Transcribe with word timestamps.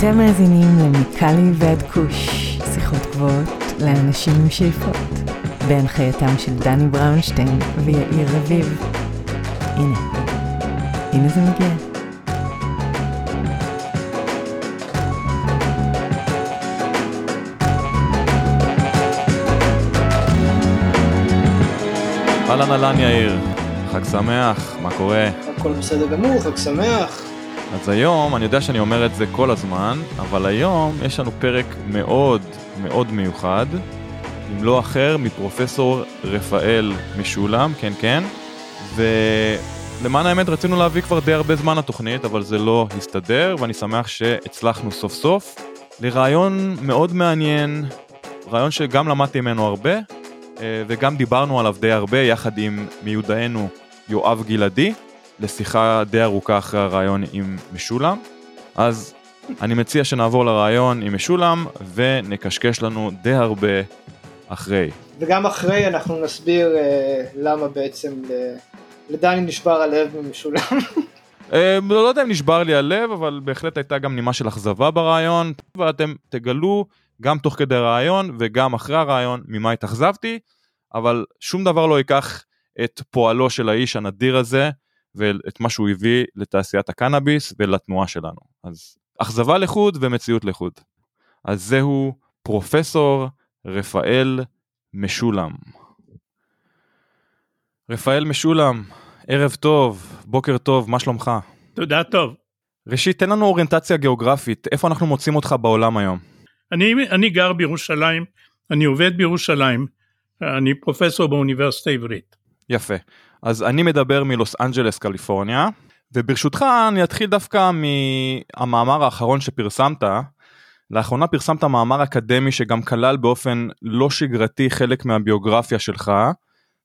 אתם 0.00 0.18
מאזינים 0.18 0.78
למיקלי 0.78 1.50
ועד 1.54 1.82
כוש, 1.82 2.28
שיחות 2.74 2.98
גבוהות 3.12 3.48
לאנשים 3.80 4.32
עם 4.40 4.50
שאיפות, 4.50 4.96
בהנחייתם 5.68 6.38
של 6.38 6.54
דני 6.54 6.88
בראונשטיין 6.88 7.58
ויאיר 7.84 8.28
רביב. 8.36 8.82
הנה, 9.60 9.98
הנה 11.12 11.28
זה 11.28 11.40
מגיע. 11.40 11.68
אהלן 22.48 22.70
אהלן 22.70 23.00
יאיר, 23.00 23.38
חג 23.92 24.04
שמח, 24.04 24.76
מה 24.82 24.90
קורה? 24.90 25.28
הכל 25.58 25.72
בסדר 25.72 26.06
גמור, 26.06 26.40
חג 26.40 26.56
שמח. 26.56 27.19
אז 27.74 27.88
היום, 27.88 28.36
אני 28.36 28.44
יודע 28.44 28.60
שאני 28.60 28.78
אומר 28.78 29.06
את 29.06 29.14
זה 29.14 29.24
כל 29.32 29.50
הזמן, 29.50 29.98
אבל 30.18 30.46
היום 30.46 30.98
יש 31.02 31.20
לנו 31.20 31.30
פרק 31.38 31.66
מאוד 31.88 32.42
מאוד 32.82 33.12
מיוחד, 33.12 33.66
אם 34.50 34.64
לא 34.64 34.80
אחר 34.80 35.16
מפרופסור 35.16 36.02
רפאל 36.24 36.92
משולם, 37.20 37.72
כן 37.80 37.92
כן, 38.00 38.24
ולמען 38.96 40.26
האמת 40.26 40.48
רצינו 40.48 40.76
להביא 40.76 41.02
כבר 41.02 41.20
די 41.20 41.32
הרבה 41.32 41.56
זמן 41.56 41.78
לתוכנית, 41.78 42.24
אבל 42.24 42.42
זה 42.42 42.58
לא 42.58 42.86
הסתדר, 42.98 43.56
ואני 43.58 43.74
שמח 43.74 44.06
שהצלחנו 44.06 44.92
סוף 44.92 45.12
סוף. 45.12 45.54
לרעיון 46.00 46.76
מאוד 46.82 47.14
מעניין, 47.14 47.84
רעיון 48.52 48.70
שגם 48.70 49.08
למדתי 49.08 49.40
ממנו 49.40 49.66
הרבה, 49.66 49.94
אה, 50.60 50.82
וגם 50.86 51.16
דיברנו 51.16 51.60
עליו 51.60 51.76
די 51.80 51.92
הרבה 51.92 52.18
יחד 52.18 52.58
עם 52.58 52.86
מיודענו 53.02 53.68
יואב 54.08 54.42
גלעדי, 54.46 54.92
לשיחה 55.40 56.02
די 56.10 56.22
ארוכה 56.22 56.58
אחרי 56.58 56.80
הרעיון 56.80 57.22
עם 57.32 57.56
משולם. 57.72 58.18
אז 58.76 59.14
אני 59.60 59.74
מציע 59.74 60.04
שנעבור 60.04 60.44
לרעיון 60.44 61.02
עם 61.02 61.14
משולם 61.14 61.66
ונקשקש 61.94 62.82
לנו 62.82 63.10
די 63.22 63.32
הרבה 63.32 63.82
אחרי. 64.48 64.90
וגם 65.18 65.46
אחרי 65.46 65.86
אנחנו 65.86 66.20
נסביר 66.20 66.76
אה, 66.76 67.24
למה 67.36 67.68
בעצם 67.68 68.12
לדני 69.10 69.40
נשבר 69.40 69.82
הלב 69.82 70.16
ממשולם. 70.20 70.62
אה, 71.52 71.78
לא 71.88 72.08
יודע 72.08 72.22
אם 72.22 72.28
נשבר 72.28 72.62
לי 72.62 72.74
הלב, 72.74 73.10
אבל 73.10 73.40
בהחלט 73.44 73.76
הייתה 73.76 73.98
גם 73.98 74.16
נימה 74.16 74.32
של 74.32 74.48
אכזבה 74.48 74.90
ברעיון, 74.90 75.52
ואתם 75.76 76.14
תגלו 76.28 76.86
גם 77.22 77.38
תוך 77.38 77.54
כדי 77.54 77.74
הרעיון 77.74 78.36
וגם 78.38 78.74
אחרי 78.74 78.96
הרעיון 78.96 79.42
ממה 79.48 79.72
התאכזבתי, 79.72 80.38
אבל 80.94 81.24
שום 81.40 81.64
דבר 81.64 81.86
לא 81.86 81.98
ייקח 81.98 82.44
את 82.84 83.02
פועלו 83.10 83.50
של 83.50 83.68
האיש 83.68 83.96
הנדיר 83.96 84.36
הזה 84.36 84.70
ואת 85.14 85.60
מה 85.60 85.70
שהוא 85.70 85.88
הביא 85.88 86.24
לתעשיית 86.36 86.88
הקנאביס 86.88 87.54
ולתנועה 87.58 88.08
שלנו. 88.08 88.40
אז 88.64 88.98
אכזבה 89.18 89.58
לחוד 89.58 89.98
ומציאות 90.00 90.44
לחוד. 90.44 90.72
אז 91.44 91.62
זהו 91.62 92.14
פרופסור 92.42 93.28
רפאל 93.66 94.40
משולם. 94.94 95.50
רפאל 97.90 98.24
משולם, 98.24 98.82
ערב 99.26 99.54
טוב, 99.54 100.22
בוקר 100.24 100.58
טוב, 100.58 100.90
מה 100.90 100.98
שלומך? 100.98 101.30
תודה 101.74 102.04
טוב. 102.04 102.34
ראשית, 102.88 103.18
תן 103.18 103.30
לנו 103.30 103.46
אוריינטציה 103.46 103.96
גיאוגרפית, 103.96 104.66
איפה 104.72 104.88
אנחנו 104.88 105.06
מוצאים 105.06 105.36
אותך 105.36 105.54
בעולם 105.60 105.96
היום? 105.96 106.18
אני, 106.72 106.94
אני 107.10 107.30
גר 107.30 107.52
בירושלים, 107.52 108.24
אני 108.70 108.84
עובד 108.84 109.16
בירושלים, 109.16 109.86
אני 110.42 110.74
פרופסור 110.74 111.26
באוניברסיטה 111.28 111.90
העברית. 111.90 112.36
יפה. 112.68 112.94
אז 113.42 113.62
אני 113.62 113.82
מדבר 113.82 114.24
מלוס 114.24 114.54
אנג'לס, 114.60 114.98
קליפורניה, 114.98 115.68
וברשותך 116.12 116.64
אני 116.88 117.04
אתחיל 117.04 117.26
דווקא 117.26 117.70
מהמאמר 117.70 119.04
האחרון 119.04 119.40
שפרסמת. 119.40 120.02
לאחרונה 120.90 121.26
פרסמת 121.26 121.64
מאמר 121.64 122.02
אקדמי 122.02 122.52
שגם 122.52 122.82
כלל 122.82 123.16
באופן 123.16 123.68
לא 123.82 124.10
שגרתי 124.10 124.70
חלק 124.70 125.04
מהביוגרפיה 125.04 125.78
שלך 125.78 126.12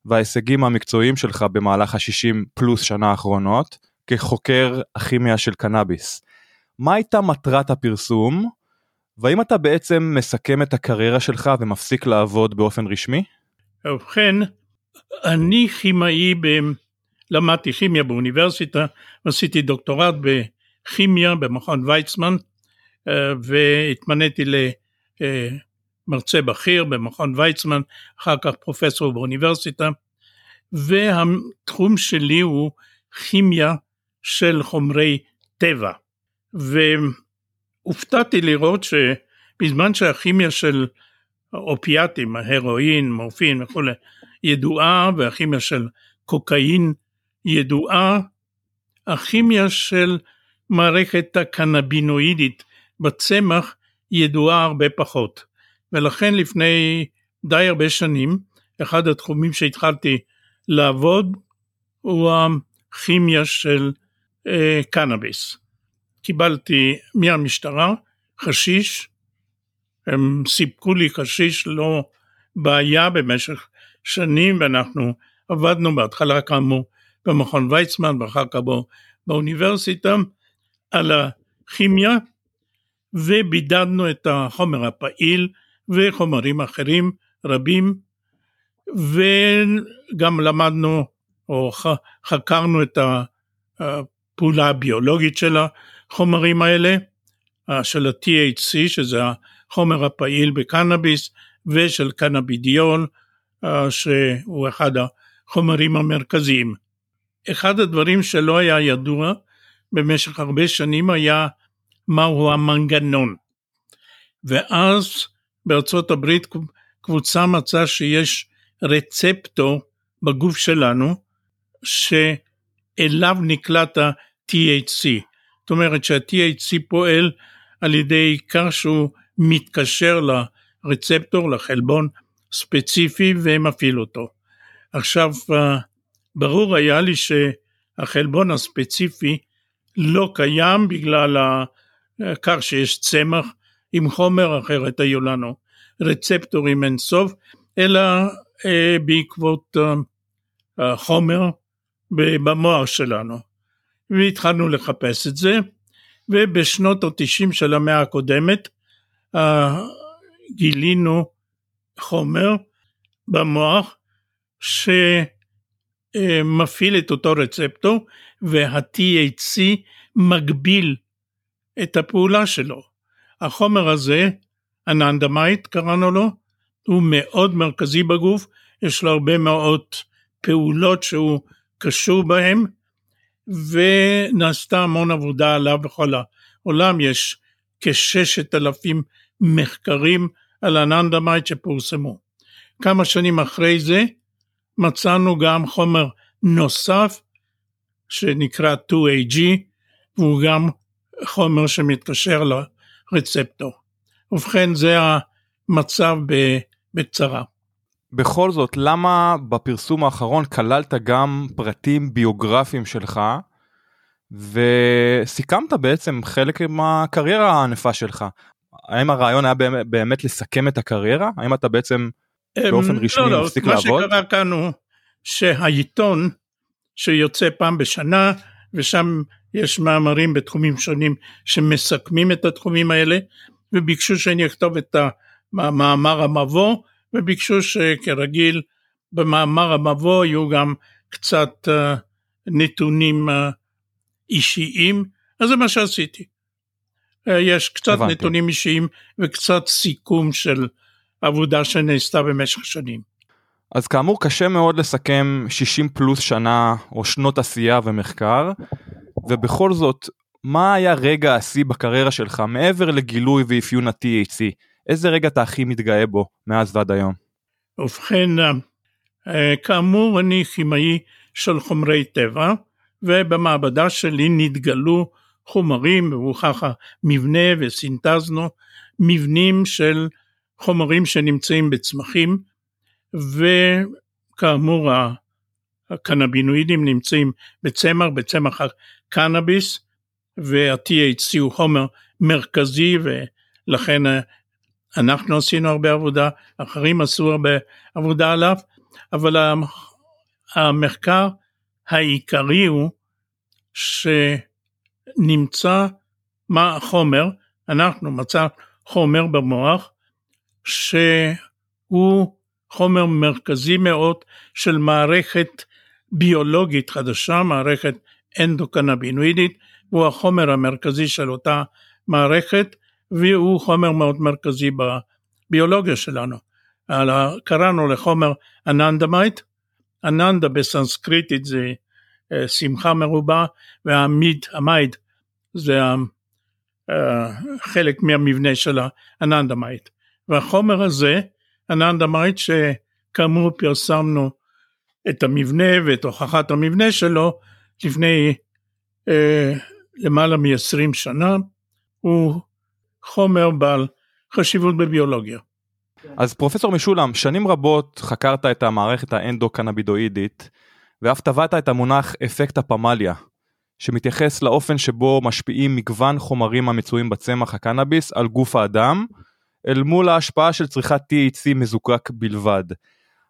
וההישגים 0.05 0.63
המקצועיים 0.63 1.15
שלך 1.15 1.45
במהלך 1.51 1.95
ה-60 1.95 2.35
פלוס 2.53 2.81
שנה 2.81 3.11
האחרונות 3.11 3.77
כחוקר 4.07 4.81
הכימיה 4.95 5.37
של 5.37 5.53
קנאביס. 5.53 6.21
מה 6.79 6.93
הייתה 6.93 7.21
מטרת 7.21 7.69
הפרסום? 7.69 8.49
והאם 9.17 9.41
אתה 9.41 9.57
בעצם 9.57 10.13
מסכם 10.17 10.61
את 10.61 10.73
הקריירה 10.73 11.19
שלך 11.19 11.51
ומפסיק 11.59 12.05
לעבוד 12.05 12.57
באופן 12.57 12.87
רשמי? 12.87 13.23
ובכן, 13.85 14.35
אני 15.23 15.67
כימאי, 15.67 16.35
ב... 16.35 16.47
למדתי 17.31 17.73
כימיה 17.73 18.03
באוניברסיטה, 18.03 18.85
עשיתי 19.25 19.61
דוקטורט 19.61 20.15
בכימיה 20.21 21.35
במכון 21.35 21.89
ויצמן, 21.89 22.35
אה, 23.07 23.33
והתמניתי 23.43 24.43
למרצה 26.07 26.41
בכיר 26.41 26.83
במכון 26.83 27.33
ויצמן, 27.39 27.81
אחר 28.19 28.35
כך 28.41 28.55
פרופסור 28.55 29.13
באוניברסיטה, 29.13 29.89
והתחום 30.71 31.97
שלי 31.97 32.39
הוא 32.39 32.71
כימיה 33.29 33.73
של 34.23 34.63
חומרי 34.63 35.17
טבע. 35.57 35.91
והופתעתי 37.85 38.41
לראות 38.41 38.83
שבזמן 38.83 39.93
שהכימיה 39.93 40.51
של 40.51 40.87
אופיאטים, 41.53 42.35
הרואין, 42.35 43.11
מורפין 43.11 43.61
וכולי, 43.61 43.91
ידועה 44.43 45.11
והכימיה 45.17 45.59
של 45.59 45.87
קוקאין 46.25 46.93
ידועה, 47.45 48.19
הכימיה 49.07 49.69
של 49.69 50.17
מערכת 50.69 51.37
הקנבינואידית 51.37 52.63
בצמח 52.99 53.75
ידועה 54.11 54.63
הרבה 54.63 54.89
פחות. 54.89 55.43
ולכן 55.93 56.35
לפני 56.35 57.05
די 57.45 57.67
הרבה 57.67 57.89
שנים, 57.89 58.37
אחד 58.81 59.07
התחומים 59.07 59.53
שהתחלתי 59.53 60.17
לעבוד 60.67 61.37
הוא 62.01 62.31
הכימיה 62.31 63.45
של 63.45 63.91
אה, 64.47 64.81
קנאביס. 64.89 65.57
קיבלתי 66.21 66.97
מהמשטרה 67.15 67.93
חשיש, 68.39 69.09
הם 70.07 70.43
סיפקו 70.47 70.95
לי 70.95 71.09
חשיש 71.09 71.67
לא 71.67 72.03
בעיה 72.55 73.09
במשך 73.09 73.67
שנים 74.05 74.57
ואנחנו 74.59 75.13
עבדנו 75.49 75.95
בהתחלה 75.95 76.41
כאמור 76.41 76.85
במכון 77.25 77.71
ויצמן 77.71 78.21
ואחר 78.21 78.45
כך 78.51 78.59
באוניברסיטה 79.27 80.15
על 80.91 81.11
הכימיה 81.11 82.17
ובידדנו 83.13 84.09
את 84.09 84.27
החומר 84.29 84.85
הפעיל 84.85 85.47
וחומרים 85.89 86.61
אחרים 86.61 87.11
רבים 87.45 87.95
וגם 88.95 90.39
למדנו 90.39 91.05
או 91.49 91.71
חקרנו 92.25 92.83
את 92.83 92.97
הפעולה 93.79 94.67
הביולוגית 94.67 95.37
של 95.37 95.57
החומרים 96.09 96.61
האלה, 96.61 96.97
של 97.83 98.07
ה-THC 98.07 98.87
שזה 98.87 99.21
החומר 99.69 100.05
הפעיל 100.05 100.51
בקנאביס 100.51 101.29
ושל 101.67 102.11
קנאבידיול 102.11 103.01
אה, 103.01 103.07
שהוא 103.89 104.69
אחד 104.69 104.91
החומרים 104.97 105.95
המרכזיים. 105.95 106.73
אחד 107.51 107.79
הדברים 107.79 108.23
שלא 108.23 108.57
היה 108.57 108.81
ידוע 108.81 109.33
במשך 109.91 110.39
הרבה 110.39 110.67
שנים 110.67 111.09
היה 111.09 111.47
מהו 112.07 112.51
המנגנון. 112.51 113.35
ואז 114.43 115.27
בארצות 115.65 116.11
הברית 116.11 116.47
קבוצה 117.01 117.45
מצאה 117.45 117.87
שיש 117.87 118.47
רצפטור 118.83 119.81
בגוף 120.23 120.57
שלנו 120.57 121.15
שאליו 121.83 123.37
נקלט 123.41 123.97
ה-THC. 123.97 125.21
זאת 125.59 125.69
אומרת 125.69 126.03
שה-THC 126.03 126.77
פועל 126.87 127.31
על 127.81 127.95
ידי 127.95 128.37
כך 128.49 128.67
שהוא 128.71 129.09
מתקשר 129.37 130.21
לרצפטור, 130.83 131.51
לחלבון 131.51 132.07
ספציפי 132.51 133.33
ומפעיל 133.43 133.99
אותו. 133.99 134.27
עכשיו, 134.93 135.31
אה, 135.53 135.77
ברור 136.35 136.75
היה 136.75 137.01
לי 137.01 137.13
שהחלבון 137.15 138.51
הספציפי 138.51 139.37
לא 139.97 140.31
קיים 140.35 140.87
בגלל 140.87 141.37
כך 142.41 142.63
שיש 142.63 142.99
צמח 142.99 143.45
עם 143.93 144.09
חומר, 144.09 144.59
אחרת 144.59 144.99
היו 144.99 145.21
לנו 145.21 145.55
רצפטורים 146.01 146.83
אינסוף, 146.83 147.33
אלא 147.77 147.99
אה, 148.65 148.97
בעקבות 149.05 149.77
אה, 150.79 150.97
חומר 150.97 151.49
במוח 152.11 152.85
שלנו. 152.85 153.37
והתחלנו 154.09 154.69
לחפש 154.69 155.27
את 155.27 155.37
זה, 155.37 155.59
ובשנות 156.29 157.03
ה-90 157.03 157.51
של 157.51 157.73
המאה 157.73 158.01
הקודמת 158.01 158.67
גילינו 160.55 161.34
חומר 161.99 162.55
במוח 163.27 163.97
שמפעיל 166.15 166.97
את 166.97 167.11
אותו 167.11 167.31
רצפטור 167.31 168.05
וה-THC 168.41 169.61
מגביל 170.15 170.95
את 171.83 171.97
הפעולה 171.97 172.45
שלו. 172.45 172.83
החומר 173.41 173.89
הזה, 173.89 174.29
אננדמייט 174.87 175.67
קראנו 175.67 176.11
לו, 176.11 176.29
הוא 176.87 177.03
מאוד 177.05 177.55
מרכזי 177.55 178.03
בגוף, 178.03 178.47
יש 178.81 179.03
לו 179.03 179.11
הרבה 179.11 179.37
מאוד 179.37 179.81
פעולות 180.41 181.03
שהוא 181.03 181.41
קשור 181.77 182.23
בהן, 182.23 182.65
ונעשתה 183.71 184.83
המון 184.83 185.11
עבודה 185.11 185.55
עליו 185.55 185.77
בכל 185.77 186.13
העולם, 186.65 187.01
יש 187.01 187.37
כששת 187.81 188.55
אלפים 188.55 189.03
מחקרים 189.41 190.27
על 190.65 190.77
אננדמייט 190.77 191.47
שפורסמו. 191.47 192.17
כמה 192.81 193.05
שנים 193.05 193.39
אחרי 193.39 193.79
זה 193.79 194.03
מצאנו 194.77 195.37
גם 195.37 195.67
חומר 195.67 196.07
נוסף 196.43 197.21
שנקרא 198.09 198.75
2AG 198.75 199.39
והוא 200.17 200.41
גם 200.45 200.69
חומר 201.25 201.67
שמתקשר 201.67 202.43
לרצפטור. 203.11 203.71
ובכן 204.31 204.75
זה 204.75 204.97
המצב 205.69 206.17
בקצרה. 206.93 207.43
בכל 208.13 208.51
זאת, 208.51 208.77
למה 208.77 209.35
בפרסום 209.49 210.03
האחרון 210.03 210.45
כללת 210.45 210.93
גם 211.03 211.47
פרטים 211.55 212.13
ביוגרפיים 212.13 212.85
שלך 212.85 213.21
וסיכמת 214.31 215.73
בעצם 215.73 216.21
חלק 216.23 216.61
מהקריירה 216.61 217.51
הענפה 217.51 217.93
שלך? 217.93 218.25
האם 218.87 219.09
הרעיון 219.09 219.45
היה 219.45 219.53
באמת 219.83 220.23
לסכם 220.23 220.67
את 220.67 220.77
הקריירה? 220.77 221.29
האם 221.37 221.53
אתה 221.53 221.67
בעצם 221.67 222.09
באופן 222.57 222.97
רשמי 222.97 223.23
לא, 223.23 223.31
לא, 223.31 223.43
מפסיק 223.43 223.65
לעבוד? 223.65 224.01
מה 224.01 224.07
שקרה 224.07 224.23
כאן 224.23 224.51
הוא 224.51 224.71
שהעיתון 225.23 226.29
שיוצא 226.95 227.49
פעם 227.57 227.77
בשנה 227.77 228.33
ושם 228.73 229.21
יש 229.53 229.79
מאמרים 229.79 230.33
בתחומים 230.33 230.77
שונים 230.77 231.15
שמסכמים 231.45 232.31
את 232.31 232.45
התחומים 232.45 232.91
האלה 232.91 233.17
וביקשו 233.73 234.19
שאני 234.19 234.45
אכתוב 234.45 234.77
את 234.77 234.95
המאמר 235.53 236.21
המבוא 236.21 236.77
וביקשו 237.13 237.61
שכרגיל 237.61 238.61
במאמר 239.11 239.73
המבוא 239.73 240.25
יהיו 240.25 240.49
גם 240.49 240.73
קצת 241.09 241.67
uh, 241.67 241.99
נתונים 242.47 243.29
uh, 243.29 243.31
אישיים 244.29 245.05
אז 245.39 245.49
זה 245.49 245.55
מה 245.55 245.69
שעשיתי. 245.69 246.25
Uh, 247.29 247.31
יש 247.31 247.69
קצת 247.69 247.91
הבנתי. 247.91 248.13
נתונים 248.13 248.47
אישיים 248.47 248.87
וקצת 249.19 249.67
סיכום 249.67 250.31
של 250.31 250.67
עבודה 251.21 251.63
שנעשתה 251.63 252.23
במשך 252.23 252.65
שנים. 252.65 253.01
אז 253.75 253.87
כאמור 253.87 254.21
קשה 254.21 254.47
מאוד 254.47 254.79
לסכם 254.79 255.45
60 255.49 255.89
פלוס 255.89 256.19
שנה 256.19 256.75
או 256.91 257.05
שנות 257.05 257.37
עשייה 257.37 257.79
ומחקר 257.83 258.51
ובכל 259.29 259.73
זאת 259.73 260.09
מה 260.43 260.73
היה 260.73 260.93
רגע 260.93 261.35
השיא 261.35 261.65
בקריירה 261.65 262.11
שלך 262.11 262.43
מעבר 262.47 262.91
לגילוי 262.91 263.43
ואפיון 263.47 263.87
ה-THC? 263.87 264.51
איזה 264.89 265.09
רגע 265.09 265.27
אתה 265.27 265.41
הכי 265.41 265.63
מתגאה 265.63 266.05
בו 266.05 266.25
מאז 266.47 266.75
ועד 266.75 266.91
היום? 266.91 267.13
ובכן, 267.79 268.39
אה, 268.39 268.51
אה, 269.27 269.53
כאמור 269.63 270.19
אני 270.19 270.43
כימאי 270.45 270.99
של 271.33 271.59
חומרי 271.59 272.03
טבע 272.03 272.53
ובמעבדה 273.03 273.89
שלי 273.89 274.27
נתגלו 274.29 275.11
חומרים 275.45 276.11
והוכח 276.11 276.63
המבנה 276.63 277.39
וסינתזנו 277.59 278.49
מבנים 278.99 279.65
של 279.65 280.07
חומרים 280.59 281.05
שנמצאים 281.05 281.69
בצמחים 281.69 282.37
וכאמור 283.13 284.91
הקנבינואידים 285.89 286.85
נמצאים 286.85 287.31
בצמח, 287.63 288.07
בצמח 288.13 288.61
הקנאביס 288.61 289.79
וה-THC 290.37 291.39
הוא 291.39 291.51
חומר 291.51 291.85
מרכזי 292.19 292.97
ולכן 293.67 294.05
אה, 294.05 294.19
אנחנו 294.97 295.37
עשינו 295.37 295.69
הרבה 295.69 295.91
עבודה, 295.91 296.29
אחרים 296.57 297.01
עשו 297.01 297.31
הרבה 297.31 297.49
עבודה 297.95 298.31
עליו, 298.31 298.55
אבל 299.13 299.55
המחקר 300.55 301.29
העיקרי 301.87 302.65
הוא 302.65 302.89
שנמצא 305.17 305.87
מה 306.49 306.75
החומר, 306.75 307.29
אנחנו 307.69 308.11
מצא 308.11 308.47
חומר 308.85 309.27
במוח 309.27 309.91
שהוא 310.63 312.35
חומר 312.69 313.05
מרכזי 313.05 313.77
מאוד 313.77 314.15
של 314.53 314.77
מערכת 314.77 315.63
ביולוגית 316.11 316.89
חדשה, 316.89 317.43
מערכת 317.43 317.95
אנדוקנבינואידית, 318.39 319.57
הוא 319.89 320.05
החומר 320.07 320.51
המרכזי 320.51 321.07
של 321.07 321.31
אותה 321.31 321.63
מערכת 322.07 322.75
והוא 323.11 323.59
חומר 323.59 323.91
מאוד 323.91 324.21
מרכזי 324.21 324.71
בביולוגיה 324.71 325.95
שלנו. 325.95 326.37
קראנו 327.43 327.87
לחומר 327.87 328.33
אננדמיד, 328.67 329.41
אננדה 330.03 330.47
בסנסקריטית 330.47 331.45
זה 331.45 331.73
אה, 332.31 332.47
שמחה 332.47 332.93
מרובה 332.93 333.45
והאמיד, 333.85 334.45
האמיד 334.53 334.95
זה 335.55 335.79
אה, 336.89 337.31
חלק 337.61 338.03
מהמבנה 338.03 338.55
של 338.55 338.79
האננדמיד. 339.21 339.89
והחומר 340.29 340.83
הזה, 340.83 341.21
אננדמיד, 341.69 342.37
שכאמור 342.37 343.51
פרסמנו 343.57 344.29
את 345.09 345.23
המבנה 345.23 345.63
ואת 345.85 346.03
הוכחת 346.03 346.51
המבנה 346.51 346.91
שלו 346.91 347.39
לפני 347.83 348.33
אה, 349.09 349.53
למעלה 349.97 350.37
מ-20 350.37 350.93
שנה, 350.93 351.35
הוא 352.01 352.41
חומר 353.03 353.49
בעל 353.49 353.87
חשיבות 354.33 354.77
בביולוגיה. 354.77 355.39
אז 356.17 356.33
פרופסור 356.33 356.71
משולם, 356.71 357.13
שנים 357.13 357.47
רבות 357.47 357.99
חקרת 357.99 358.45
את 358.45 358.63
המערכת 358.63 359.13
האנדו-קנבידואידית 359.13 360.49
ואף 361.01 361.21
טבעת 361.21 361.53
את 361.53 361.67
המונח 361.67 362.15
אפקט 362.25 362.57
הפמליה, 362.57 363.13
שמתייחס 363.79 364.41
לאופן 364.41 364.77
שבו 364.77 365.21
משפיעים 365.23 365.75
מגוון 365.75 366.19
חומרים 366.19 366.69
המצויים 366.69 367.09
בצמח 367.09 367.53
הקנאביס 367.53 368.13
על 368.13 368.27
גוף 368.27 368.55
האדם, 368.55 369.05
אל 369.67 369.83
מול 369.83 370.09
ההשפעה 370.09 370.53
של 370.53 370.67
צריכת 370.67 371.01
THC 371.13 371.53
מזוקק 371.55 372.09
בלבד. 372.13 372.63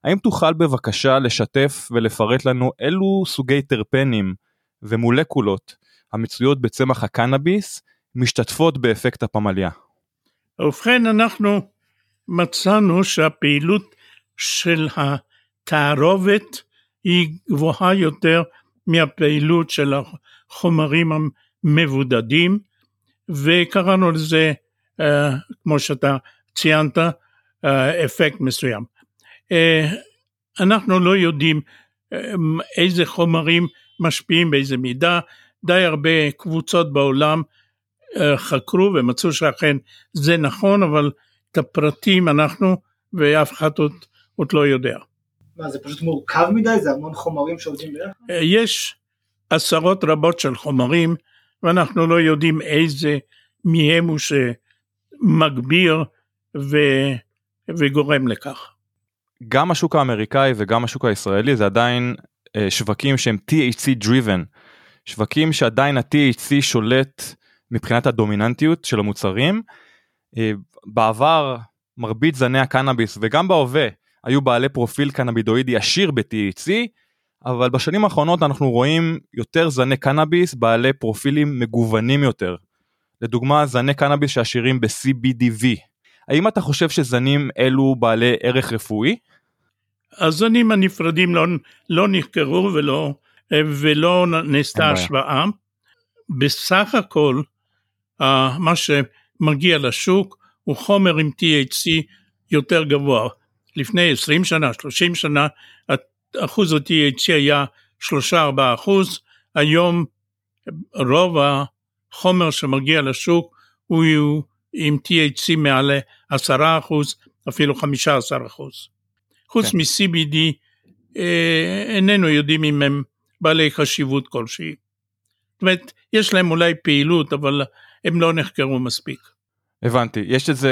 האם 0.03 0.17
תוכל 0.17 0.53
בבקשה 0.53 1.19
לשתף 1.19 1.87
ולפרט 1.91 2.45
לנו 2.45 2.71
אילו 2.79 3.23
סוגי 3.27 3.61
טרפנים 3.61 4.33
ומולקולות 4.81 5.75
המצויות 6.13 6.61
בצמח 6.61 7.03
הקנאביס 7.03 7.81
משתתפות 8.15 8.77
באפקט 8.77 9.23
הפמליה? 9.23 9.69
ובכן 10.59 11.05
אנחנו 11.05 11.61
מצאנו 12.27 13.03
שהפעילות 13.03 13.95
של 14.37 14.87
התערובת 14.95 16.61
היא 17.03 17.29
גבוהה 17.49 17.93
יותר 17.93 18.43
מהפעילות 18.87 19.69
של 19.69 19.93
החומרים 20.55 21.11
המבודדים 21.63 22.59
וקראנו 23.29 24.11
לזה 24.11 24.53
אה, 24.99 25.29
כמו 25.63 25.79
שאתה 25.79 26.17
ציינת, 26.55 26.97
אה, 27.65 28.05
אפקט 28.05 28.39
מסוים. 28.39 28.83
אה, 29.51 29.87
אנחנו 30.59 30.99
לא 30.99 31.17
יודעים 31.17 31.61
איזה 32.77 33.05
חומרים 33.05 33.67
משפיעים 33.99 34.51
באיזה 34.51 34.77
מידה, 34.77 35.19
די 35.65 35.83
הרבה 35.83 36.31
קבוצות 36.31 36.93
בעולם 36.93 37.41
חקרו 38.35 38.91
ומצאו 38.95 39.31
שאכן 39.31 39.77
זה 40.13 40.37
נכון, 40.37 40.83
אבל 40.83 41.11
את 41.51 41.57
הפרטים 41.57 42.29
אנחנו 42.29 42.77
ואף 43.13 43.53
אחד 43.53 43.71
עוד, 43.77 43.91
עוד 44.35 44.53
לא 44.53 44.67
יודע. 44.67 44.97
מה 45.57 45.69
זה 45.69 45.79
פשוט 45.79 46.01
מורכב 46.01 46.47
מדי? 46.53 46.79
זה 46.79 46.91
המון 46.91 47.13
חומרים 47.13 47.59
שעובדים 47.59 47.93
ביחד? 47.93 48.11
יש 48.41 48.95
עשרות 49.55 50.03
רבות 50.03 50.39
של 50.39 50.55
חומרים 50.55 51.15
ואנחנו 51.63 52.07
לא 52.07 52.21
יודעים 52.21 52.61
איזה 52.61 53.17
מהם 53.65 54.07
הוא 54.07 54.17
ש... 54.17 54.33
מגביר 55.21 56.03
ו, 56.57 56.77
וגורם 57.77 58.27
לכך. 58.27 58.71
גם 59.47 59.71
השוק 59.71 59.95
האמריקאי 59.95 60.51
וגם 60.55 60.83
השוק 60.83 61.05
הישראלי 61.05 61.55
זה 61.55 61.65
עדיין 61.65 62.15
אה, 62.55 62.71
שווקים 62.71 63.17
שהם 63.17 63.37
THC 63.51 64.03
driven, 64.05 64.39
שווקים 65.05 65.53
שעדיין 65.53 65.97
ה-THC 65.97 66.61
שולט 66.61 67.23
מבחינת 67.71 68.07
הדומיננטיות 68.07 68.85
של 68.85 68.99
המוצרים. 68.99 69.61
אה, 70.37 70.51
בעבר 70.85 71.57
מרבית 71.97 72.35
זני 72.35 72.59
הקנאביס 72.59 73.17
וגם 73.21 73.47
בהווה 73.47 73.87
היו 74.23 74.41
בעלי 74.41 74.69
פרופיל 74.69 75.11
קנאבידואידי 75.11 75.75
עשיר 75.75 76.11
ב-THC, 76.11 76.71
אבל 77.45 77.69
בשנים 77.69 78.03
האחרונות 78.03 78.43
אנחנו 78.43 78.71
רואים 78.71 79.19
יותר 79.33 79.69
זני 79.69 79.97
קנאביס 79.97 80.53
בעלי 80.53 80.93
פרופילים 80.93 81.59
מגוונים 81.59 82.23
יותר. 82.23 82.55
לדוגמה 83.21 83.65
זני 83.65 83.93
קנאביס 83.93 84.31
שעשירים 84.31 84.81
ב-CBDV. 84.81 85.65
האם 86.27 86.47
אתה 86.47 86.61
חושב 86.61 86.89
שזנים 86.89 87.49
אלו 87.57 87.95
בעלי 87.99 88.35
ערך 88.43 88.73
רפואי? 88.73 89.15
הזנים 90.17 90.71
הנפרדים 90.71 91.35
לא, 91.35 91.45
לא 91.89 92.07
נחקרו 92.07 92.71
ולא, 92.73 93.13
ולא 93.51 94.27
נעשתה 94.43 94.91
השוואה. 94.91 95.45
בסך 96.39 96.95
הכל 96.95 97.41
מה 98.19 98.73
מגיע 99.39 99.77
לשוק 99.77 100.37
הוא 100.63 100.75
חומר 100.75 101.17
עם 101.17 101.29
THC 101.29 102.03
יותר 102.51 102.83
גבוה. 102.83 103.29
לפני 103.75 104.11
20 104.11 104.43
שנה, 104.43 104.73
30 104.73 105.15
שנה, 105.15 105.47
אחוז 106.37 106.73
ה-THC 106.73 107.33
היה 107.33 107.65
3-4 108.03 108.35
אחוז, 108.73 109.19
היום 109.55 110.05
רוב 110.95 111.37
החומר 111.37 112.51
שמגיע 112.51 113.01
לשוק 113.01 113.55
הוא 113.87 114.43
עם 114.73 114.97
THC 115.07 115.55
מעל 115.57 115.91
10 116.29 116.79
אחוז, 116.79 117.15
אפילו 117.49 117.75
15 117.75 118.47
אחוז. 118.47 118.87
חוץ 119.49 119.65
כן. 119.71 119.77
מ-CBD 119.77 120.35
אה, 121.17 121.83
איננו 121.87 122.29
יודעים 122.29 122.63
אם 122.63 122.81
הם 122.81 123.03
בעלי 123.41 123.71
חשיבות 123.71 124.27
כלשהי. 124.27 124.75
זאת 125.53 125.61
אומרת, 125.61 125.93
יש 126.13 126.33
להם 126.33 126.51
אולי 126.51 126.73
פעילות, 126.83 127.33
אבל 127.33 127.61
הם 128.05 128.21
לא 128.21 128.33
נחקרו 128.33 128.79
מספיק. 128.79 129.19
הבנתי. 129.85 130.23
יש 130.27 130.49
איזה 130.49 130.71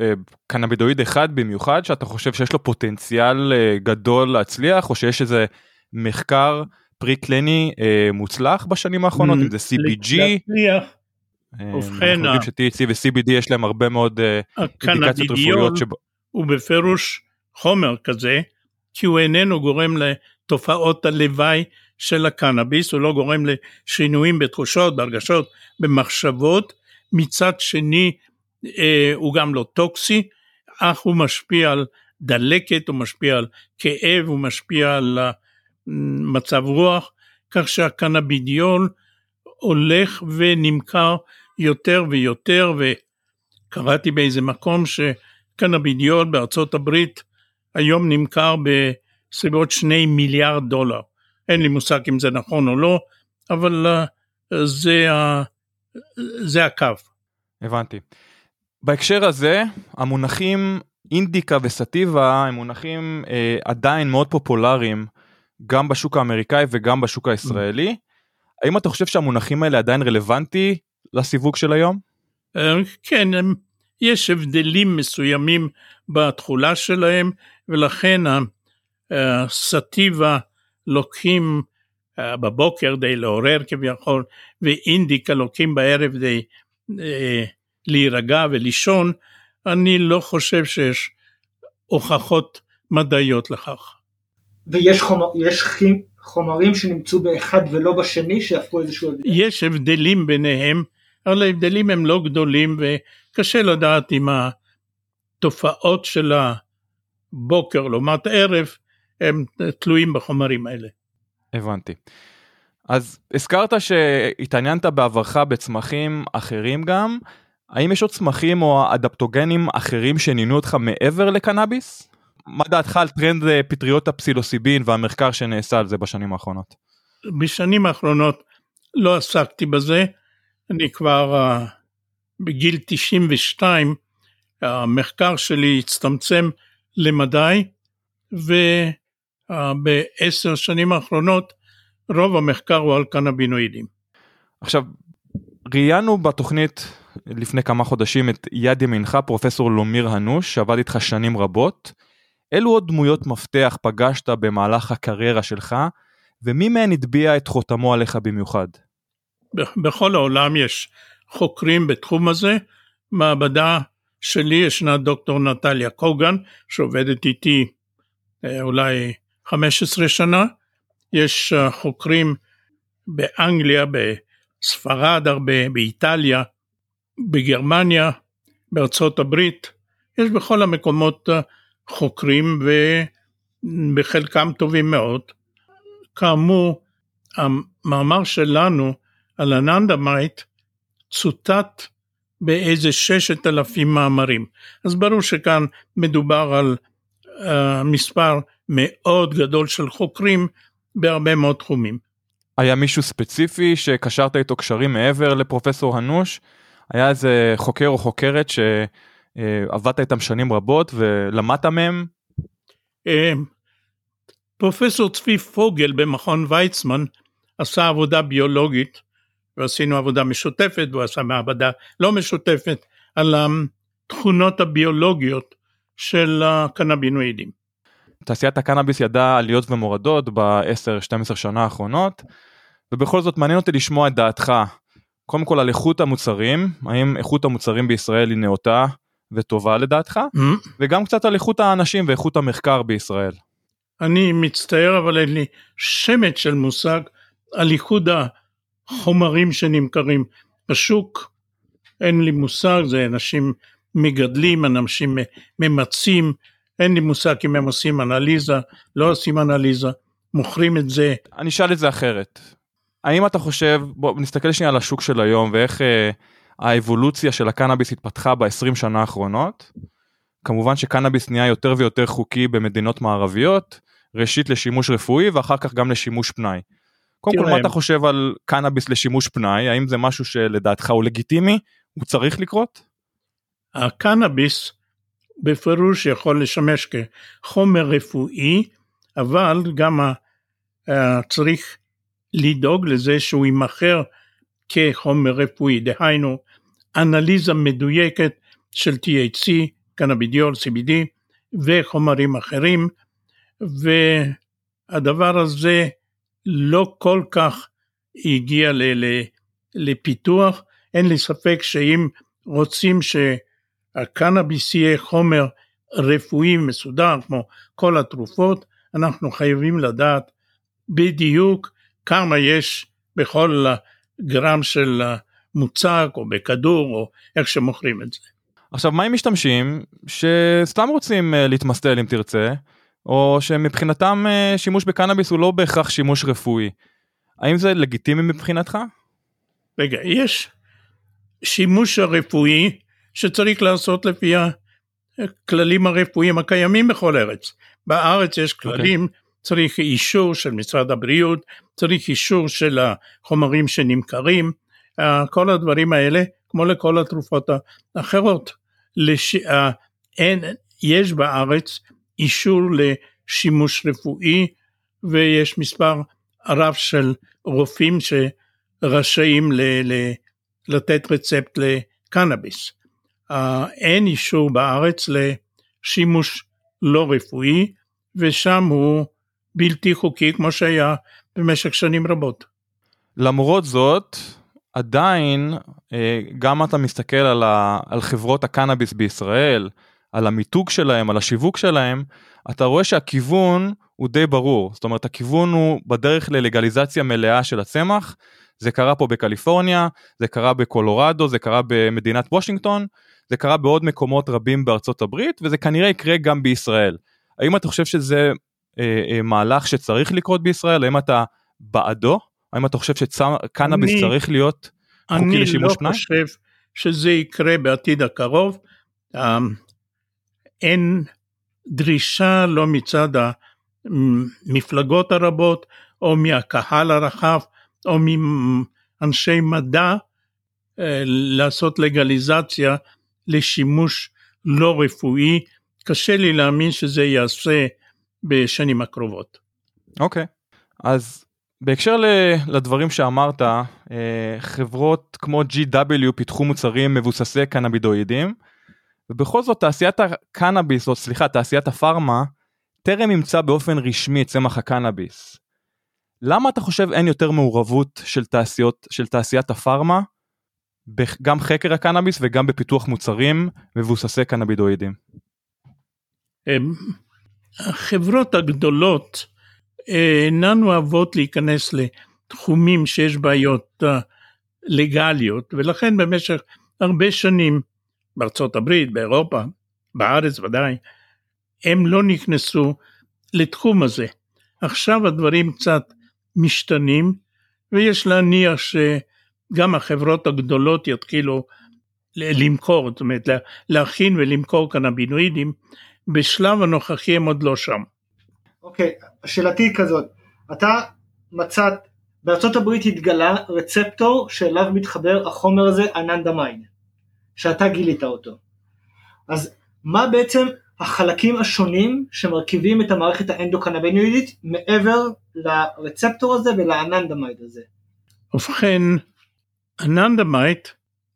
אה, 0.00 0.12
קנבידואיד 0.46 1.00
אחד 1.00 1.34
במיוחד 1.34 1.84
שאתה 1.84 2.04
חושב 2.04 2.32
שיש 2.32 2.52
לו 2.52 2.62
פוטנציאל 2.62 3.52
אה, 3.52 3.78
גדול 3.82 4.32
להצליח, 4.32 4.90
או 4.90 4.94
שיש 4.94 5.20
איזה 5.20 5.46
מחקר 5.92 6.62
פרי 6.98 7.16
קליני 7.16 7.72
אה, 7.80 8.12
מוצלח 8.12 8.66
בשנים 8.66 9.04
האחרונות, 9.04 9.38
אם 9.38 9.50
זה 9.50 9.56
CBG? 9.56 10.16
להצליח. 10.16 10.84
ובכן, 11.74 12.24
אנחנו 12.24 12.50
יודעים 12.50 12.70
ש-THC 12.70 12.84
ו-CBD 12.88 13.32
יש 13.32 13.50
להם 13.50 13.64
הרבה 13.64 13.88
מאוד 13.88 14.20
אינדיקציות 14.58 15.30
רפואיות. 15.30 15.76
שבו... 15.76 15.96
הוא 16.30 16.46
בפירוש 16.46 17.22
חומר 17.54 17.96
כזה, 18.04 18.40
כי 18.94 19.06
הוא 19.06 19.18
איננו 19.18 19.60
גורם 19.60 19.96
לתופעות 19.96 21.06
הלוואי 21.06 21.64
של 21.98 22.26
הקנאביס, 22.26 22.92
הוא 22.92 23.00
לא 23.00 23.12
גורם 23.12 23.44
לשינויים 23.46 24.38
בתחושות, 24.38 24.96
בהרגשות, 24.96 25.50
במחשבות, 25.80 26.72
מצד 27.12 27.52
שני 27.58 28.12
הוא 29.14 29.34
גם 29.34 29.54
לא 29.54 29.66
טוקסי, 29.72 30.28
אך 30.80 30.98
הוא 30.98 31.16
משפיע 31.16 31.72
על 31.72 31.86
דלקת, 32.20 32.88
הוא 32.88 32.96
משפיע 32.96 33.36
על 33.36 33.46
כאב, 33.78 34.26
הוא 34.26 34.38
משפיע 34.38 34.96
על 34.96 35.18
מצב 36.32 36.62
רוח, 36.64 37.12
כך 37.50 37.68
שהקנאבידיול 37.68 38.88
הולך 39.42 40.22
ונמכר 40.36 41.16
יותר 41.58 42.04
ויותר, 42.10 42.72
וקראתי 42.78 44.10
באיזה 44.10 44.40
מקום 44.40 44.84
שקנאבידיול 44.86 46.30
בארצות 46.30 46.74
הברית 46.74 47.22
היום 47.74 48.08
נמכר 48.08 48.56
בסביבות 48.62 49.70
שני 49.70 50.06
מיליארד 50.06 50.68
דולר. 50.68 51.00
אין 51.48 51.62
לי 51.62 51.68
מושג 51.68 52.00
אם 52.08 52.18
זה 52.18 52.30
נכון 52.30 52.68
או 52.68 52.76
לא, 52.76 53.00
אבל 53.50 53.86
אה, 53.86 54.04
זה, 54.66 55.08
זה 56.44 56.64
הקו. 56.64 56.86
הבנתי. 57.62 58.00
בהקשר 58.82 59.24
הזה, 59.24 59.62
המונחים 59.96 60.80
אינדיקה 61.12 61.58
וסטיבה 61.62 62.44
הם 62.48 62.54
מונחים 62.54 63.24
אה, 63.28 63.56
עדיין 63.64 64.10
מאוד 64.10 64.30
פופולריים 64.30 65.06
גם 65.66 65.88
בשוק 65.88 66.16
האמריקאי 66.16 66.64
וגם 66.70 67.00
בשוק 67.00 67.28
הישראלי. 67.28 67.96
האם 68.62 68.76
אתה 68.76 68.88
חושב 68.88 69.06
שהמונחים 69.06 69.62
האלה 69.62 69.78
עדיין 69.78 70.02
רלוונטי 70.02 70.78
לסיווג 71.14 71.56
של 71.56 71.72
היום? 71.72 71.98
אה, 72.56 72.74
כן, 73.02 73.28
יש 74.00 74.30
הבדלים 74.30 74.96
מסוימים 74.96 75.68
בתכולה 76.08 76.74
שלהם, 76.74 77.30
ולכן 77.68 78.20
הסטיבה 79.10 80.38
לוקחים 80.86 81.62
אה, 82.18 82.36
בבוקר 82.36 82.94
די 82.94 83.16
לעורר 83.16 83.62
כביכול, 83.66 84.24
ואינדיקה 84.62 85.34
לוקחים 85.34 85.74
בערב 85.74 86.16
די 86.16 86.42
אה, 87.00 87.44
להירגע 87.86 88.46
ולישון, 88.50 89.12
אני 89.66 89.98
לא 89.98 90.20
חושב 90.20 90.64
שיש 90.64 91.10
הוכחות 91.86 92.60
מדעיות 92.90 93.50
לכך. 93.50 93.94
ויש 94.66 95.02
חומר, 95.02 95.26
יש 95.36 95.64
חומרים 96.20 96.74
שנמצאו 96.74 97.22
באחד 97.22 97.60
ולא 97.70 97.92
בשני 97.92 98.40
שהפכו 98.40 98.80
איזשהו 98.80 99.10
הבדל? 99.10 99.22
יש 99.24 99.62
הבדלים 99.62 100.26
ביניהם, 100.26 100.84
אבל 101.26 101.42
ההבדלים 101.42 101.90
הם 101.90 102.06
לא 102.06 102.22
גדולים 102.24 102.80
וקשה 102.80 103.62
לדעת 103.62 104.12
אם 104.12 104.28
התופעות 105.38 106.04
של 106.04 106.32
הבוקר 107.32 107.82
לעומת 107.82 108.26
ערב 108.26 108.68
הם 109.20 109.44
תלויים 109.78 110.12
בחומרים 110.12 110.66
האלה. 110.66 110.88
הבנתי. 111.52 111.94
אז 112.88 113.18
הזכרת 113.34 113.72
שהתעניינת 113.78 114.86
בעברך 114.86 115.36
בצמחים 115.36 116.24
אחרים 116.32 116.82
גם, 116.82 117.18
האם 117.72 117.92
יש 117.92 118.02
עוד 118.02 118.10
צמחים 118.10 118.62
או 118.62 118.94
אדפטוגנים 118.94 119.68
אחרים 119.74 120.18
שנינו 120.18 120.56
אותך 120.56 120.76
מעבר 120.80 121.30
לקנאביס? 121.30 122.08
מה 122.46 122.64
דעתך 122.68 122.96
על 122.96 123.08
טרנד 123.08 123.44
אה, 123.44 123.60
פטריות 123.68 124.08
הפסילוסיבין 124.08 124.82
והמחקר 124.84 125.30
שנעשה 125.30 125.78
על 125.78 125.86
זה 125.86 125.98
בשנים 125.98 126.32
האחרונות? 126.32 126.74
בשנים 127.38 127.86
האחרונות 127.86 128.42
לא 128.94 129.16
עסקתי 129.16 129.66
בזה, 129.66 130.04
אני 130.70 130.90
כבר 130.90 131.34
uh, 131.34 131.38
בגיל 132.40 132.78
92, 132.86 133.94
המחקר 134.62 135.36
שלי 135.36 135.78
הצטמצם 135.78 136.50
למדי, 136.96 137.64
ובעשר 138.32 138.52
uh, 140.52 140.56
שנים 140.56 140.92
האחרונות 140.92 141.52
רוב 142.08 142.36
המחקר 142.36 142.76
הוא 142.76 142.94
על 142.94 143.04
קנבינואידים. 143.04 143.86
עכשיו, 144.60 144.82
ראיינו 145.74 146.18
בתוכנית 146.18 147.01
לפני 147.26 147.62
כמה 147.62 147.84
חודשים 147.84 148.28
את 148.28 148.48
יד 148.52 148.82
ימינך 148.82 149.18
פרופסור 149.26 149.70
לומיר 149.70 150.08
הנוש 150.08 150.54
שעבד 150.54 150.78
איתך 150.78 150.96
שנים 151.00 151.38
רבות. 151.38 151.92
אילו 152.52 152.70
עוד 152.70 152.88
דמויות 152.88 153.26
מפתח 153.26 153.76
פגשת 153.82 154.28
במהלך 154.28 154.90
הקריירה 154.90 155.42
שלך 155.42 155.76
ומי 156.42 156.68
מהן 156.68 156.92
הטביע 156.92 157.36
את 157.36 157.48
חותמו 157.48 157.94
עליך 157.94 158.16
במיוחד? 158.16 158.68
בכל 159.76 160.14
העולם 160.14 160.56
יש 160.56 160.88
חוקרים 161.28 161.86
בתחום 161.86 162.28
הזה. 162.28 162.56
מעבדה 163.12 163.78
שלי 164.20 164.54
ישנה 164.54 164.96
דוקטור 164.96 165.38
נטליה 165.38 165.90
קוגן 165.90 166.36
שעובדת 166.68 167.24
איתי 167.24 167.66
אה, 168.44 168.62
אולי 168.62 169.12
15 169.46 170.08
שנה. 170.08 170.44
יש 171.12 171.52
אה, 171.52 171.70
חוקרים 171.70 172.34
באנגליה, 173.06 173.84
בספרד 173.86 175.28
הרבה, 175.28 175.68
באיטליה, 175.68 176.42
בגרמניה, 177.30 178.10
בארצות 178.72 179.18
הברית, 179.18 179.72
יש 180.18 180.30
בכל 180.30 180.62
המקומות 180.62 181.28
אה, 181.28 181.40
חוקרים 181.88 182.62
ובחלקם 183.64 184.52
טובים 184.58 184.90
מאוד. 184.90 185.20
כאמור, 186.16 186.82
המאמר 187.36 188.24
שלנו 188.24 188.94
על 189.38 189.52
האננדמיד 189.52 190.40
צוטט 191.10 191.82
באיזה 192.40 192.92
ששת 192.92 193.46
אלפים 193.46 193.94
מאמרים. 193.94 194.46
אז 194.84 194.94
ברור 194.94 195.22
שכאן 195.22 195.64
מדובר 195.96 196.54
על 196.54 196.76
אה, 197.26 197.42
מספר 197.84 198.38
מאוד 198.68 199.34
גדול 199.34 199.66
של 199.66 199.90
חוקרים 199.90 200.48
בהרבה 200.94 201.34
מאוד 201.34 201.56
תחומים. 201.56 201.98
היה 202.58 202.74
מישהו 202.74 203.02
ספציפי 203.02 203.76
שקשרת 203.76 204.36
איתו 204.36 204.56
קשרים 204.56 204.92
מעבר 204.92 205.34
לפרופסור 205.34 205.96
הנוש? 205.96 206.40
היה 206.92 207.08
איזה 207.08 207.54
חוקר 207.56 207.88
או 207.88 207.98
חוקרת 207.98 208.48
שעבדת 208.48 210.00
איתם 210.00 210.20
שנים 210.20 210.52
רבות 210.52 210.92
ולמדת 210.94 211.66
מהם? 211.66 212.06
אה, 213.06 213.32
פרופסור 214.56 215.08
צבי 215.10 215.38
פוגל 215.38 215.92
במכון 215.92 216.46
ויצמן 216.48 217.04
עשה 217.58 217.88
עבודה 217.88 218.22
ביולוגית 218.22 219.00
ועשינו 219.56 219.96
עבודה 219.96 220.24
משותפת 220.24 220.88
והוא 220.90 221.02
עשה 221.02 221.22
מעבדה 221.22 221.70
לא 222.00 222.12
משותפת 222.12 222.86
על 223.14 223.34
התכונות 223.34 224.60
הביולוגיות 224.60 225.54
של 225.96 226.42
הקנבינואידים. 226.44 227.50
תעשיית 228.24 228.58
הקנאביס 228.58 229.00
ידעה 229.00 229.38
עליות 229.38 229.70
ומורדות 229.70 230.28
ב-10-12 230.34 231.34
שנה 231.34 231.64
האחרונות 231.64 232.22
ובכל 232.92 233.22
זאת 233.22 233.38
מעניין 233.38 233.58
אותי 233.58 233.72
לשמוע 233.72 234.08
את 234.08 234.14
דעתך 234.14 234.52
קודם 235.26 235.44
כל 235.44 235.60
על 235.60 235.68
איכות 235.68 236.00
המוצרים, 236.00 236.68
האם 236.86 237.16
איכות 237.16 237.44
המוצרים 237.44 237.88
בישראל 237.88 238.30
היא 238.30 238.38
נאותה 238.38 238.86
וטובה 239.32 239.78
לדעתך, 239.78 240.20
mm-hmm. 240.36 240.68
וגם 240.80 241.04
קצת 241.04 241.24
על 241.24 241.34
איכות 241.34 241.60
האנשים 241.60 242.08
ואיכות 242.08 242.36
המחקר 242.36 242.82
בישראל. 242.82 243.32
אני 244.00 244.32
מצטער 244.32 244.98
אבל 244.98 245.18
אין 245.18 245.34
לי 245.34 245.44
שמץ 245.76 246.38
של 246.38 246.54
מושג 246.54 247.00
על 247.54 247.70
איחוד 247.70 248.08
החומרים 248.88 249.52
שנמכרים 249.52 250.24
בשוק. 250.68 251.32
אין 252.00 252.22
לי 252.22 252.30
מושג, 252.30 252.82
זה 252.86 253.06
אנשים 253.06 253.52
מגדלים, 253.94 254.64
אנשים 254.64 255.18
ממצים, 255.58 256.32
אין 256.78 256.94
לי 256.94 257.00
מושג 257.00 257.34
אם 257.44 257.56
הם 257.56 257.64
עושים 257.64 258.00
אנליזה, 258.00 258.58
לא 258.96 259.10
עושים 259.10 259.38
אנליזה, 259.38 259.88
מוכרים 260.34 260.76
את 260.76 260.90
זה. 260.90 261.14
אני 261.38 261.48
אשאל 261.48 261.72
את 261.72 261.78
זה 261.78 261.88
אחרת. 261.88 262.40
האם 263.04 263.26
אתה 263.26 263.38
חושב, 263.38 263.82
בוא 263.96 264.20
נסתכל 264.20 264.52
שנייה 264.52 264.70
על 264.70 264.76
השוק 264.76 265.00
של 265.00 265.20
היום 265.20 265.50
ואיך 265.52 265.80
אה, 265.82 266.10
האבולוציה 266.58 267.32
של 267.32 267.48
הקנאביס 267.48 267.92
התפתחה 267.92 268.34
ב-20 268.34 268.74
שנה 268.74 269.00
האחרונות. 269.00 269.72
כמובן 270.44 270.76
שקנאביס 270.76 271.30
נהיה 271.30 271.46
יותר 271.46 271.74
ויותר 271.76 272.06
חוקי 272.06 272.48
במדינות 272.48 273.00
מערביות, 273.00 273.80
ראשית 274.14 274.50
לשימוש 274.50 274.90
רפואי 274.90 275.30
ואחר 275.30 275.56
כך 275.56 275.74
גם 275.74 275.90
לשימוש 275.90 276.30
פנאי. 276.30 276.60
קודם 277.20 277.36
כל, 277.44 277.50
מה 277.50 277.58
אתה 277.60 277.68
חושב 277.68 278.04
על 278.04 278.34
קנאביס 278.44 278.88
לשימוש 278.88 279.28
פנאי? 279.28 279.68
האם 279.68 279.88
זה 279.88 279.96
משהו 279.96 280.24
שלדעתך 280.24 280.90
הוא 280.90 281.04
לגיטימי? 281.04 281.58
הוא 281.94 282.04
צריך 282.04 282.40
לקרות? 282.40 282.82
הקנאביס 283.74 284.72
בפירוש 285.42 286.06
יכול 286.06 286.42
לשמש 286.42 286.86
כחומר 286.86 287.86
רפואי, 287.86 288.68
אבל 289.16 289.72
גם 289.74 290.00
צריך 291.28 291.76
לדאוג 292.34 292.86
לזה 292.86 293.20
שהוא 293.20 293.46
יימכר 293.46 294.02
כחומר 294.68 295.30
רפואי, 295.30 295.80
דהיינו 295.80 296.38
אנליזה 296.96 297.54
מדויקת 297.54 298.32
של 298.70 298.94
THC, 298.94 299.52
קנאבידיול, 299.94 300.54
CBD 300.54 300.90
וחומרים 301.64 302.36
אחרים, 302.36 302.88
והדבר 303.60 305.38
הזה 305.38 305.88
לא 306.46 306.94
כל 306.98 307.22
כך 307.30 307.68
הגיע 308.24 308.72
לפיתוח, 309.74 310.62
אין 310.94 311.08
לי 311.08 311.18
ספק 311.18 311.58
שאם 311.62 312.08
רוצים 312.46 313.00
שהקנאביס 313.02 314.74
יהיה 314.74 314.98
חומר 314.98 315.46
רפואי 315.94 316.56
מסודר 316.56 317.16
כמו 317.26 317.44
כל 317.74 317.98
התרופות, 317.98 318.64
אנחנו 318.94 319.30
חייבים 319.30 319.78
לדעת 319.78 320.30
בדיוק 320.88 321.72
כמה 322.06 322.38
יש 322.38 322.86
בכל 323.16 323.66
גרם 324.20 324.62
של 324.62 325.02
מוצק 325.54 326.08
או 326.16 326.28
בכדור 326.28 326.94
או 326.94 327.10
איך 327.36 327.48
שמוכרים 327.48 328.02
את 328.02 328.12
זה. 328.12 328.18
עכשיו 328.72 328.92
מה 328.92 329.04
עם 329.04 329.12
משתמשים 329.12 329.82
שסתם 330.06 330.88
רוצים 330.88 331.34
אה, 331.34 331.48
להתמסטל 331.48 331.98
אם 331.98 332.06
תרצה 332.06 332.52
או 333.06 333.38
שמבחינתם 333.40 334.24
אה, 334.28 334.54
שימוש 334.56 334.84
בקנאביס 334.84 335.30
הוא 335.30 335.38
לא 335.38 335.50
בהכרח 335.50 335.90
שימוש 335.90 336.24
רפואי. 336.24 336.70
האם 337.40 337.56
זה 337.56 337.74
לגיטימי 337.74 338.22
מבחינתך? 338.22 338.78
רגע, 339.78 339.98
יש 340.04 340.48
שימוש 341.44 341.98
הרפואי 341.98 342.78
שצריך 343.14 343.62
לעשות 343.62 344.06
לפי 344.06 344.34
הכללים 345.18 345.86
הרפואיים 345.86 346.38
הקיימים 346.38 346.88
בכל 346.88 347.16
ארץ. 347.16 347.52
בארץ 347.86 348.38
יש 348.38 348.52
אוקיי. 348.52 348.72
כללים, 348.72 349.06
okay. 349.10 349.21
צריך 349.42 349.78
אישור 349.78 350.34
של 350.34 350.50
משרד 350.50 350.90
הבריאות, 350.90 351.46
צריך 351.76 352.08
אישור 352.08 352.48
של 352.48 352.78
החומרים 352.78 353.68
שנמכרים, 353.68 354.52
אה, 355.00 355.24
כל 355.30 355.50
הדברים 355.50 355.92
האלה, 355.92 356.22
כמו 356.48 356.64
לכל 356.64 356.98
התרופות 356.98 357.48
האחרות. 357.94 358.52
לש... 358.96 359.36
אה, 359.36 359.70
אין, 360.18 360.44
יש 360.82 361.12
בארץ 361.12 361.80
אישור 362.18 362.60
לשימוש 362.72 363.86
רפואי 363.86 364.46
ויש 365.04 365.58
מספר 365.58 366.00
רב 366.48 366.74
של 366.74 367.14
רופאים 367.44 367.98
שרשאים 368.00 369.52
ל, 369.52 369.60
ל, 369.84 370.12
לתת 370.68 371.12
רצפט 371.12 371.58
לקנאביס. 371.58 372.72
Uh, 373.32 373.34
אין 373.76 374.06
אישור 374.06 374.50
בארץ 374.50 375.08
לשימוש 375.08 376.44
לא 376.82 377.12
רפואי 377.12 377.72
ושם 378.16 378.64
הוא 378.64 379.06
בלתי 379.54 379.94
חוקי 379.94 380.32
כמו 380.32 380.52
שהיה 380.52 380.94
במשך 381.36 381.74
שנים 381.74 382.06
רבות. 382.06 382.44
למרות 383.16 383.64
זאת 383.64 384.16
עדיין 384.72 385.54
אה, 385.92 386.20
גם 386.38 386.64
אתה 386.64 386.76
מסתכל 386.76 387.16
על, 387.16 387.42
ה, 387.42 387.80
על 387.86 388.00
חברות 388.00 388.44
הקנאביס 388.44 388.92
בישראל 388.92 389.68
על 390.12 390.26
המיתוג 390.26 390.70
שלהם, 390.70 391.10
על 391.10 391.16
השיווק 391.16 391.56
שלהם, 391.56 392.04
אתה 392.50 392.64
רואה 392.64 392.84
שהכיוון 392.84 393.72
הוא 393.96 394.08
די 394.08 394.26
ברור. 394.26 394.70
זאת 394.74 394.84
אומרת, 394.84 395.04
הכיוון 395.04 395.52
הוא 395.52 395.80
בדרך 395.86 396.30
ללגליזציה 396.30 397.02
מלאה 397.02 397.44
של 397.44 397.60
הצמח. 397.60 398.16
זה 398.58 398.70
קרה 398.70 398.94
פה 398.94 399.06
בקליפורניה, 399.06 399.88
זה 400.18 400.28
קרה 400.28 400.54
בקולורדו, 400.54 401.28
זה 401.28 401.38
קרה 401.38 401.60
במדינת 401.66 402.28
וושינגטון, 402.32 402.86
זה 403.28 403.36
קרה 403.36 403.56
בעוד 403.56 403.84
מקומות 403.84 404.28
רבים 404.28 404.64
בארצות 404.64 405.02
הברית, 405.02 405.40
וזה 405.42 405.56
כנראה 405.56 405.88
יקרה 405.88 406.16
גם 406.16 406.42
בישראל. 406.42 406.96
האם 407.38 407.56
אתה 407.56 407.68
חושב 407.68 407.84
שזה 407.84 408.32
מהלך 409.24 409.68
שצריך 409.68 410.12
לקרות 410.12 410.42
בישראל? 410.42 410.84
האם 410.84 410.98
אתה 410.98 411.24
בעדו? 411.60 412.18
האם 412.52 412.66
אתה 412.66 412.78
חושב 412.78 412.94
שקנאביס 412.94 414.00
צריך 414.00 414.28
להיות 414.28 414.70
חוקי 415.08 415.38
לשימוש 415.38 415.76
פנאי? 415.76 415.90
אני 415.90 415.96
לא 416.20 416.24
חושב 416.26 416.36
שזה 416.74 417.10
יקרה 417.10 417.58
בעתיד 417.58 418.02
הקרוב. 418.02 418.58
אמ, 419.16 419.54
אין 420.62 421.04
דרישה 421.66 422.46
לא 422.46 422.66
מצד 422.66 423.08
המפלגות 423.84 425.12
הרבות 425.12 425.66
או 426.02 426.16
מהקהל 426.16 426.90
הרחב 426.90 427.40
או 427.86 427.98
מאנשי 427.98 429.40
מדע 429.40 429.96
אה, 430.78 431.02
לעשות 431.06 431.78
לגליזציה 431.78 432.76
לשימוש 433.28 434.10
לא 434.44 434.80
רפואי. 434.80 435.40
קשה 435.84 436.16
לי 436.16 436.32
להאמין 436.32 436.72
שזה 436.72 437.04
ייעשה 437.04 437.66
בשנים 438.24 438.82
הקרובות. 438.82 439.38
אוקיי, 440.00 440.22
okay. 440.22 440.26
אז 440.84 441.24
בהקשר 441.60 441.96
לדברים 442.46 442.90
שאמרת, 442.90 443.42
אה, 443.42 444.36
חברות 444.38 445.16
כמו 445.20 445.42
GW 445.42 446.12
פיתחו 446.16 446.44
מוצרים 446.44 446.94
מבוססי 446.94 447.46
קנבידואידים. 447.46 448.34
ובכל 449.10 449.42
זאת 449.42 449.60
תעשיית 449.60 450.00
הקנאביס, 450.00 450.88
או 450.88 450.96
סליחה, 450.96 451.28
תעשיית 451.28 451.68
הפארמה, 451.68 452.24
טרם 452.82 453.10
אימצה 453.10 453.42
באופן 453.42 453.78
רשמי 453.78 454.22
את 454.22 454.26
צמח 454.26 454.58
הקנאביס. 454.58 455.36
למה 456.22 456.48
אתה 456.48 456.60
חושב 456.60 456.92
אין 456.92 457.06
יותר 457.06 457.30
מעורבות 457.30 458.02
של 458.04 458.24
תעשיות, 458.24 458.86
של 458.90 459.06
תעשיית 459.06 459.50
הפארמה, 459.50 460.00
גם 461.22 461.40
חקר 461.40 461.72
הקנאביס 461.72 462.18
וגם 462.20 462.46
בפיתוח 462.46 462.88
מוצרים 462.88 463.48
מבוססי 463.76 464.24
קנאבידואידים? 464.24 464.92
החברות 467.58 468.34
הגדולות 468.34 469.26
אה, 469.88 470.22
אינן 470.24 470.62
אוהבות 470.62 471.16
להיכנס 471.16 471.74
לתחומים 471.74 472.86
שיש 472.86 473.16
בעיות 473.16 473.82
אה, 473.82 474.00
לגליות, 474.62 475.54
ולכן 475.54 475.96
במשך 475.96 476.40
הרבה 476.80 477.10
שנים 477.10 477.60
בארצות 478.16 478.56
הברית, 478.56 478.92
באירופה, 478.92 479.42
בארץ 479.94 480.38
ודאי, 480.38 480.76
הם 481.64 481.86
לא 481.86 482.02
נכנסו 482.02 482.74
לתחום 483.34 483.82
הזה. 483.82 484.06
עכשיו 484.60 485.06
הדברים 485.06 485.52
קצת 485.52 485.92
משתנים, 486.36 487.14
ויש 487.72 488.06
להניח 488.06 488.60
שגם 488.60 489.74
החברות 489.74 490.26
הגדולות 490.26 490.88
יתחילו 490.88 491.46
למכור, 492.16 492.90
זאת 492.90 493.00
אומרת 493.00 493.28
להכין 493.68 494.16
ולמכור 494.16 494.70
קנבינואידים, 494.70 495.52
בשלב 496.08 496.62
הנוכחי 496.62 497.16
הם 497.16 497.24
עוד 497.24 497.42
לא 497.42 497.56
שם. 497.56 497.82
אוקיי, 498.62 498.92
okay, 499.00 499.06
השאלתי 499.24 499.62
היא 499.62 499.74
כזאת, 499.74 500.04
אתה 500.52 500.80
מצאת, 501.32 501.74
בארצות 502.24 502.56
הברית 502.56 502.86
התגלה 502.86 503.36
רצפטור 503.48 504.28
שאליו 504.28 504.70
מתחבר 504.74 505.28
החומר 505.28 505.64
הזה 505.66 505.84
אננדמיין. 505.96 506.62
שאתה 507.36 507.68
גילית 507.68 508.02
אותו. 508.02 508.38
אז 509.28 509.54
מה 509.84 510.06
בעצם 510.06 510.46
החלקים 510.80 511.36
השונים 511.36 512.06
שמרכיבים 512.12 512.82
את 512.82 512.90
המערכת 512.90 513.30
האנדוקנבינואידית 513.30 514.36
מעבר 514.44 515.00
לרצפטור 515.34 516.34
הזה 516.34 516.50
ולאננדמייד 516.50 517.36
הזה? 517.40 517.60
ובכן, 518.34 518.82
אננדמייד 519.80 520.58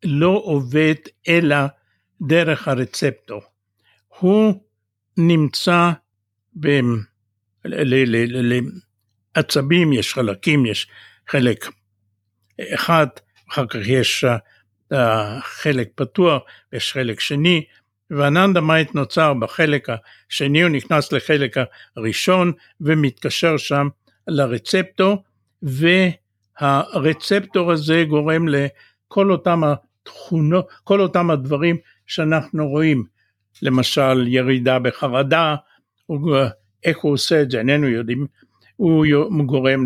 לא 0.05 0.40
עובד 0.44 0.94
אלא 1.29 1.57
דרך 2.22 2.68
הרצפטור. 2.68 3.40
הוא 4.18 4.55
נמצא 5.18 5.90
לעצבים, 9.37 9.92
יש 9.92 10.14
חלקים, 10.14 10.66
יש 10.66 10.88
חלק 11.29 11.66
אחד, 12.74 13.07
אחר 13.50 13.66
כך 13.66 13.79
יש 13.87 14.24
חלק 15.40 15.88
פתוח, 15.94 16.42
יש 16.72 16.92
חלק 16.92 17.20
שני, 17.20 17.64
והננדמייט 18.11 18.94
נוצר 18.94 19.35
בחלק 19.35 19.88
השני, 20.29 20.62
הוא 20.62 20.70
נכנס 20.70 21.12
לחלק 21.12 21.57
הראשון 21.96 22.52
ומתקשר 22.81 23.57
שם 23.57 23.88
לרצפטור, 24.29 25.22
והרצפטור 26.61 27.72
הזה 27.72 28.05
גורם 28.09 28.48
לכל 28.48 29.31
אותם 29.31 29.62
התכונות, 29.64 30.68
כל 30.85 31.00
אותם 31.00 31.31
הדברים 31.31 31.76
שאנחנו 32.07 32.68
רואים, 32.68 33.05
למשל 33.62 34.29
ירידה 34.29 34.79
בחרדה, 34.79 35.55
איך 36.85 36.99
הוא 36.99 37.12
עושה 37.12 37.42
את 37.42 37.51
זה 37.51 37.59
איננו 37.59 37.88
יודעים, 37.88 38.27
הוא 38.77 39.45
גורם 39.47 39.85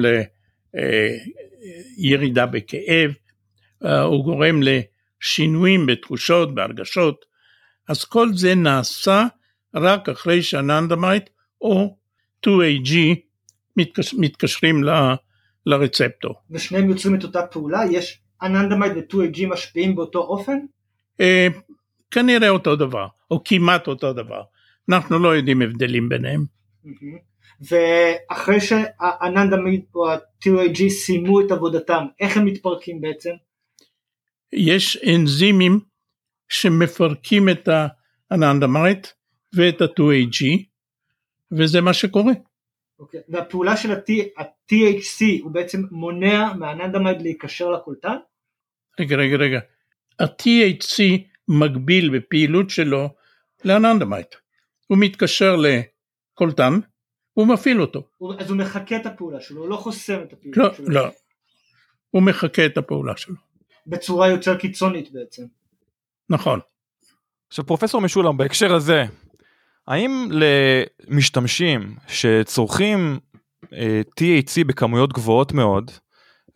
לירידה 1.98 2.46
בכאב, 2.46 3.10
הוא 3.80 4.24
גורם 4.24 4.60
שינויים 5.20 5.86
בתחושות, 5.86 6.54
בהרגשות, 6.54 7.24
אז 7.88 8.04
כל 8.04 8.28
זה 8.34 8.54
נעשה 8.54 9.26
רק 9.74 10.08
אחרי 10.08 10.42
שהאננדמיד 10.42 11.30
או 11.60 11.96
2AG 12.46 12.94
מתקש, 13.76 14.14
מתקשרים 14.14 14.84
ל, 14.84 14.90
לרצפטור. 15.66 16.34
ושניהם 16.50 16.90
יוצרים 16.90 17.14
את 17.14 17.22
אותה 17.24 17.42
פעולה? 17.42 17.82
יש 17.90 18.20
אננדמיד 18.42 19.14
ו-2AG 19.14 19.46
משפיעים 19.46 19.94
באותו 19.94 20.18
אופן? 20.18 20.58
אה, 21.20 21.48
כנראה 22.10 22.48
אותו 22.48 22.76
דבר, 22.76 23.06
או 23.30 23.44
כמעט 23.44 23.86
אותו 23.86 24.12
דבר. 24.12 24.42
אנחנו 24.88 25.18
לא 25.18 25.36
יודעים 25.36 25.62
הבדלים 25.62 26.08
ביניהם. 26.08 26.44
ואחרי 27.60 28.60
שהאננדמיד 28.60 29.94
או 29.94 30.10
ה-2AG 30.10 30.88
סיימו 30.88 31.40
את 31.40 31.50
עבודתם, 31.50 32.04
איך 32.20 32.36
הם 32.36 32.44
מתפרקים 32.44 33.00
בעצם? 33.00 33.30
יש 34.52 34.98
אנזימים 35.14 35.80
שמפרקים 36.48 37.48
את 37.48 37.68
האננדמיד 38.30 39.06
ואת 39.54 39.80
ה-2AG, 39.80 40.46
וזה 41.52 41.80
מה 41.80 41.92
שקורה. 41.92 42.32
אוקיי, 42.98 43.20
והפעולה 43.28 43.76
של 43.76 43.92
ה-THC 43.92 45.24
הוא 45.42 45.50
בעצם 45.50 45.82
מונע 45.90 46.52
מהאננדמיד 46.52 47.22
להיקשר 47.22 47.70
לקולטן? 47.70 48.16
רגע, 49.00 49.16
רגע, 49.16 49.36
רגע. 49.36 49.60
ה-THC 50.20 51.02
מגביל 51.48 52.18
בפעילות 52.18 52.70
שלו 52.70 53.08
לאננדמיד. 53.64 54.26
הוא 54.86 54.98
מתקשר 54.98 55.56
לקולטן, 55.56 56.80
הוא 57.32 57.46
מפעיל 57.46 57.80
אותו. 57.80 58.02
אז 58.38 58.50
הוא 58.50 58.58
מחקה 58.58 58.96
את 58.96 59.06
הפעולה 59.06 59.40
שלו, 59.40 59.60
הוא 59.60 59.68
לא 59.68 59.76
חוסם 59.76 60.22
את 60.22 60.32
הפעילות 60.32 60.56
לא, 60.56 60.74
שלו. 60.74 60.88
לא. 60.88 61.10
הוא 62.10 62.22
מחקה 62.22 62.66
את 62.66 62.78
הפעולה 62.78 63.16
שלו. 63.16 63.34
בצורה 63.86 64.28
יותר 64.28 64.56
קיצונית 64.56 65.12
בעצם. 65.12 65.42
נכון. 66.30 66.60
עכשיו 67.48 67.66
פרופסור 67.66 68.00
משולם 68.00 68.36
בהקשר 68.36 68.74
הזה 68.74 69.04
האם 69.88 70.28
למשתמשים 70.30 71.96
שצורכים 72.08 73.18
אה, 73.72 74.00
THC 74.20 74.64
בכמויות 74.66 75.12
גבוהות 75.12 75.52
מאוד 75.52 75.90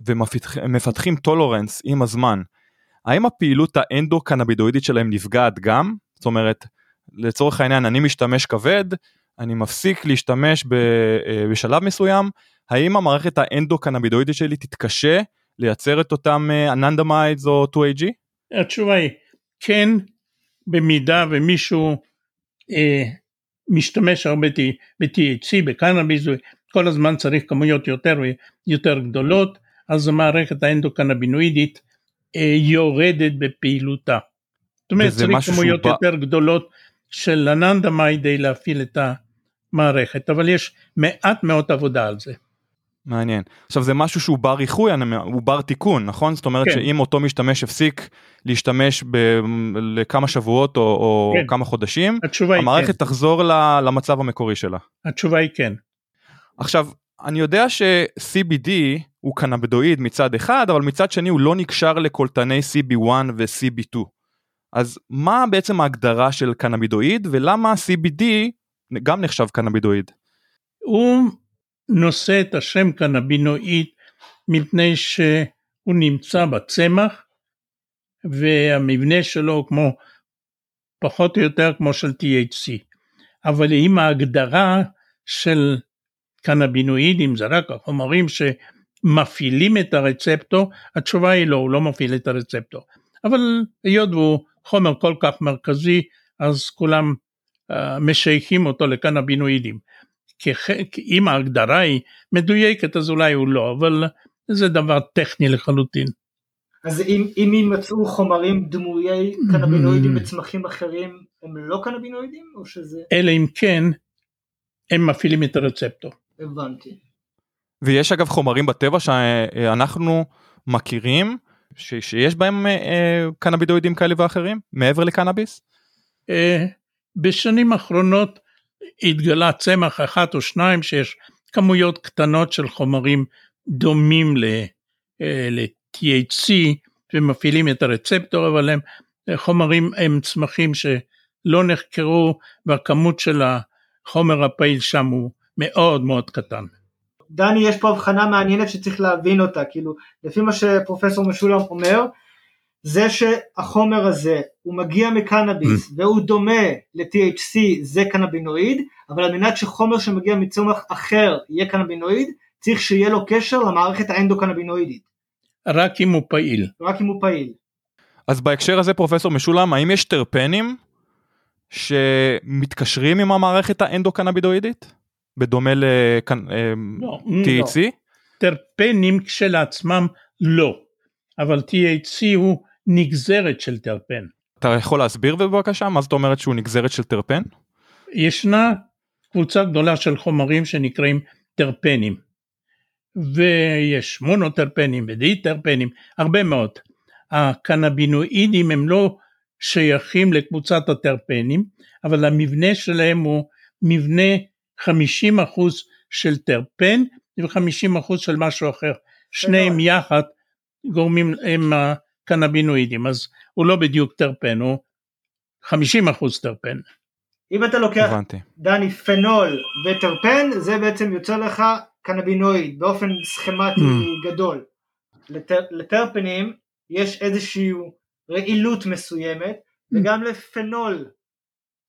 ומפתחים 0.06 1.16
טולורנס 1.16 1.82
עם 1.84 2.02
הזמן, 2.02 2.42
האם 3.06 3.26
הפעילות 3.26 3.76
האנדו-קנבידואידית 3.76 4.84
שלהם 4.84 5.10
נפגעת 5.10 5.58
גם? 5.58 5.94
זאת 6.14 6.26
אומרת, 6.26 6.64
לצורך 7.12 7.60
העניין 7.60 7.84
אני 7.84 8.00
משתמש 8.00 8.46
כבד, 8.46 8.84
אני 9.38 9.54
מפסיק 9.54 10.04
להשתמש 10.04 10.64
ב, 10.68 10.74
אה, 10.74 11.46
בשלב 11.50 11.84
מסוים, 11.84 12.30
האם 12.70 12.96
המערכת 12.96 13.38
האנדו-קנבידואידית 13.38 14.34
שלי 14.34 14.56
תתקשה 14.56 15.20
לייצר 15.58 16.00
את 16.00 16.12
אותם 16.12 16.50
אננדמיידס 16.72 17.46
או 17.46 17.64
2AG? 17.64 18.04
התשובה 18.60 18.94
היא 18.94 19.10
כן, 19.60 19.88
במידה 20.66 21.26
ומישהו 21.30 21.96
אה, 22.72 23.02
משתמש 23.68 24.26
הרבה 24.26 24.48
ב-THC, 25.00 25.64
בקנאביס, 25.64 26.22
כל 26.72 26.88
הזמן 26.88 27.16
צריך 27.16 27.42
כמויות 27.48 27.88
יותר 27.88 28.20
ויותר 28.66 28.98
גדולות, 28.98 29.58
אז 29.88 30.08
המערכת 30.08 30.62
האנדוקנבינואידית 30.62 31.80
אה, 32.36 32.56
יורדת 32.58 33.32
בפעילותה. 33.38 34.18
זאת 34.82 34.92
אומרת 34.92 35.12
צריך 35.12 35.50
כמויות 35.50 35.82
בא... 35.82 35.90
יותר 35.90 36.16
גדולות 36.16 36.70
של 37.14 37.48
אננדמאי 37.48 38.16
כדי 38.20 38.38
להפעיל 38.38 38.82
את 38.82 38.98
המערכת, 39.72 40.30
אבל 40.30 40.48
יש 40.48 40.74
מעט 40.96 41.42
מאוד 41.42 41.72
עבודה 41.72 42.06
על 42.06 42.20
זה. 42.20 42.32
מעניין. 43.06 43.42
עכשיו 43.66 43.82
זה 43.82 43.94
משהו 43.94 44.20
שהוא 44.20 44.38
בר 44.38 44.60
איחוי, 44.60 44.92
הוא 45.24 45.42
בר 45.42 45.60
תיקון, 45.60 46.04
נכון? 46.04 46.34
זאת 46.34 46.46
אומרת 46.46 46.64
כן. 46.64 46.72
שאם 46.74 47.00
אותו 47.00 47.20
משתמש 47.20 47.64
הפסיק 47.64 48.08
להשתמש 48.46 49.04
ב- 49.10 49.40
לכמה 49.80 50.28
שבועות 50.28 50.76
או, 50.76 50.82
או 50.82 51.34
כן. 51.36 51.46
כמה 51.46 51.64
חודשים, 51.64 52.18
המערכת 52.58 52.86
כן. 52.86 52.92
תחזור 52.92 53.42
למצב 53.82 54.20
המקורי 54.20 54.56
שלה. 54.56 54.78
התשובה 55.04 55.38
היא 55.38 55.50
כן. 55.54 55.72
עכשיו, 56.58 56.88
אני 57.24 57.40
יודע 57.40 57.68
ש-CBD 57.68 58.70
הוא 59.20 59.36
קנבדואיד 59.36 60.00
מצד 60.00 60.34
אחד, 60.34 60.70
אבל 60.70 60.82
מצד 60.82 61.12
שני 61.12 61.28
הוא 61.28 61.40
לא 61.40 61.54
נקשר 61.56 61.92
לקולטני 61.92 62.60
CB1 62.60 63.08
ו-CB2. 63.36 64.13
אז 64.74 64.98
מה 65.10 65.44
בעצם 65.50 65.80
ההגדרה 65.80 66.32
של 66.32 66.54
קנבידואיד 66.54 67.26
ולמה 67.30 67.74
CBD 67.74 68.24
גם 69.02 69.20
נחשב 69.20 69.46
קנבידואיד? 69.52 70.10
הוא 70.78 71.30
נושא 71.88 72.40
את 72.40 72.54
השם 72.54 72.92
קנבינואיד 72.92 73.86
מפני 74.48 74.96
שהוא 74.96 75.94
נמצא 75.94 76.46
בצמח 76.46 77.22
והמבנה 78.24 79.22
שלו 79.22 79.66
כמו 79.66 79.96
פחות 80.98 81.36
או 81.36 81.42
יותר 81.42 81.72
כמו 81.78 81.92
של 81.92 82.08
THC 82.10 82.72
אבל 83.44 83.72
עם 83.72 83.98
ההגדרה 83.98 84.82
של 85.26 85.76
קנבינואידים 86.42 87.36
זה 87.36 87.46
רק 87.46 87.70
החומרים 87.70 88.26
שמפעילים 88.28 89.76
את 89.76 89.94
הרצפטור 89.94 90.70
התשובה 90.96 91.30
היא 91.30 91.46
לא 91.46 91.56
הוא 91.56 91.70
לא 91.70 91.80
מפעיל 91.80 92.14
את 92.14 92.26
הרצפטור 92.26 92.82
אבל 93.24 93.40
היות 93.84 94.10
והוא 94.10 94.44
חומר 94.64 95.00
כל 95.00 95.14
כך 95.20 95.40
מרכזי 95.40 96.02
אז 96.40 96.70
כולם 96.70 97.14
uh, 97.72 97.74
משייכים 98.00 98.66
אותו 98.66 98.86
לקנבינואידים 98.86 99.78
אם 100.98 101.28
ההגדרה 101.28 101.78
היא 101.78 102.00
מדויקת 102.32 102.96
אז 102.96 103.10
אולי 103.10 103.32
הוא 103.32 103.48
לא, 103.48 103.74
אבל 103.78 104.04
זה 104.50 104.68
דבר 104.68 105.00
טכני 105.00 105.48
לחלוטין. 105.48 106.06
אז 106.84 107.00
אם, 107.00 107.26
אם 107.36 107.54
יימצאו 107.54 108.04
חומרים 108.04 108.68
דמויי 108.68 109.36
קנבינואידים 109.52 110.14
בצמחים 110.14 110.64
אחרים 110.64 111.22
הם 111.42 111.56
לא 111.56 111.80
קנבינואידים 111.84 112.52
או 112.56 112.64
שזה... 112.64 112.98
אלא 113.12 113.30
אם 113.30 113.46
כן 113.54 113.84
הם 114.90 115.06
מפעילים 115.06 115.42
את 115.42 115.56
הרצפטור. 115.56 116.12
הבנתי. 116.40 116.98
ויש 117.82 118.12
אגב 118.12 118.28
חומרים 118.28 118.66
בטבע 118.66 119.00
שאנחנו 119.00 120.24
מכירים 120.66 121.38
ש, 121.76 121.94
שיש 121.94 122.34
בהם 122.34 122.66
אה, 122.66 123.26
קנבידואידים 123.38 123.94
כאלה 123.94 124.14
ואחרים 124.18 124.60
מעבר 124.72 125.04
לקנאביס? 125.04 125.60
אה, 126.30 126.64
בשנים 127.16 127.72
האחרונות 127.72 128.38
התגלה 129.02 129.52
צמח 129.52 130.00
אחת 130.00 130.34
או 130.34 130.40
שניים 130.40 130.82
שיש 130.82 131.16
כמויות 131.52 131.98
קטנות 131.98 132.52
של 132.52 132.68
חומרים 132.68 133.24
דומים 133.68 134.36
ל-THC 134.36 136.50
אה, 136.50 136.72
ומפעילים 137.14 137.68
את 137.68 137.82
הרצפטור 137.82 138.48
אבל 138.48 138.70
הם 138.70 138.80
חומרים 139.36 139.90
הם 139.96 140.20
צמחים 140.20 140.72
שלא 140.74 141.64
נחקרו 141.66 142.38
והכמות 142.66 143.20
של 143.20 143.42
החומר 143.42 144.44
הפעיל 144.44 144.80
שם 144.80 145.06
הוא 145.06 145.30
מאוד 145.58 146.04
מאוד 146.04 146.30
קטן. 146.30 146.64
דני 147.30 147.68
יש 147.68 147.76
פה 147.76 147.90
הבחנה 147.90 148.26
מעניינת 148.26 148.68
שצריך 148.68 149.00
להבין 149.00 149.40
אותה 149.40 149.64
כאילו 149.64 149.94
לפי 150.24 150.40
מה 150.40 150.52
שפרופסור 150.52 151.24
משולם 151.24 151.60
אומר 151.70 152.06
זה 152.82 153.06
שהחומר 153.10 154.06
הזה 154.06 154.40
הוא 154.62 154.74
מגיע 154.74 155.10
מקנאביס 155.10 155.88
mm. 155.88 155.92
והוא 155.96 156.20
דומה 156.20 156.62
ל-THC 156.94 157.58
זה 157.82 158.04
קנבינואיד, 158.12 158.82
אבל 159.10 159.24
על 159.24 159.32
מנת 159.32 159.56
שחומר 159.56 159.98
שמגיע 159.98 160.34
מצומח 160.34 160.84
אחר 160.88 161.38
יהיה 161.48 161.68
קנבינואיד, 161.68 162.28
צריך 162.60 162.80
שיהיה 162.80 163.08
לו 163.08 163.26
קשר 163.26 163.58
למערכת 163.58 164.10
האנדוקנבינואידית. 164.10 165.02
רק 165.66 166.00
אם 166.00 166.12
הוא 166.12 166.22
פעיל. 166.28 166.66
רק 166.80 167.00
אם 167.00 167.06
הוא 167.06 167.20
פעיל. 167.20 167.52
אז 168.28 168.40
בהקשר 168.40 168.78
הזה 168.78 168.94
פרופסור 168.94 169.30
משולם, 169.30 169.72
האם 169.72 169.90
יש 169.90 170.04
טרפנים 170.04 170.76
שמתקשרים 171.70 173.20
עם 173.20 173.32
המערכת 173.32 173.82
האנדוקנבינואידית? 173.82 174.94
בדומה 175.36 175.74
ל-THC? 175.74 176.30
לא, 177.00 177.18
לא. 177.30 177.90
טרפנים 178.38 179.20
כשלעצמם 179.20 180.06
לא, 180.40 180.78
אבל 181.38 181.58
THC 181.58 182.36
הוא 182.36 182.62
נגזרת 182.86 183.60
של 183.60 183.78
טרפן. 183.78 184.24
אתה 184.58 184.68
יכול 184.68 184.98
להסביר 184.98 185.36
בבקשה 185.36 185.88
מה 185.88 186.00
זאת 186.00 186.12
אומרת 186.12 186.38
שהוא 186.38 186.54
נגזרת 186.54 186.92
של 186.92 187.02
טרפן? 187.02 187.42
ישנה 188.12 188.72
קבוצה 189.32 189.64
גדולה 189.64 189.96
של 189.96 190.16
חומרים 190.16 190.64
שנקראים 190.64 191.20
טרפנים 191.54 192.16
ויש 193.34 194.22
מונוטרפנים 194.22 195.06
ודיטרפנים 195.08 195.88
הרבה 196.18 196.42
מאוד. 196.42 196.70
הקנבינואידים 197.30 198.70
הם 198.70 198.88
לא 198.88 199.16
שייכים 199.58 200.32
לקבוצת 200.32 200.88
הטרפנים 200.88 201.64
אבל 202.04 202.24
המבנה 202.24 202.74
שלהם 202.74 203.18
הוא 203.18 203.44
מבנה 203.82 204.36
50% 204.80 204.84
של 206.10 206.36
טרפן 206.36 207.02
ו-50% 207.38 208.16
של 208.16 208.36
משהו 208.36 208.70
אחר. 208.70 208.92
שניהם 209.30 209.80
יחד 209.80 210.22
גורמים 210.86 211.34
הם 211.42 211.72
קנבינואידים, 212.24 213.06
אז 213.06 213.28
הוא 213.54 213.66
לא 213.66 213.76
בדיוק 213.76 214.12
טרפן, 214.12 214.60
הוא 214.60 214.78
50 215.62 216.08
אחוז 216.08 216.40
טרפן. 216.40 216.78
אם 217.52 217.64
אתה 217.64 217.78
לוקח, 217.78 218.08
הבנתי. 218.10 218.36
דני, 218.58 218.90
פנול 218.90 219.62
וטרפן, 219.86 220.50
זה 220.58 220.78
בעצם 220.78 221.12
יוצא 221.12 221.36
לך 221.36 221.62
קנבינואיד 222.02 222.78
באופן 222.78 223.08
סכמטי 223.24 223.80
mm. 223.80 224.30
גדול. 224.30 224.64
לטר, 225.28 225.60
לטרפנים 225.70 226.52
יש 226.90 227.22
איזשהו 227.22 227.94
רעילות 228.30 228.86
מסוימת, 228.86 229.56
וגם 229.92 230.22
לפנול. 230.22 231.10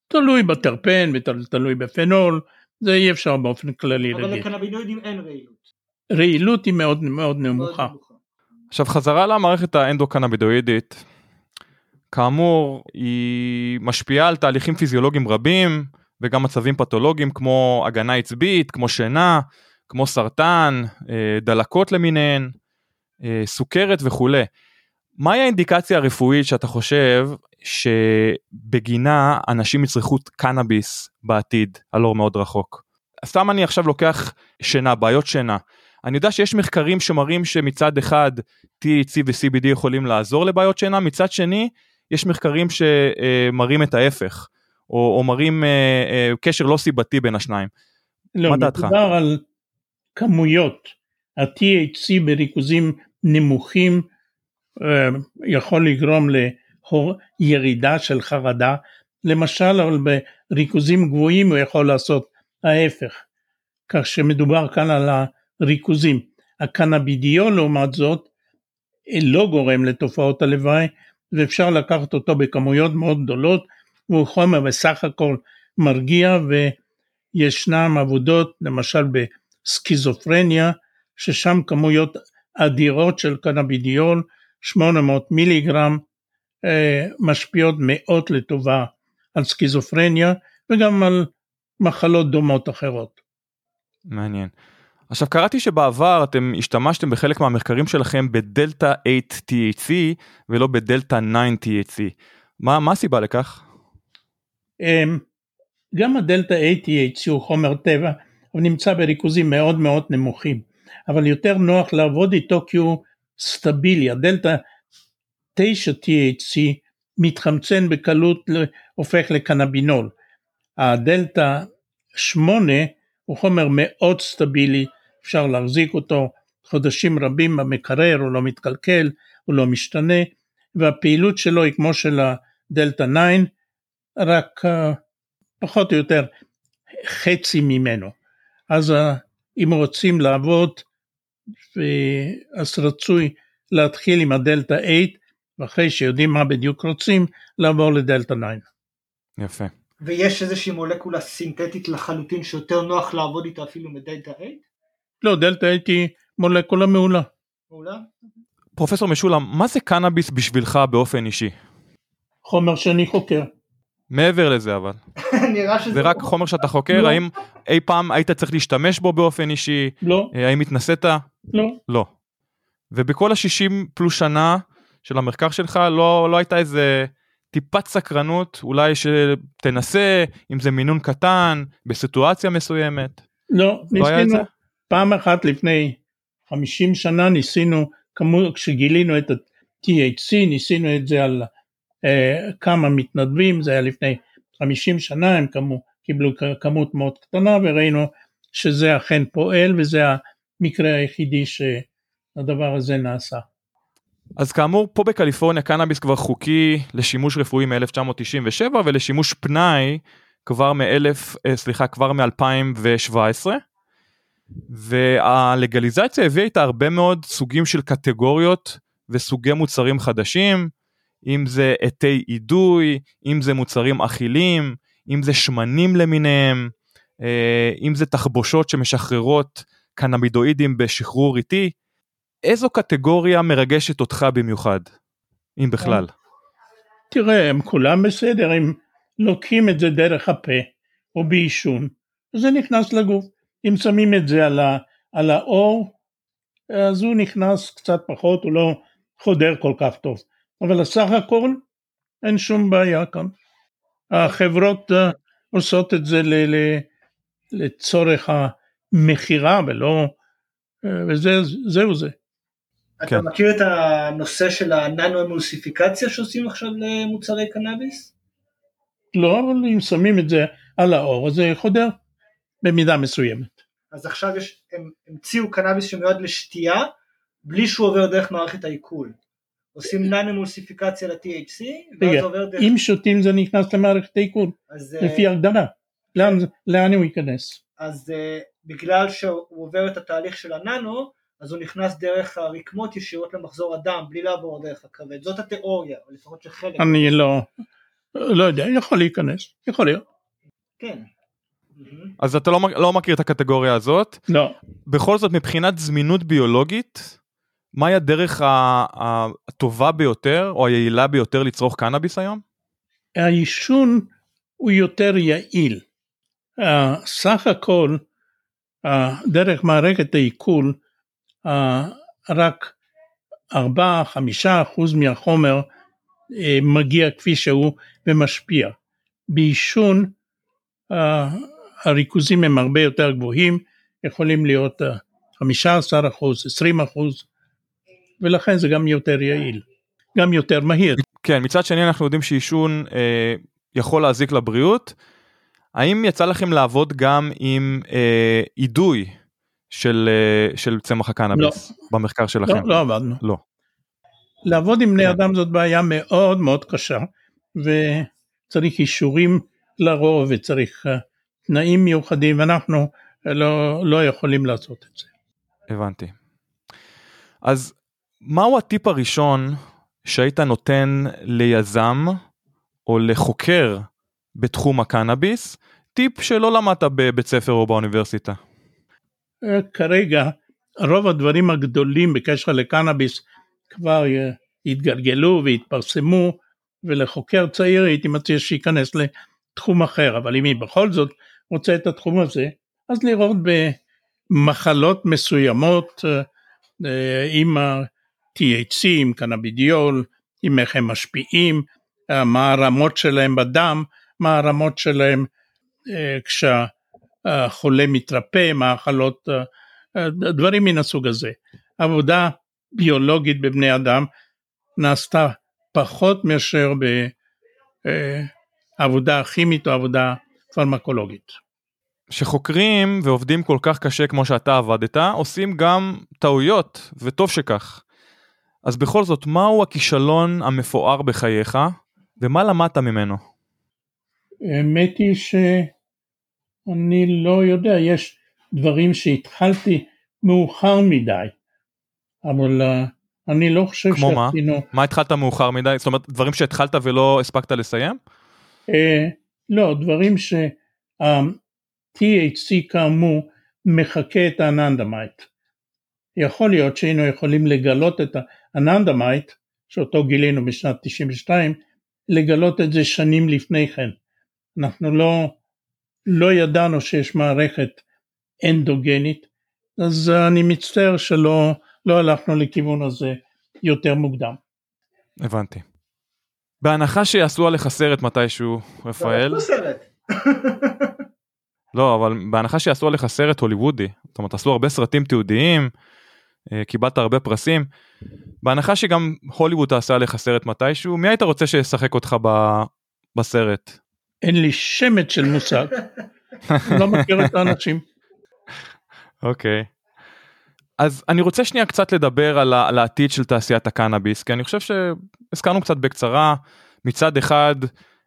תלוי 0.07 0.43
בטרפן 0.43 1.11
ותלוי 1.13 1.75
בפנול, 1.75 2.41
זה 2.79 2.93
אי 2.93 3.11
אפשר 3.11 3.37
באופן 3.37 3.73
כללי 3.73 4.13
אבל 4.13 4.21
להגיד. 4.21 4.45
לקנבינואידים 4.45 4.99
אין 5.03 5.19
רעילות. 5.19 5.55
רעילות 6.11 6.65
היא 6.65 6.73
מאוד 6.73 7.03
מאוד 7.03 7.37
נמוכה. 7.37 7.87
עכשיו 8.69 8.85
חזרה 8.85 9.27
למערכת 9.27 9.75
האנדוקנבידואידית, 9.75 11.05
כאמור 12.11 12.83
היא 12.93 13.79
משפיעה 13.81 14.27
על 14.27 14.35
תהליכים 14.35 14.75
פיזיולוגיים 14.75 15.27
רבים 15.27 15.85
וגם 16.21 16.43
מצבים 16.43 16.75
פתולוגיים 16.75 17.31
כמו 17.31 17.83
הגנה 17.87 18.15
עצבית, 18.15 18.71
כמו 18.71 18.89
שינה, 18.89 19.41
כמו 19.89 20.07
סרטן, 20.07 20.81
אה, 21.09 21.39
דלקות 21.41 21.91
למיניהן, 21.91 22.49
אה, 23.23 23.41
סוכרת 23.45 23.99
וכולי. 24.03 24.43
מהי 25.17 25.39
האינדיקציה 25.39 25.97
הרפואית 25.97 26.45
שאתה 26.45 26.67
חושב 26.67 27.29
שבגינה 27.63 29.39
אנשים 29.47 29.83
יצרכו 29.83 30.17
קנאביס 30.35 31.09
בעתיד 31.23 31.77
הלא 31.93 32.15
מאוד 32.15 32.37
רחוק? 32.37 32.83
סתם 33.25 33.51
אני 33.51 33.63
עכשיו 33.63 33.87
לוקח 33.87 34.33
שינה, 34.61 34.95
בעיות 34.95 35.27
שינה. 35.27 35.57
אני 36.05 36.17
יודע 36.17 36.31
שיש 36.31 36.55
מחקרים 36.55 36.99
שמראים 36.99 37.45
שמצד 37.45 37.97
אחד 37.97 38.31
THC 38.85 39.21
ו-CBD 39.25 39.67
יכולים 39.67 40.05
לעזור 40.05 40.45
לבעיות 40.45 40.77
שינה, 40.77 40.99
מצד 40.99 41.31
שני 41.31 41.69
יש 42.11 42.25
מחקרים 42.25 42.67
שמראים 42.69 43.83
את 43.83 43.93
ההפך, 43.93 44.47
או, 44.89 45.17
או 45.17 45.23
מראים 45.23 45.63
אה, 45.63 45.69
אה, 46.09 46.33
קשר 46.41 46.65
לא 46.65 46.77
סיבתי 46.77 47.19
בין 47.19 47.35
השניים. 47.35 47.67
לא, 48.35 48.49
מה 48.49 48.57
דעתך? 48.57 48.79
מדובר 48.79 48.97
על 49.13 49.37
כמויות. 50.15 50.89
ה-THC 51.37 52.25
בריכוזים 52.25 52.91
נמוכים 53.23 54.01
יכול 55.45 55.89
לגרום 55.89 56.27
לירידה 57.39 57.99
של 57.99 58.21
חרדה, 58.21 58.75
למשל 59.23 59.81
אבל 59.81 59.99
בריכוזים 60.51 61.07
גבוהים 61.07 61.49
הוא 61.49 61.57
יכול 61.57 61.87
לעשות 61.87 62.27
ההפך, 62.63 63.13
כך 63.89 64.05
שמדובר 64.05 64.67
כאן 64.73 64.89
על 64.89 65.09
הריכוזים. 65.61 66.35
הקנבידיול 66.59 67.55
לעומת 67.55 67.93
זאת 67.93 68.29
אה, 69.09 69.19
לא 69.23 69.47
גורם 69.51 69.85
לתופעות 69.85 70.41
הלוואי 70.41 70.87
ואפשר 71.31 71.69
לקחת 71.69 72.13
אותו 72.13 72.35
בכמויות 72.35 72.93
מאוד 72.93 73.23
גדולות 73.23 73.65
והוא 74.09 74.27
חומר 74.27 74.61
בסך 74.61 75.03
הכל 75.03 75.37
מרגיע 75.77 76.39
וישנם 77.35 77.97
עבודות 77.99 78.55
למשל 78.61 79.03
בסכיזופרניה 79.03 80.71
ששם 81.17 81.61
כמויות 81.67 82.17
אדירות 82.57 83.19
של 83.19 83.37
קנבידיול 83.37 84.23
800 84.65 85.31
מיליגרם 85.31 85.97
אה, 86.65 87.07
משפיעות 87.19 87.75
מאוד 87.79 88.23
לטובה 88.29 88.85
על 89.33 89.43
סכיזופרניה 89.43 90.33
וגם 90.71 91.03
על 91.03 91.25
מחלות 91.79 92.31
דומות 92.31 92.69
אחרות. 92.69 93.21
מעניין. 94.05 94.49
עכשיו 95.09 95.27
קראתי 95.29 95.59
שבעבר 95.59 96.23
אתם 96.23 96.53
השתמשתם 96.57 97.09
בחלק 97.09 97.39
מהמחקרים 97.39 97.87
שלכם 97.87 98.31
בדלתא 98.31 98.93
8 99.03 99.19
THC 99.51 99.91
ולא 100.49 100.67
בדלתא 100.67 101.19
9 101.19 101.69
THC. 101.69 102.01
מה, 102.59 102.79
מה 102.79 102.91
הסיבה 102.91 103.19
לכך? 103.19 103.63
אמ, 104.81 105.19
גם 105.95 106.17
הדלתא 106.17 106.53
ATH 106.53 107.29
הוא 107.29 107.41
חומר 107.41 107.75
טבע, 107.75 108.11
הוא 108.51 108.61
נמצא 108.61 108.93
בריכוזים 108.93 109.49
מאוד 109.49 109.79
מאוד 109.79 110.03
נמוכים, 110.09 110.61
אבל 111.07 111.27
יותר 111.27 111.57
נוח 111.57 111.93
לעבוד 111.93 112.33
איתו 112.33 112.65
כי 112.67 112.77
הוא 112.77 113.03
סטבילי, 113.39 114.09
הדלתא 114.09 114.55
9 115.53 115.91
THC 115.91 116.59
מתחמצן 117.17 117.89
בקלות, 117.89 118.49
הופך 118.95 119.31
לקנבינול. 119.31 120.09
הדלתא 120.77 121.63
8 122.15 122.73
הוא 123.25 123.37
חומר 123.37 123.67
מאוד 123.71 124.21
סטבילי, 124.21 124.85
אפשר 125.21 125.47
להחזיק 125.47 125.93
אותו 125.93 126.31
חודשים 126.65 127.19
רבים 127.19 127.57
במקרר, 127.57 128.17
הוא 128.19 128.31
לא 128.31 128.41
מתקלקל, 128.41 129.11
הוא 129.45 129.55
לא 129.55 129.65
משתנה, 129.65 130.23
והפעילות 130.75 131.37
שלו 131.37 131.63
היא 131.63 131.73
כמו 131.73 131.93
של 131.93 132.19
הדלתא 132.19 133.05
9, 133.05 133.43
רק 134.17 134.65
uh, 134.65 134.95
פחות 135.59 135.91
או 135.91 135.97
יותר 135.97 136.25
חצי 137.05 137.61
ממנו. 137.61 138.11
אז 138.69 138.91
uh, 138.91 138.93
אם 139.57 139.73
רוצים 139.73 140.21
לעבוד, 140.21 140.71
אז 142.55 142.79
רצוי 142.79 143.33
להתחיל 143.71 144.21
עם 144.21 144.31
הדלתא 144.31 144.77
8, 144.81 144.95
ואחרי 145.59 145.89
שיודעים 145.89 146.29
מה 146.29 146.43
בדיוק 146.45 146.85
רוצים, 146.85 147.25
לעבור 147.57 147.93
לדלתא 147.93 148.33
9. 148.33 149.45
יפה. 149.45 149.65
ויש 150.01 150.43
איזושהי 150.43 150.71
מולקולה 150.71 151.21
סינתטית 151.21 151.87
לחלוטין 151.87 152.43
שיותר 152.43 152.81
נוח 152.81 153.13
לעבוד 153.13 153.45
איתה 153.45 153.63
אפילו 153.63 153.89
מדלתא 153.89 154.31
8? 154.37 154.51
לא, 155.23 155.35
דלתא 155.35 155.65
8 155.65 155.79
היא 155.87 156.07
מולקולה 156.39 156.85
מעולה. 156.85 157.21
מעולה? 157.71 157.97
פרופסור 158.75 159.07
משולם, 159.07 159.57
מה 159.57 159.67
זה 159.67 159.79
קנאביס 159.79 160.29
בשבילך 160.29 160.79
באופן 160.91 161.25
אישי? 161.25 161.49
חומר 162.43 162.75
שאני 162.75 163.05
חוקר. 163.05 163.43
מעבר 164.09 164.49
לזה 164.49 164.75
אבל. 164.75 164.91
נראה 165.53 165.79
שזה... 165.79 165.93
זה 165.93 166.01
רק 166.01 166.21
חומר 166.21 166.45
שאתה 166.45 166.67
חוקר, 166.67 167.01
לא. 167.01 167.07
האם 167.07 167.29
אי 167.69 167.79
פעם 167.79 168.11
היית 168.11 168.31
צריך 168.31 168.53
להשתמש 168.53 168.99
בו 168.99 169.13
באופן 169.13 169.49
אישי? 169.49 169.89
לא, 170.01 170.29
אה, 170.35 170.47
האם 170.47 170.59
התנסית? 170.59 171.05
לא, 171.53 171.67
לא. 171.89 172.05
ובכל 172.91 173.31
ה-60 173.31 173.71
פלוס 173.93 174.19
שנה 174.19 174.57
של 175.03 175.17
המחקר 175.17 175.49
שלך 175.49 175.79
לא, 175.91 176.27
לא 176.31 176.37
הייתה 176.37 176.57
איזה 176.57 177.05
טיפת 177.51 177.87
סקרנות, 177.87 178.59
אולי 178.63 178.93
שתנסה, 178.95 180.25
אם 180.53 180.59
זה 180.59 180.71
מינון 180.71 180.99
קטן, 180.99 181.63
בסיטואציה 181.85 182.49
מסוימת? 182.49 183.21
לא, 183.49 183.65
לא 183.65 183.83
ניסינו, 183.91 184.29
זה? 184.29 184.37
פעם 184.87 185.13
אחת 185.13 185.45
לפני 185.45 185.95
50 186.49 186.95
שנה 186.95 187.29
ניסינו, 187.29 187.89
כמו 188.15 188.53
כשגילינו 188.53 189.17
את 189.17 189.31
ה-THC, 189.31 190.47
ניסינו 190.47 190.95
את 190.95 191.07
זה 191.07 191.23
על 191.23 191.43
כמה 192.59 192.89
מתנדבים, 192.89 193.61
זה 193.61 193.71
היה 193.71 193.81
לפני 193.81 194.15
50 194.59 194.99
שנה, 194.99 195.37
הם 195.37 195.47
כמו, 195.47 195.81
קיבלו 196.03 196.31
כמות 196.61 196.95
מאוד 196.95 197.17
קטנה 197.17 197.57
וראינו 197.63 198.07
שזה 198.51 198.97
אכן 198.97 199.23
פועל 199.25 199.79
וזה 199.79 200.03
המקרה 200.61 200.95
היחידי 200.95 201.43
שהדבר 201.45 202.75
הזה 202.75 202.97
נעשה. 202.97 203.39
אז 204.37 204.51
כאמור, 204.51 204.87
פה 204.93 205.03
בקליפורניה 205.03 205.61
קנאביס 205.61 205.99
כבר 205.99 206.15
חוקי 206.15 206.79
לשימוש 206.93 207.37
רפואי 207.37 207.65
מ-1997 207.65 208.75
ולשימוש 208.85 209.33
פנאי 209.33 209.97
כבר 210.45 210.73
מ-1000, 210.73 211.37
אה, 211.45 211.57
סליחה, 211.57 211.87
כבר 211.87 212.13
מ-2017. 212.13 213.47
והלגליזציה 214.69 216.25
הביאה 216.25 216.45
איתה 216.45 216.61
הרבה 216.61 216.89
מאוד 216.89 217.25
סוגים 217.25 217.65
של 217.65 217.81
קטגוריות 217.81 218.79
וסוגי 219.09 219.53
מוצרים 219.53 219.99
חדשים, 219.99 220.69
אם 221.27 221.45
זה 221.45 221.75
עטי 221.81 222.23
אידוי, 222.27 222.99
אם 223.25 223.41
זה 223.41 223.53
מוצרים 223.53 224.01
אכילים, 224.01 224.75
אם 225.09 225.23
זה 225.23 225.33
שמנים 225.33 225.95
למיניהם, 225.95 226.69
אה, 227.21 227.71
אם 227.81 227.95
זה 227.95 228.05
תחבושות 228.05 228.69
שמשחררות 228.69 229.63
קנבידואידים 229.93 230.77
בשחרור 230.77 231.37
איטי. 231.37 231.71
איזו 232.43 232.69
קטגוריה 232.69 233.41
מרגשת 233.41 234.01
אותך 234.01 234.25
במיוחד, 234.33 234.79
אם 235.57 235.69
בכלל? 235.71 236.07
תראה, 237.11 237.49
הם 237.49 237.61
כולם 237.61 238.03
בסדר, 238.03 238.51
הם 238.51 238.73
לוקחים 239.19 239.69
את 239.69 239.79
זה 239.79 239.89
דרך 239.89 240.29
הפה 240.29 240.59
או 241.15 241.29
בעישון, 241.29 241.87
זה 242.35 242.51
נכנס 242.51 242.93
לגוף. 242.93 243.25
אם 243.67 243.77
שמים 243.77 244.13
את 244.13 244.27
זה 244.27 244.45
על, 244.45 244.59
ה, 244.59 244.77
על 245.11 245.31
האור, 245.31 245.95
אז 246.69 247.03
הוא 247.03 247.15
נכנס 247.15 247.71
קצת 247.71 248.01
פחות, 248.07 248.43
הוא 248.43 248.51
לא 248.51 248.81
חודר 249.21 249.55
כל 249.61 249.73
כך 249.79 249.95
טוב. 249.95 250.17
אבל 250.61 250.81
בסך 250.81 251.07
הכל 251.17 251.53
אין 252.25 252.37
שום 252.37 252.69
בעיה 252.69 253.05
כאן. 253.05 253.25
החברות 254.11 254.91
אה, 254.91 255.11
עושות 255.49 255.93
את 255.93 256.05
זה 256.05 256.21
ל, 256.21 256.33
ל, 256.33 256.79
לצורך 257.51 258.29
המכירה 258.29 259.61
ולא... 259.67 260.05
אה, 260.85 261.05
וזהו 261.07 261.95
זה. 261.95 262.09
אתה 262.97 263.05
כן. 263.07 263.19
מכיר 263.19 263.55
את 263.55 263.61
הנושא 263.61 264.49
של 264.49 264.71
הננו 264.71 265.21
אמולסיפיקציה 265.21 266.09
שעושים 266.09 266.47
עכשיו 266.47 266.69
למוצרי 266.77 267.49
קנאביס? 267.49 268.15
לא, 269.15 269.39
אבל 269.39 269.65
אם 269.73 269.79
שמים 269.79 270.19
את 270.19 270.29
זה 270.29 270.45
על 270.77 270.93
האור, 270.93 271.27
אז 271.27 271.33
זה 271.33 271.51
חודר 271.55 271.87
במידה 272.63 272.97
מסוימת. 272.97 273.61
אז 273.91 274.05
עכשיו 274.05 274.37
יש, 274.37 274.61
הם 274.73 274.91
המציאו 275.07 275.51
קנאביס 275.51 275.85
שמיועד 275.85 276.21
לשתייה 276.21 276.83
בלי 277.43 277.67
שהוא 277.67 277.87
עובר 277.87 278.07
דרך 278.07 278.31
מערכת 278.31 278.63
העיכול. 278.63 279.13
עושים 279.75 280.03
ננו 280.03 280.29
אמולסיפיקציה 280.29 281.07
ל-THC 281.07 281.63
ואז 282.01 282.23
עובר 282.23 282.45
דרך... 282.45 282.61
אם 282.61 282.77
שותים 282.77 283.21
זה 283.21 283.31
נכנס 283.31 283.73
למערכת 283.73 284.17
העיכול, 284.17 284.51
אה, 284.71 285.05
לפי 285.05 285.27
הגדרה. 285.27 285.65
לאן, 286.67 286.93
הוא 286.93 287.03
ייכנס? 287.03 287.61
אז 287.79 288.09
uh, 288.09 288.43
בגלל 288.65 289.09
שהוא 289.09 289.41
עובר 289.49 289.87
את 289.87 289.97
התהליך 289.97 290.37
של 290.37 290.53
הננו, 290.53 291.11
אז 291.41 291.51
הוא 291.51 291.59
נכנס 291.59 291.97
דרך 291.97 292.37
הרקמות 292.37 292.95
ישירות 292.95 293.33
למחזור 293.33 293.75
הדם, 293.75 294.03
בלי 294.09 294.21
לעבור 294.21 294.63
דרך 294.63 294.85
הכבד. 294.85 295.21
זאת 295.21 295.39
התיאוריה, 295.39 295.97
או 296.07 296.13
לפחות 296.13 296.41
של 296.41 296.49
חלק. 296.49 296.81
אני 296.81 297.11
לא, 297.11 297.41
לא 298.15 298.43
יודע, 298.43 298.65
יכול 298.77 298.97
להיכנס, 298.97 299.53
יכול 299.67 299.85
להיות. 299.85 300.03
כן. 300.79 300.99
אז 302.19 302.35
אתה 302.35 302.51
לא, 302.51 302.59
לא 302.75 302.93
מכיר 302.93 303.15
את 303.15 303.19
הקטגוריה 303.19 303.73
הזאת. 303.73 304.17
לא. 304.29 304.53
בכל 304.87 305.17
זאת, 305.17 305.31
מבחינת 305.31 305.77
זמינות 305.77 306.23
ביולוגית, 306.23 307.19
מהי 307.75 307.93
הדרך 307.93 308.41
הטובה 309.47 309.91
ביותר 309.91 310.51
או 310.55 310.67
היעילה 310.67 311.07
ביותר 311.07 311.43
לצרוך 311.43 311.75
קנאביס 311.75 312.17
היום? 312.17 312.39
העישון 313.15 314.05
הוא 314.55 314.71
יותר 314.71 315.17
יעיל. 315.17 315.79
סך 317.05 317.47
הכל, 317.47 317.97
דרך 319.27 319.63
מערכת 319.63 320.15
העיכול, 320.15 320.73
רק 322.29 322.73
4-5 323.53 323.57
אחוז 324.61 324.93
מהחומר 324.93 325.61
אה, 326.37 326.59
מגיע 326.61 327.11
כפי 327.11 327.35
שהוא 327.35 327.73
ומשפיע. 328.07 328.69
בעישון 329.29 330.11
הריכוזים 331.83 332.43
הם 332.43 332.57
הרבה 332.57 332.81
יותר 332.81 333.11
גבוהים, 333.11 333.59
יכולים 334.03 334.45
להיות 334.45 334.81
15 335.39 336.07
אחוז, 336.07 336.45
20 336.45 336.81
אחוז, 336.81 337.23
ולכן 338.25 338.57
זה 338.57 338.67
גם 338.67 338.87
יותר 338.87 339.21
יעיל, 339.21 339.61
גם 340.17 340.33
יותר 340.33 340.59
מהיר. 340.59 340.95
כן, 341.23 341.43
מצד 341.43 341.65
שני 341.65 341.87
אנחנו 341.87 342.05
יודעים 342.05 342.21
שעישון 342.21 342.85
אה, 342.91 343.35
יכול 343.75 344.01
להזיק 344.01 344.31
לבריאות. 344.31 344.93
האם 345.75 346.05
יצא 346.05 346.25
לכם 346.25 346.53
לעבוד 346.53 346.93
גם 346.93 347.31
עם 347.39 347.81
אה, 347.91 348.43
אידוי 348.57 349.05
של, 349.69 350.09
אה, 350.11 350.57
של 350.57 350.79
צמח 350.79 351.09
הקנאביס 351.09 351.71
לא. 351.71 351.87
במחקר 351.91 352.27
שלכם? 352.27 352.53
לא, 352.53 352.67
לא 352.67 352.79
עבדנו. 352.79 353.15
לא. 353.21 353.37
לעבוד 354.45 354.81
עם 354.81 354.93
בני 354.93 355.03
כן. 355.03 355.09
אדם 355.09 355.35
זאת 355.35 355.51
בעיה 355.51 355.81
מאוד 355.83 356.39
מאוד 356.39 356.65
קשה, 356.65 356.99
וצריך 357.55 358.79
אישורים 358.79 359.39
לרוב 359.79 360.27
וצריך 360.31 360.85
אה, 360.87 360.97
תנאים 361.47 361.85
מיוחדים, 361.85 362.39
ואנחנו 362.39 362.91
לא, 363.25 363.81
לא 363.85 364.05
יכולים 364.05 364.45
לעשות 364.45 364.85
את 364.91 364.97
זה. 364.97 365.05
הבנתי. 365.69 366.07
אז 367.41 367.73
מהו 368.27 368.57
הטיפ 368.57 368.87
הראשון 368.87 369.55
שהיית 370.05 370.39
נותן 370.39 371.03
ליזם 371.21 372.05
או 372.87 372.99
לחוקר 372.99 373.79
בתחום 374.35 374.79
הקנאביס, 374.79 375.57
טיפ 375.93 376.21
שלא 376.21 376.53
למדת 376.53 376.83
בבית 376.83 377.27
ספר 377.27 377.51
או 377.51 377.67
באוניברסיטה? 377.67 378.33
אה, 379.43 379.59
כרגע 379.73 380.29
רוב 380.79 381.07
הדברים 381.07 381.49
הגדולים 381.49 382.13
בקשר 382.13 382.51
לקנאביס 382.51 383.21
כבר 383.69 384.05
אה, 384.05 384.29
התגלגלו 384.65 385.41
והתפרסמו 385.45 386.37
ולחוקר 386.83 387.47
צעיר 387.47 387.83
הייתי 387.83 388.07
מציע 388.07 388.39
שייכנס 388.39 388.91
לתחום 388.95 389.83
אחר 389.83 390.17
אבל 390.17 390.35
אם 390.35 390.43
היא 390.43 390.55
בכל 390.55 390.91
זאת 390.91 391.11
רוצה 391.51 391.75
את 391.75 391.87
התחום 391.87 392.19
הזה 392.19 392.47
אז 392.89 393.03
לראות 393.03 393.37
במחלות 394.31 395.05
מסוימות 395.05 396.05
אה, 396.85 397.23
עם 398.39 398.51
ה-THC, 398.51 398.87
עם 398.87 399.13
קנאבידיול, 399.13 400.03
עם 400.43 400.59
איך 400.59 400.75
הם 400.75 400.87
משפיעים, 400.87 401.61
מה 402.25 402.51
הרמות 402.51 402.97
שלהם 402.97 403.35
בדם, 403.35 403.83
מה 404.19 404.37
הרמות 404.37 404.77
שלהם 404.77 405.25
כשהחולה 406.25 407.87
מתרפא, 407.87 408.51
מחלות, 408.53 409.27
דברים 410.17 410.63
מן 410.63 410.77
הסוג 410.77 411.07
הזה. 411.07 411.31
עבודה 411.77 412.29
ביולוגית 412.71 413.41
בבני 413.41 413.75
אדם 413.75 414.05
נעשתה 414.77 415.29
פחות 415.73 416.25
מאשר 416.25 416.73
בעבודה 418.79 419.23
כימית 419.23 419.67
או 419.67 419.71
עבודה 419.71 420.13
פרמקולוגית. 420.55 421.31
שחוקרים 422.09 422.99
ועובדים 423.03 423.43
כל 423.43 423.57
כך 423.61 423.79
קשה 423.79 424.07
כמו 424.07 424.25
שאתה 424.25 424.57
עבדת, 424.57 424.97
עושים 424.97 425.57
גם 425.57 425.97
טעויות, 426.19 426.91
וטוב 427.01 427.31
שכך. 427.31 427.81
אז 428.65 428.77
בכל 428.77 429.03
זאת, 429.03 429.25
מהו 429.25 429.63
הכישלון 429.63 430.41
המפואר 430.41 431.01
בחייך, 431.01 431.57
ומה 432.21 432.43
למדת 432.43 432.77
ממנו? 432.77 433.15
האמת 434.41 434.97
היא 434.97 435.15
שאני 435.15 437.23
לא 437.23 437.45
יודע, 437.45 437.79
יש 437.79 438.17
דברים 438.53 438.93
שהתחלתי 438.93 439.85
מאוחר 440.23 440.81
מדי, 440.81 441.25
אבל 442.25 442.61
אה, 442.61 442.65
אני 443.31 443.49
לא 443.49 443.65
חושב 443.65 443.89
כמו 443.89 444.07
שעשינו... 444.07 444.53
כמו 444.53 444.61
מה? 444.61 444.67
מה 444.73 444.83
התחלת 444.83 445.11
מאוחר 445.11 445.51
מדי? 445.51 445.75
זאת 445.77 445.87
אומרת, 445.87 446.09
דברים 446.09 446.33
שהתחלת 446.33 446.75
ולא 446.83 447.19
הספקת 447.19 447.51
לסיים? 447.51 447.97
אה, 448.71 448.73
לא, 449.49 449.75
דברים 449.81 450.17
שה-THC 450.17 451.07
כאמור 452.69 453.29
מחקה 453.65 454.27
את 454.27 454.39
האננדמיד. 454.39 455.21
יכול 456.17 456.49
להיות 456.49 456.77
שהיינו 456.77 457.05
יכולים 457.05 457.47
לגלות 457.47 458.01
את 458.01 458.15
האננדמיד, 458.55 459.31
שאותו 459.69 460.03
גילינו 460.03 460.45
בשנת 460.45 460.75
92, 460.83 461.53
לגלות 462.09 462.61
את 462.61 462.73
זה 462.73 462.83
שנים 462.83 463.29
לפני 463.29 463.67
כן. 463.67 463.89
אנחנו 464.59 464.95
לא, 464.95 465.35
לא 466.05 466.33
ידענו 466.33 466.81
שיש 466.81 467.15
מערכת 467.15 467.69
אנדוגנית, 468.49 469.25
אז 469.85 470.11
אני 470.27 470.43
מצטער 470.43 470.97
שלא 470.97 471.51
לא 471.85 471.97
הלכנו 471.97 472.35
לכיוון 472.35 472.81
הזה 472.81 473.13
יותר 473.63 473.95
מוקדם. 473.95 474.33
הבנתי. 475.19 475.59
בהנחה 476.61 477.05
שיעשו 477.05 477.47
עליך 477.47 477.67
סרט 477.67 478.01
מתישהו, 478.01 478.59
רפאל. 478.85 479.27
לא 479.27 479.39
סרט. 479.39 479.85
לא, 481.73 481.95
אבל 481.95 482.17
בהנחה 482.31 482.59
שיעשו 482.59 482.87
עליך 482.87 483.05
סרט 483.05 483.39
הוליוודי, 483.39 483.87
זאת 484.07 484.17
אומרת, 484.17 484.33
עשו 484.33 484.51
הרבה 484.51 484.69
סרטים 484.69 485.03
תיעודיים, 485.03 485.69
קיבלת 486.67 486.97
הרבה 486.97 487.19
פרסים, 487.19 487.65
בהנחה 488.43 488.75
שגם 488.75 489.15
הוליווד 489.37 489.69
תעשה 489.69 489.95
עליך 489.95 490.15
סרט 490.15 490.45
מתישהו, 490.45 490.97
מי 490.97 491.07
היית 491.07 491.21
רוצה 491.21 491.47
שישחק 491.47 491.93
אותך 491.93 492.15
ב... 492.21 492.29
בסרט? 493.15 493.79
אין 494.21 494.41
לי 494.41 494.51
שמץ 494.51 495.11
של 495.11 495.25
מושג, 495.25 495.67
לא 496.79 496.87
מכיר 496.87 497.25
את 497.25 497.35
האנשים. 497.35 497.79
אוקיי. 499.23 499.61
okay. 499.61 499.75
אז 500.77 501.03
אני 501.09 501.21
רוצה 501.21 501.45
שנייה 501.45 501.65
קצת 501.65 501.91
לדבר 501.91 502.39
על, 502.39 502.53
על 502.53 502.79
העתיד 502.79 503.11
של 503.11 503.23
תעשיית 503.23 503.67
הקנאביס, 503.67 504.23
כי 504.23 504.33
אני 504.33 504.43
חושב 504.43 504.59
שהזכרנו 504.59 505.61
קצת 505.61 505.77
בקצרה, 505.77 506.35
מצד 506.85 507.17
אחד 507.17 507.55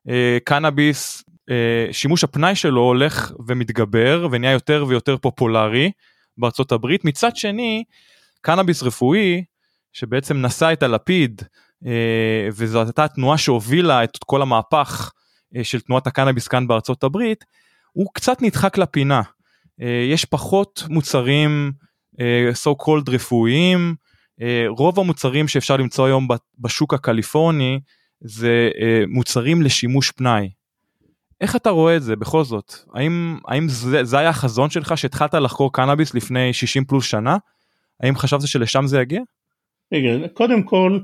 אה, 0.09 0.38
קנאביס, 0.44 1.24
אה, 1.51 1.87
שימוש 1.92 2.24
הפנאי 2.24 2.55
שלו 2.55 2.81
הולך 2.81 3.33
ומתגבר 3.46 4.29
ונהיה 4.31 4.53
יותר 4.53 4.85
ויותר 4.88 5.16
פופולרי 5.16 5.90
בארצות 6.38 6.72
הברית, 6.72 7.05
מצד 7.05 7.37
שני 7.37 7.85
קנאביס 8.40 8.83
רפואי 8.83 9.44
שבעצם 9.92 10.37
נשא 10.37 10.72
את 10.72 10.83
הלפיד 10.83 11.42
אה, 11.87 12.48
וזו 12.53 12.83
הייתה 12.83 13.05
התנועה 13.05 13.38
שהובילה 13.38 14.05
את 14.05 14.18
כל 14.27 14.42
המהפך 14.42 15.12
אה, 15.57 15.64
של 15.64 15.81
תנועת 15.81 16.07
הקנאביס 16.07 16.48
כאן 16.48 16.66
בארצות 16.66 17.05
הברית, 17.05 17.44
הוא 17.92 18.07
קצת 18.14 18.42
נדחק 18.42 18.79
לפינה. 18.79 19.22
אה, 19.81 20.07
יש 20.12 20.24
פחות 20.24 20.83
מוצרים 20.88 21.72
so 22.64 22.70
called 22.85 23.11
רפואיים, 23.11 23.94
רוב 24.68 25.01
המוצרים 25.01 25.48
שאפשר 25.48 25.77
למצוא 25.77 26.07
היום 26.07 26.29
בשוק 26.59 26.94
הקליפורני 26.94 27.81
זה 28.20 28.70
מוצרים 29.09 29.62
לשימוש 29.62 30.11
פנאי. 30.11 30.51
איך 31.41 31.57
אתה 31.57 31.70
רואה 31.70 31.97
את 31.97 32.03
זה 32.03 32.16
בכל 32.16 32.45
זאת? 32.45 32.74
האם, 32.95 33.39
האם 33.49 33.68
זה, 33.68 34.05
זה 34.05 34.18
היה 34.18 34.28
החזון 34.28 34.70
שלך 34.70 34.99
שהתחלת 34.99 35.34
לחקור 35.34 35.72
קנאביס 35.72 36.14
לפני 36.14 36.53
60 36.53 36.84
פלוס 36.84 37.05
שנה? 37.05 37.36
האם 38.03 38.16
חשבת 38.16 38.40
שלשם 38.46 38.86
זה 38.86 39.01
יגיע? 39.01 39.20
רגע, 39.94 40.28
קודם 40.28 40.62
כל, 40.62 41.01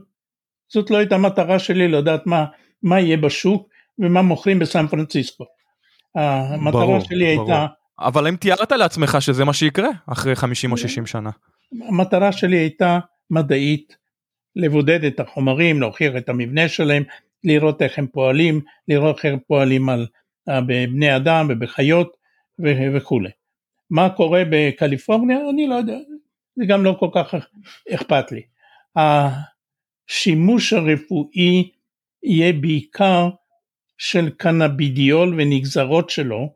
זאת 0.73 0.91
לא 0.91 0.97
הייתה 0.97 1.19
מטרה 1.19 1.59
שלי 1.59 1.89
לדעת 1.89 2.27
מה, 2.27 2.45
מה 2.83 3.01
יהיה 3.01 3.17
בשוק 3.17 3.69
ומה 3.99 4.23
מוכרים 4.23 4.59
בסן 4.59 4.87
פרנסיסקו. 4.87 5.45
המטרה 6.15 6.81
ברור, 6.81 7.01
שלי 7.01 7.37
ברור. 7.37 7.51
הייתה... 7.51 7.67
אבל 7.99 8.27
האם 8.27 8.37
תיארת 8.37 8.73
לעצמך 8.73 9.17
שזה 9.21 9.45
מה 9.45 9.53
שיקרה 9.53 9.89
אחרי 10.07 10.37
50 10.37 10.73
או 10.73 10.77
60 10.77 11.07
שנה? 11.07 11.31
המטרה 11.89 12.33
שלי 12.33 12.57
הייתה 12.57 12.99
מדעית, 13.31 13.97
לבודד 14.57 15.05
את 15.05 15.21
החומרים, 15.21 15.81
להוכיח 15.81 16.13
את 16.17 16.29
המבנה 16.29 16.69
שלהם, 16.69 17.03
לראות 17.45 17.83
איך 17.83 17.99
הם 17.99 18.07
פועלים, 18.07 18.61
לראות 18.89 19.17
איך 19.17 19.25
הם 19.25 19.39
פועלים 19.47 19.89
על, 19.89 20.07
בבני 20.49 21.17
אדם 21.17 21.47
ובחיות 21.51 22.17
וכולי. 22.95 23.31
מה 23.91 24.11
קורה 24.11 24.43
בקליפורניה? 24.51 25.39
אני 25.51 25.67
לא 25.67 25.75
יודע, 25.75 25.97
זה 26.57 26.65
גם 26.69 26.85
לא 26.85 26.97
כל 27.01 27.09
כך 27.15 27.35
אכפת 27.95 28.33
לי. 28.33 28.43
השימוש 28.97 30.73
הרפואי 30.73 31.71
יהיה 32.23 32.53
בעיקר 32.53 33.29
של 33.99 34.31
קנבידיול 34.31 35.35
ונגזרות 35.39 36.11
שלו, 36.11 36.53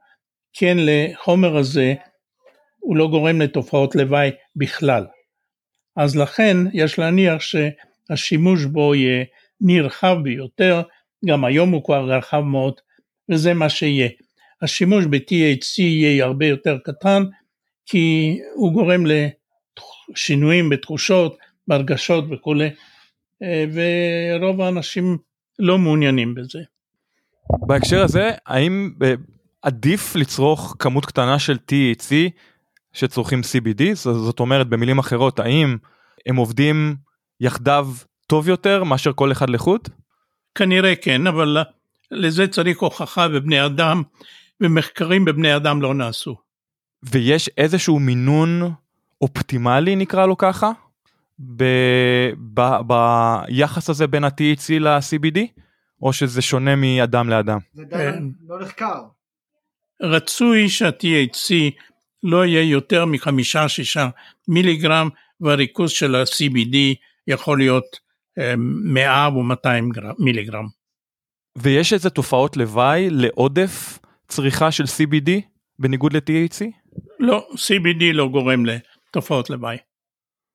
כן 0.53 0.77
לחומר 0.81 1.57
הזה 1.57 1.95
הוא 2.79 2.97
לא 2.97 3.09
גורם 3.09 3.41
לתופעות 3.41 3.95
לוואי 3.95 4.31
בכלל. 4.57 5.07
אז 5.97 6.17
לכן 6.17 6.57
יש 6.73 6.99
להניח 6.99 7.43
שהשימוש 7.43 8.65
בו 8.65 8.95
יהיה 8.95 9.25
נרחב 9.61 10.17
ביותר, 10.23 10.83
גם 11.25 11.45
היום 11.45 11.71
הוא 11.71 11.85
כבר 11.85 12.11
רחב 12.11 12.41
מאוד, 12.41 12.75
וזה 13.29 13.55
מה 13.55 13.69
שיהיה. 13.69 14.09
השימוש 14.63 15.05
ב-THC 15.05 15.83
יהיה 15.83 16.25
הרבה 16.25 16.47
יותר 16.47 16.79
קטן, 16.85 17.23
כי 17.87 18.39
הוא 18.55 18.73
גורם 18.73 19.07
לשינויים 20.11 20.69
בתחושות, 20.69 21.37
בהרגשות 21.69 22.25
וכולי, 22.31 22.71
אה, 23.43 23.65
ורוב 23.75 24.61
האנשים 24.61 25.19
לא 25.59 25.79
מעוניינים 25.79 26.35
בזה. 26.35 26.59
בהקשר 27.67 28.03
הזה, 28.03 28.31
האם 28.47 28.93
אה, 29.03 29.15
עדיף 29.63 30.17
לצרוך 30.17 30.77
כמות 30.79 31.07
קטנה 31.07 31.39
של 31.39 31.57
THC 31.71 32.13
שצורכים 32.93 33.41
CBD? 33.41 33.95
זאת 33.95 34.41
אומרת, 34.41 34.69
במילים 34.69 34.99
אחרות, 34.99 35.39
האם 35.39 35.77
הם 36.27 36.37
עובדים 36.37 36.97
יחדיו 37.41 37.89
טוב 38.27 38.49
יותר 38.49 38.85
מאשר 38.85 39.13
כל 39.13 39.33
אחד 39.33 39.51
לחוד? 39.51 39.81
כנראה 40.55 40.97
כן, 40.97 41.27
אבל 41.27 41.57
לזה 42.11 42.49
צריך 42.49 42.79
הוכחה 42.79 43.29
בבני 43.29 43.67
אדם, 43.67 44.03
ומחקרים 44.61 45.25
בבני 45.25 45.57
אדם 45.57 45.83
לא 45.83 45.95
נעשו. 45.95 46.37
ויש 47.03 47.51
איזשהו 47.59 47.99
מינון 47.99 48.73
אופטימלי 49.21 49.97
נקרא 49.97 50.27
לו 50.27 50.37
ככה? 50.37 50.71
ב- 51.57 52.31
ב- 52.55 52.81
ביחס 52.87 53.91
הזה 53.91 54.07
בין 54.07 54.25
ה-THC 54.25 54.79
ל-CBD? 54.81 55.39
או 56.03 56.13
שזה 56.13 56.43
שונה 56.43 56.77
מאדם 56.77 57.29
לאדם? 57.29 57.59
זה 57.73 57.83
עדיין 57.83 58.33
לא 58.49 58.61
נחקר. 58.61 59.03
רצוי 60.03 60.69
שה-THC 60.69 61.55
לא 62.23 62.47
יהיה 62.47 62.63
יותר 62.71 63.05
מחמישה 63.05 63.69
שישה 63.69 64.09
מיליגרם 64.49 65.09
והריכוז 65.41 65.91
של 65.91 66.15
ה-CBD 66.15 66.77
יכול 67.27 67.59
להיות 67.59 67.85
100 68.85 69.27
או 69.27 69.43
200 69.43 69.91
מיליגרם. 70.19 70.65
ויש 71.59 71.93
איזה 71.93 72.11
תופעות 72.11 72.57
לוואי 72.57 73.11
לעודף 73.11 73.99
צריכה 74.29 74.71
של 74.71 74.85
CBD 74.85 75.31
בניגוד 75.79 76.13
ל-THC? 76.13 76.65
לא, 77.21 77.49
CBD 77.55 78.05
לא 78.13 78.29
גורם 78.29 78.67
לתופעות 79.09 79.51
לוואי. 79.51 79.77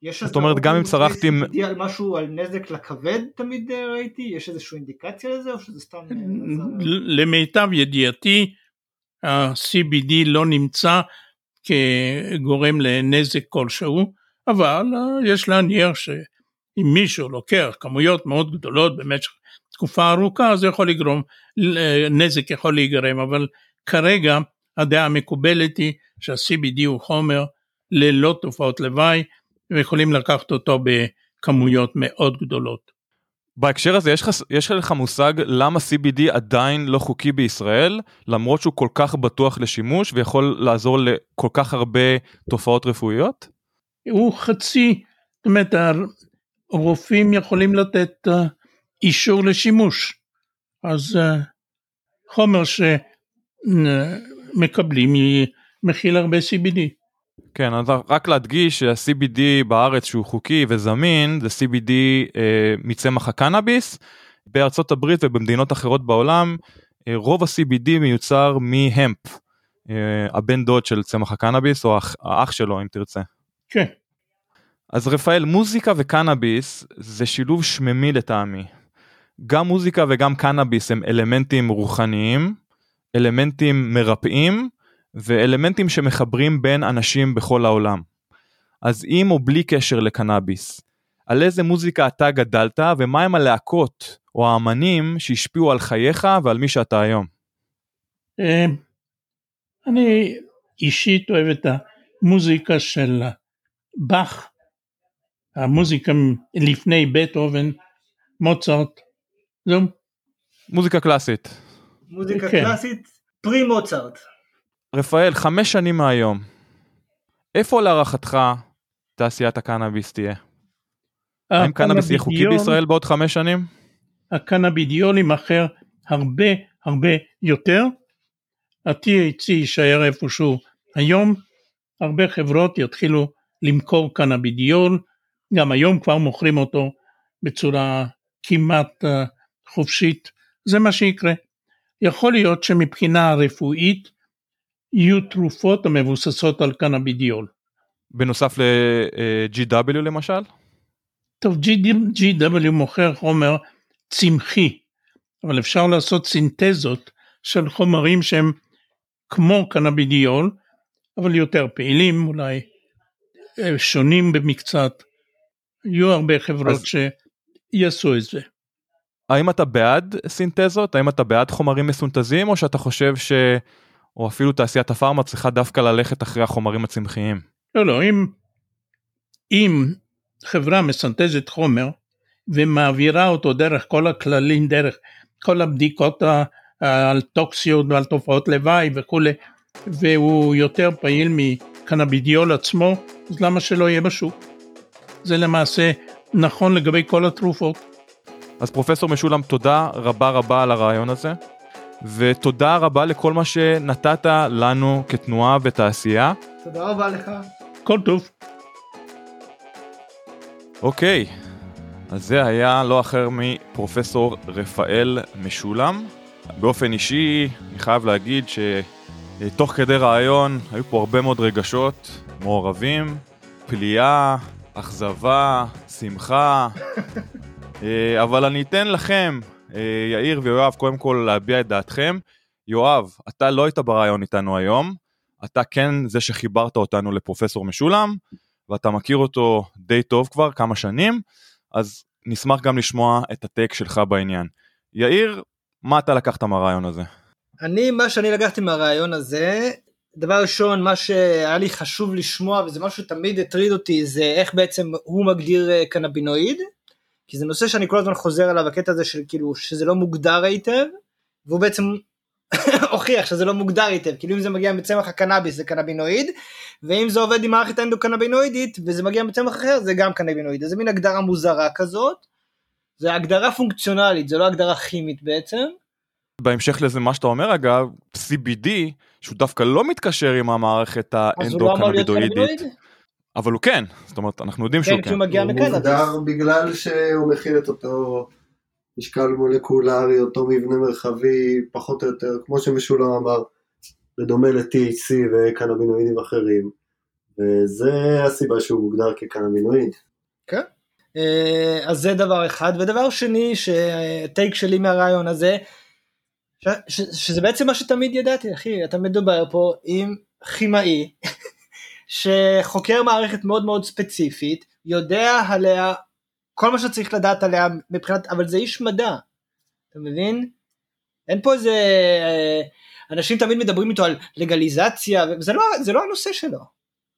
יש 0.04 0.24
זאת 0.24 0.36
אומרת, 0.36 0.60
גם 0.60 0.76
אם 0.76 0.84
צרכתי... 0.84 1.28
על 1.64 1.76
משהו, 1.76 2.18
על 2.18 2.26
נזק 2.26 2.72
לכבד 2.72 3.20
תמיד 3.36 3.72
אה, 3.72 3.86
ראיתי? 3.86 4.22
יש 4.22 4.50
איזושהי 4.50 4.78
אינדיקציה 4.78 5.30
לזה 5.30 5.52
או 5.52 5.60
שזה 5.60 5.80
סתם... 5.80 5.98
אה, 5.98 6.16
למיטב 7.06 7.70
ידיעתי, 7.72 8.54
ה-CBD 9.24 10.14
לא 10.26 10.46
נמצא 10.46 11.02
כגורם 11.64 12.82
לנזק 12.82 13.44
כלשהו, 13.50 14.14
אבל 14.48 14.86
אה, 14.96 15.32
יש 15.32 15.50
להניח 15.50 15.96
שאם 15.96 16.94
מישהו 16.94 17.30
לוקח 17.30 17.76
כמויות 17.80 18.26
מאוד 18.26 18.58
גדולות 18.58 18.98
במשך 18.98 19.32
תקופה 19.74 20.12
ארוכה, 20.12 20.56
זה 20.56 20.68
יכול 20.68 20.90
לגרום, 20.90 21.22
נזק 22.12 22.50
יכול 22.50 22.76
להיגרם, 22.76 23.20
אבל 23.20 23.48
כרגע 23.86 24.38
הדעה 24.78 25.06
המקובלת 25.06 25.78
היא 25.78 25.94
שה-CBD 26.20 26.86
הוא 26.86 27.00
חומר 27.00 27.46
ללא 27.94 28.40
תופעות 28.42 28.80
לוואי, 28.80 29.24
ויכולים 29.72 30.14
לקחת 30.14 30.52
אותו 30.52 30.80
בכמויות 30.84 31.92
מאוד 31.96 32.38
גדולות. 32.38 32.92
בהקשר 33.58 33.96
הזה 33.96 34.12
יש 34.12 34.22
לך, 34.22 34.30
יש 34.50 34.72
לך 34.72 34.92
מושג 34.92 35.34
למה 35.38 35.80
CBD 35.80 36.22
עדיין 36.32 36.86
לא 36.86 37.00
חוקי 37.00 37.32
בישראל 37.32 38.00
למרות 38.28 38.62
שהוא 38.62 38.74
כל 38.76 38.88
כך 38.96 39.16
בטוח 39.16 39.60
לשימוש 39.60 40.14
ויכול 40.14 40.56
לעזור 40.60 41.00
לכל 41.00 41.48
כך 41.54 41.74
הרבה 41.74 42.18
תופעות 42.50 42.86
רפואיות? 42.86 43.48
הוא 44.12 44.34
חצי, 44.34 45.04
זאת 45.38 45.46
אומרת 45.46 45.74
הרופאים 46.74 47.34
יכולים 47.34 47.76
לתת 47.76 48.28
uh, 48.28 48.32
אישור 49.04 49.44
לשימוש 49.44 50.20
אז 50.84 51.16
uh, 51.16 51.20
חומר 52.30 52.62
שמקבלים 54.54 55.14
מכיל 55.84 56.18
הרבה 56.18 56.38
CBD. 56.38 57.03
כן, 57.54 57.74
אז 57.74 57.86
רק 58.10 58.28
להדגיש 58.28 58.80
שה-CBD 58.80 59.40
בארץ 59.68 60.06
שהוא 60.06 60.26
חוקי 60.26 60.66
וזמין 60.70 61.40
זה 61.42 61.48
CBD 61.48 61.92
אה, 62.36 62.76
מצמח 62.84 63.28
הקנאביס. 63.28 64.00
בארצות 64.46 64.92
הברית 64.92 65.24
ובמדינות 65.24 65.72
אחרות 65.72 66.06
בעולם 66.06 66.58
אה, 67.08 67.16
רוב 67.16 67.44
ה-CBD 67.44 68.00
מיוצר 68.00 68.58
מהמפ, 68.58 69.40
אה, 69.90 70.28
הבן 70.34 70.66
דוד 70.66 70.86
של 70.86 71.04
צמח 71.04 71.32
הקנאביס 71.32 71.86
או 71.86 71.96
האח, 71.96 72.16
האח 72.22 72.52
שלו 72.52 72.82
אם 72.82 72.88
תרצה. 72.92 73.22
כן. 73.70 73.86
אז 74.94 75.08
רפאל, 75.08 75.46
מוזיקה 75.46 75.94
וקנאביס 75.98 76.86
זה 76.98 77.26
שילוב 77.26 77.64
שממי 77.64 78.12
לטעמי. 78.12 78.66
גם 79.46 79.68
מוזיקה 79.68 80.06
וגם 80.10 80.36
קנאביס 80.36 80.92
הם 80.92 81.04
אלמנטים 81.08 81.70
רוחניים, 81.70 82.56
אלמנטים 83.16 83.94
מרפאים, 83.94 84.70
ואלמנטים 85.14 85.90
שמחברים 85.90 86.62
בין 86.62 86.84
אנשים 86.84 87.36
בכל 87.36 87.66
העולם. 87.66 88.02
אז 88.82 89.06
עם 89.08 89.32
או 89.32 89.40
בלי 89.40 89.64
קשר 89.64 90.00
לקנאביס, 90.00 90.82
על 91.28 91.44
איזה 91.44 91.64
מוזיקה 91.64 92.08
אתה 92.08 92.32
גדלת 92.32 92.80
ומה 92.98 93.24
הם 93.24 93.36
הלהקות 93.36 94.18
או 94.36 94.48
האמנים 94.48 95.20
שהשפיעו 95.20 95.72
על 95.72 95.80
חייך 95.80 96.28
ועל 96.44 96.58
מי 96.58 96.68
שאתה 96.68 97.02
היום? 97.02 97.26
אה, 98.40 98.66
אני 99.88 100.36
אישית 100.82 101.30
אוהב 101.30 101.48
את 101.48 101.66
המוזיקה 102.22 102.80
של 102.80 103.24
באך, 104.08 104.48
המוזיקה 105.56 106.12
לפני 106.56 107.06
בטהובן, 107.06 107.72
מוצרט, 108.40 109.00
זהו. 109.66 109.82
מוזיקה 110.70 111.00
קלאסית. 111.00 111.50
מוזיקה 112.10 112.50
כן. 112.50 112.64
קלאסית 112.64 113.08
פרי 113.42 113.64
מוצרט. 113.64 114.20
רפאל, 114.96 115.34
חמש 115.34 115.72
שנים 115.72 115.98
מהיום, 115.98 116.40
איפה 117.56 117.82
להערכתך 117.82 118.38
תעשיית 119.16 119.58
הקנאביס 119.58 120.14
תהיה? 120.14 120.34
האם 121.52 121.72
קנאביס 121.72 122.10
יהיה 122.10 122.20
חוקי 122.20 122.48
בישראל 122.48 122.86
בעוד 122.86 123.06
חמש 123.06 123.34
שנים? 123.34 123.66
הקנאבידיול 124.32 125.18
יימכר 125.18 125.66
הרבה 126.10 126.46
הרבה 126.86 127.10
יותר, 127.42 127.84
ה-THC 128.86 129.52
יישאר 129.52 130.06
איפשהו 130.06 130.60
היום, 130.96 131.36
הרבה 132.02 132.28
חברות 132.28 132.78
יתחילו 132.78 133.32
למכור 133.62 134.14
קנאבידיול, 134.14 135.00
גם 135.54 135.72
היום 135.72 136.00
כבר 136.00 136.18
מוכרים 136.18 136.58
אותו 136.58 136.92
בצורה 137.44 138.06
כמעט 138.44 139.04
uh, 139.04 139.08
חופשית, 139.70 140.32
זה 140.66 140.80
מה 140.80 140.92
שיקרה. 140.92 141.34
יכול 142.02 142.34
להיות 142.34 142.64
שמבחינה 142.64 143.36
רפואית 143.36 144.13
יהיו 144.94 145.22
תרופות 145.22 145.86
המבוססות 145.86 146.62
על 146.62 146.74
קנאבידיול. 146.74 147.48
בנוסף 148.12 148.58
ל-GW 148.58 149.92
למשל? 149.92 150.42
טוב, 151.40 151.58
GW 152.14 152.70
מוכר 152.72 153.16
חומר 153.16 153.56
צמחי, 154.10 154.78
אבל 155.44 155.60
אפשר 155.60 155.88
לעשות 155.88 156.28
סינתזות 156.28 157.12
של 157.44 157.70
חומרים 157.70 158.22
שהם 158.22 158.52
כמו 159.30 159.70
קנאבידיול, 159.70 160.52
אבל 161.18 161.36
יותר 161.36 161.68
פעילים, 161.76 162.28
אולי 162.28 162.62
אה, 163.60 163.80
שונים 163.80 164.32
במקצת. 164.32 165.04
יהיו 165.86 166.12
הרבה 166.12 166.40
חברות 166.40 166.74
אז... 166.74 166.84
שיעשו 166.84 168.16
את 168.18 168.22
זה. 168.22 168.42
האם 169.30 169.50
אתה 169.50 169.66
בעד 169.66 170.16
סינתזות? 170.28 170.96
האם 170.96 171.10
אתה 171.10 171.24
בעד 171.24 171.52
חומרים 171.52 171.88
מסונתזים 171.88 172.50
או 172.50 172.56
שאתה 172.56 172.78
חושב 172.78 173.16
ש... 173.16 173.32
או 174.18 174.28
אפילו 174.28 174.52
תעשיית 174.52 174.90
הפארמה 174.92 175.24
צריכה 175.24 175.50
דווקא 175.50 175.82
ללכת 175.82 176.24
אחרי 176.24 176.44
החומרים 176.44 176.84
הצמחיים. 176.84 177.42
לא, 177.76 177.86
לא, 177.86 178.04
אם, 178.04 178.28
אם 179.52 179.94
חברה 180.46 180.82
מסנטזת 180.82 181.50
חומר 181.50 181.90
ומעבירה 182.48 183.28
אותו 183.28 183.54
דרך 183.54 183.86
כל 183.88 184.08
הכללים, 184.08 184.68
דרך 184.68 184.96
כל 185.44 185.62
הבדיקות 185.62 186.24
על 186.80 187.22
טוקסיות 187.22 187.86
ועל 187.90 188.04
תופעות 188.04 188.48
לוואי 188.48 188.90
וכולי, 188.94 189.34
והוא 189.88 190.56
יותר 190.56 190.90
פעיל 191.02 191.28
מקנבידיול 191.32 192.52
עצמו, 192.52 192.96
אז 193.30 193.42
למה 193.42 193.60
שלא 193.60 193.90
יהיה 193.90 194.02
בשוק? 194.02 194.46
זה 195.24 195.38
למעשה 195.38 195.92
נכון 196.34 196.76
לגבי 196.76 197.04
כל 197.08 197.26
התרופות. 197.26 197.78
אז 198.60 198.72
פרופסור 198.72 199.10
משולם, 199.10 199.42
תודה 199.42 199.90
רבה 199.94 200.30
רבה 200.30 200.64
על 200.64 200.72
הרעיון 200.72 201.10
הזה. 201.10 201.34
ותודה 202.06 202.78
רבה 202.78 203.06
לכל 203.06 203.34
מה 203.34 203.46
שנתת 203.46 204.26
לנו 204.50 205.04
כתנועה 205.08 205.58
ותעשייה. 205.62 206.34
תודה 206.64 206.84
רבה 206.84 207.08
לך. 207.08 207.32
כל 207.84 208.00
טוב. 208.06 208.30
אוקיי, 210.82 211.26
אז 212.12 212.26
זה 212.26 212.46
היה 212.46 212.84
לא 212.84 213.00
אחר 213.00 213.30
מפרופסור 213.32 214.38
רפאל 214.48 215.20
משולם. 215.44 216.06
באופן 216.60 216.94
אישי, 216.94 217.50
אני 217.72 217.80
חייב 217.80 218.06
להגיד 218.06 218.46
שתוך 218.48 219.72
כדי 219.72 219.96
רעיון 219.96 220.60
היו 220.72 220.84
פה 220.84 221.00
הרבה 221.00 221.22
מאוד 221.22 221.40
רגשות 221.40 222.12
מעורבים, 222.42 223.18
פליאה, 223.68 224.38
אכזבה, 224.74 225.66
שמחה, 226.00 226.68
אה, 227.84 228.24
אבל 228.24 228.46
אני 228.46 228.62
אתן 228.62 228.88
לכם, 228.88 229.40
יאיר 230.12 230.40
ויואב, 230.44 230.76
קודם 230.76 230.98
כל 230.98 231.24
להביע 231.28 231.60
את 231.60 231.68
דעתכם. 231.68 232.20
יואב, 232.68 233.12
אתה 233.30 233.52
לא 233.52 233.66
היית 233.66 233.80
ברעיון 233.80 234.22
איתנו 234.22 234.58
היום, 234.58 234.94
אתה 235.46 235.64
כן 235.64 236.08
זה 236.08 236.22
שחיברת 236.22 236.78
אותנו 236.78 237.12
לפרופסור 237.12 237.66
משולם, 237.66 238.16
ואתה 238.70 238.92
מכיר 238.92 239.18
אותו 239.18 239.66
די 239.78 240.04
טוב 240.04 240.28
כבר 240.32 240.52
כמה 240.52 240.76
שנים, 240.76 241.22
אז 241.74 242.04
נשמח 242.26 242.62
גם 242.62 242.78
לשמוע 242.78 243.22
את 243.32 243.46
הטייק 243.46 243.74
שלך 243.74 244.02
בעניין. 244.10 244.48
יאיר, 244.94 245.44
מה 245.84 246.00
אתה 246.00 246.14
לקחת 246.14 246.44
מהרעיון 246.44 246.86
הזה? 246.86 247.02
אני, 247.62 247.92
מה 247.92 248.10
שאני 248.10 248.32
לקחתי 248.32 248.62
מהרעיון 248.62 249.14
הזה, 249.14 249.72
דבר 250.18 250.42
ראשון, 250.42 250.82
מה 250.82 250.96
שהיה 250.96 251.58
לי 251.58 251.70
חשוב 251.70 252.16
לשמוע, 252.16 252.64
וזה 252.64 252.80
משהו 252.80 253.04
שתמיד 253.04 253.40
הטריד 253.40 253.72
אותי, 253.72 254.06
זה 254.06 254.24
איך 254.24 254.54
בעצם 254.54 254.92
הוא 255.04 255.26
מגדיר 255.26 255.72
אה, 255.72 255.84
קנבינואיד, 255.90 256.58
כי 257.28 257.38
זה 257.38 257.46
נושא 257.46 257.68
שאני 257.68 257.88
כל 257.88 257.98
הזמן 257.98 258.14
חוזר 258.14 258.50
עליו, 258.50 258.68
הקטע 258.68 258.92
הזה 258.92 259.06
של 259.06 259.20
כאילו, 259.28 259.56
שזה 259.56 259.86
לא 259.86 259.96
מוגדר 259.96 260.44
היטב, 260.44 260.86
והוא 261.46 261.60
בעצם 261.60 261.84
הוכיח 262.92 263.26
שזה 263.26 263.46
לא 263.46 263.54
מוגדר 263.54 263.84
היטב, 263.84 264.16
כאילו 264.20 264.36
אם 264.36 264.40
זה 264.40 264.50
מגיע 264.50 264.74
מצמח 264.74 265.08
הקנאביס 265.08 265.56
זה 265.56 265.64
קנבינואיד, 265.64 266.32
ואם 266.84 267.10
זה 267.10 267.20
עובד 267.20 267.44
עם 267.44 267.52
מערכת 267.52 267.80
האנדוקנבינואידית 267.80 268.78
וזה 268.86 269.04
מגיע 269.04 269.24
מצמח 269.24 269.56
אחר 269.56 269.80
זה 269.80 269.94
גם 269.94 270.14
קנבינואיד, 270.14 270.64
זה 270.64 270.76
מין 270.76 270.88
הגדרה 270.88 271.22
מוזרה 271.22 271.70
כזאת, 271.76 272.18
זה 272.98 273.14
הגדרה 273.14 273.52
פונקציונלית, 273.52 274.30
זה 274.30 274.38
לא 274.38 274.48
הגדרה 274.48 274.76
כימית 274.76 275.24
בעצם. 275.24 275.66
בהמשך 276.42 276.82
לזה 276.82 277.00
מה 277.00 277.14
שאתה 277.14 277.28
אומר 277.28 277.56
אגב, 277.56 277.88
CBD, 278.18 278.70
שהוא 279.22 279.38
דווקא 279.38 279.64
לא 279.64 279.90
מתקשר 279.90 280.34
עם 280.34 280.50
המערכת 280.50 281.14
לא 281.14 281.20
האנדוקנבידואידית? 281.20 282.62
אבל 283.36 283.52
הוא 283.52 283.62
כן, 283.62 283.84
זאת 284.08 284.18
אומרת 284.18 284.42
אנחנו 284.42 284.66
יודעים 284.66 284.84
שהוא 284.84 284.96
כן, 284.96 285.02
כן. 285.02 285.06
כשהוא 285.06 285.20
מגיע 285.20 285.42
הוא 285.42 285.52
מקנאביס. 285.52 285.74
מוגדר 285.74 286.20
בגלל 286.26 286.74
שהוא 286.74 287.30
מכיל 287.30 287.58
את 287.58 287.68
אותו 287.68 288.28
משקל 288.98 289.28
מולקולרי, 289.28 290.20
אותו 290.20 290.48
מבנה 290.48 290.76
מרחבי, 290.76 291.62
פחות 291.72 292.04
או 292.04 292.08
יותר, 292.08 292.38
כמו 292.46 292.60
שמשולם 292.60 293.12
אמר, 293.12 293.44
בדומה 294.18 294.52
ל-THC 294.52 295.14
וקנבינואידים 295.34 296.20
אחרים. 296.20 296.70
וזה 297.40 298.24
הסיבה 298.24 298.60
שהוא 298.60 298.82
מוגדר 298.82 299.14
כקנבינואיד. 299.18 299.96
אה, 301.18 301.80
אז 301.86 301.98
זה 301.98 302.14
דבר 302.14 302.46
אחד, 302.46 302.74
ודבר 302.80 303.10
שני, 303.10 303.56
שהטייק 303.56 304.56
שלי 304.56 304.80
מהרעיון 304.80 305.28
הזה, 305.28 305.58
ש, 306.60 306.68
ש, 306.88 307.02
שזה 307.02 307.42
בעצם 307.42 307.68
מה 307.68 307.76
שתמיד 307.76 308.16
ידעתי, 308.16 308.54
אחי, 308.54 308.84
אתה 308.84 308.98
מדבר 308.98 309.44
פה 309.52 309.74
עם 309.84 310.16
כימאי, 310.58 311.12
שחוקר 312.08 313.04
מערכת 313.04 313.44
מאוד 313.44 313.66
מאוד 313.66 313.86
ספציפית, 313.86 314.66
יודע 314.86 315.42
עליה 315.50 315.94
כל 316.54 316.72
מה 316.72 316.80
שצריך 316.80 317.14
לדעת 317.14 317.44
עליה 317.44 317.68
מבחינת, 317.90 318.28
אבל 318.28 318.48
זה 318.48 318.58
איש 318.58 318.82
מדע, 318.82 319.16
אתה 319.90 320.00
מבין? 320.00 320.50
אין 321.28 321.42
פה 321.42 321.54
איזה, 321.54 321.70
אה, 321.70 322.62
אנשים 323.12 323.38
תמיד 323.38 323.58
מדברים 323.58 323.90
איתו 323.90 324.06
על 324.06 324.20
לגליזציה, 324.38 325.26
וזה 325.40 325.54
לא, 325.54 325.62
זה 325.82 325.94
לא 325.94 326.04
הנושא 326.04 326.34
שלו, 326.34 326.60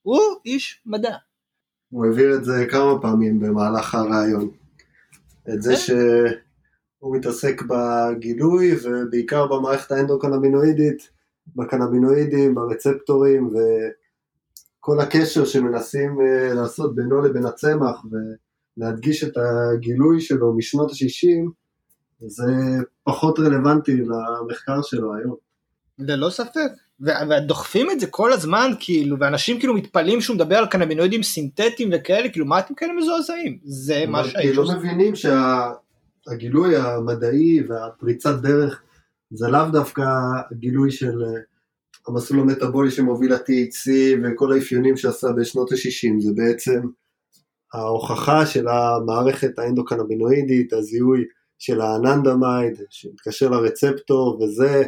הוא 0.02 0.22
איש 0.46 0.82
מדע. 0.86 1.16
הוא 1.90 2.06
העביר 2.06 2.36
את 2.36 2.46
זה 2.46 2.66
כמה 2.72 3.02
פעמים 3.02 3.40
במהלך 3.40 3.96
הרעיון. 3.96 4.52
את 5.54 5.62
זה 5.62 5.72
כן. 5.72 5.78
שהוא 5.78 7.18
מתעסק 7.18 7.62
בגילוי 7.62 8.76
ובעיקר 8.84 9.48
במערכת 9.48 9.92
האנדוקנבינואידית, 9.92 11.10
בקנבינואידים, 11.56 12.56
ברצפטורים 12.56 13.50
וכל 14.86 15.00
הקשר 15.00 15.46
שמנסים 15.46 16.18
אה, 16.22 16.54
לעשות 16.54 16.96
בינו 16.96 17.22
לבין 17.22 17.46
הצמח 17.46 18.06
ולהדגיש 18.78 19.24
את 19.24 19.34
הגילוי 19.38 20.22
שלו 20.22 20.58
משנות 20.58 20.92
ה-60, 20.92 21.50
זה 22.28 22.54
פחות 23.04 23.40
רלוונטי 23.40 23.98
למחקר 23.98 24.82
שלו 24.82 25.16
היום. 25.16 25.36
ללא 26.00 26.30
ספק. 26.30 26.72
ודוחפים 27.00 27.92
את 27.92 28.00
זה 28.00 28.08
כל 28.08 28.34
הזמן, 28.34 28.72
כאילו, 28.80 29.20
ואנשים 29.20 29.60
כאילו 29.60 29.74
מתפלאים 29.74 30.22
שהוא 30.22 30.36
מדבר 30.36 30.56
על 30.56 30.68
קנבינואידים 30.68 31.24
סינתטיים 31.24 31.90
וכאלה, 31.94 32.30
כאילו, 32.30 32.46
מה 32.46 32.60
אתם 32.60 32.74
כאלה 32.74 32.94
מזועזעים? 32.94 33.60
זה 33.64 34.06
מה 34.08 34.24
שהאיש 34.24 34.46
כאילו 34.46 34.62
עושה. 34.62 34.76
מבינים 34.76 35.14
שהגילוי 35.16 36.78
המדעי 36.78 37.64
והפריצת 37.68 38.36
דרך 38.42 38.82
זה 39.32 39.48
לאו 39.48 39.70
דווקא 39.72 40.04
הגילוי 40.52 40.92
של 40.92 41.24
אה, 41.24 41.42
המסלול 42.08 42.42
המטאבולי 42.42 42.92
שמוביל 42.92 43.34
ל-THC 43.34 43.92
וכל 44.24 44.54
האפיונים 44.54 44.98
שעשה 44.98 45.28
בשנות 45.38 45.72
ה-60, 45.72 46.20
זה 46.20 46.32
בעצם 46.36 46.82
ההוכחה 47.74 48.46
של 48.46 48.68
המערכת 48.68 49.60
האנדוקנבינואידית, 49.60 50.74
הזיהוי 50.74 51.24
של 51.60 51.82
האננדמייד 51.82 52.82
שמתקשר 52.90 53.50
לרצפטור, 53.50 54.42
וזה 54.42 54.84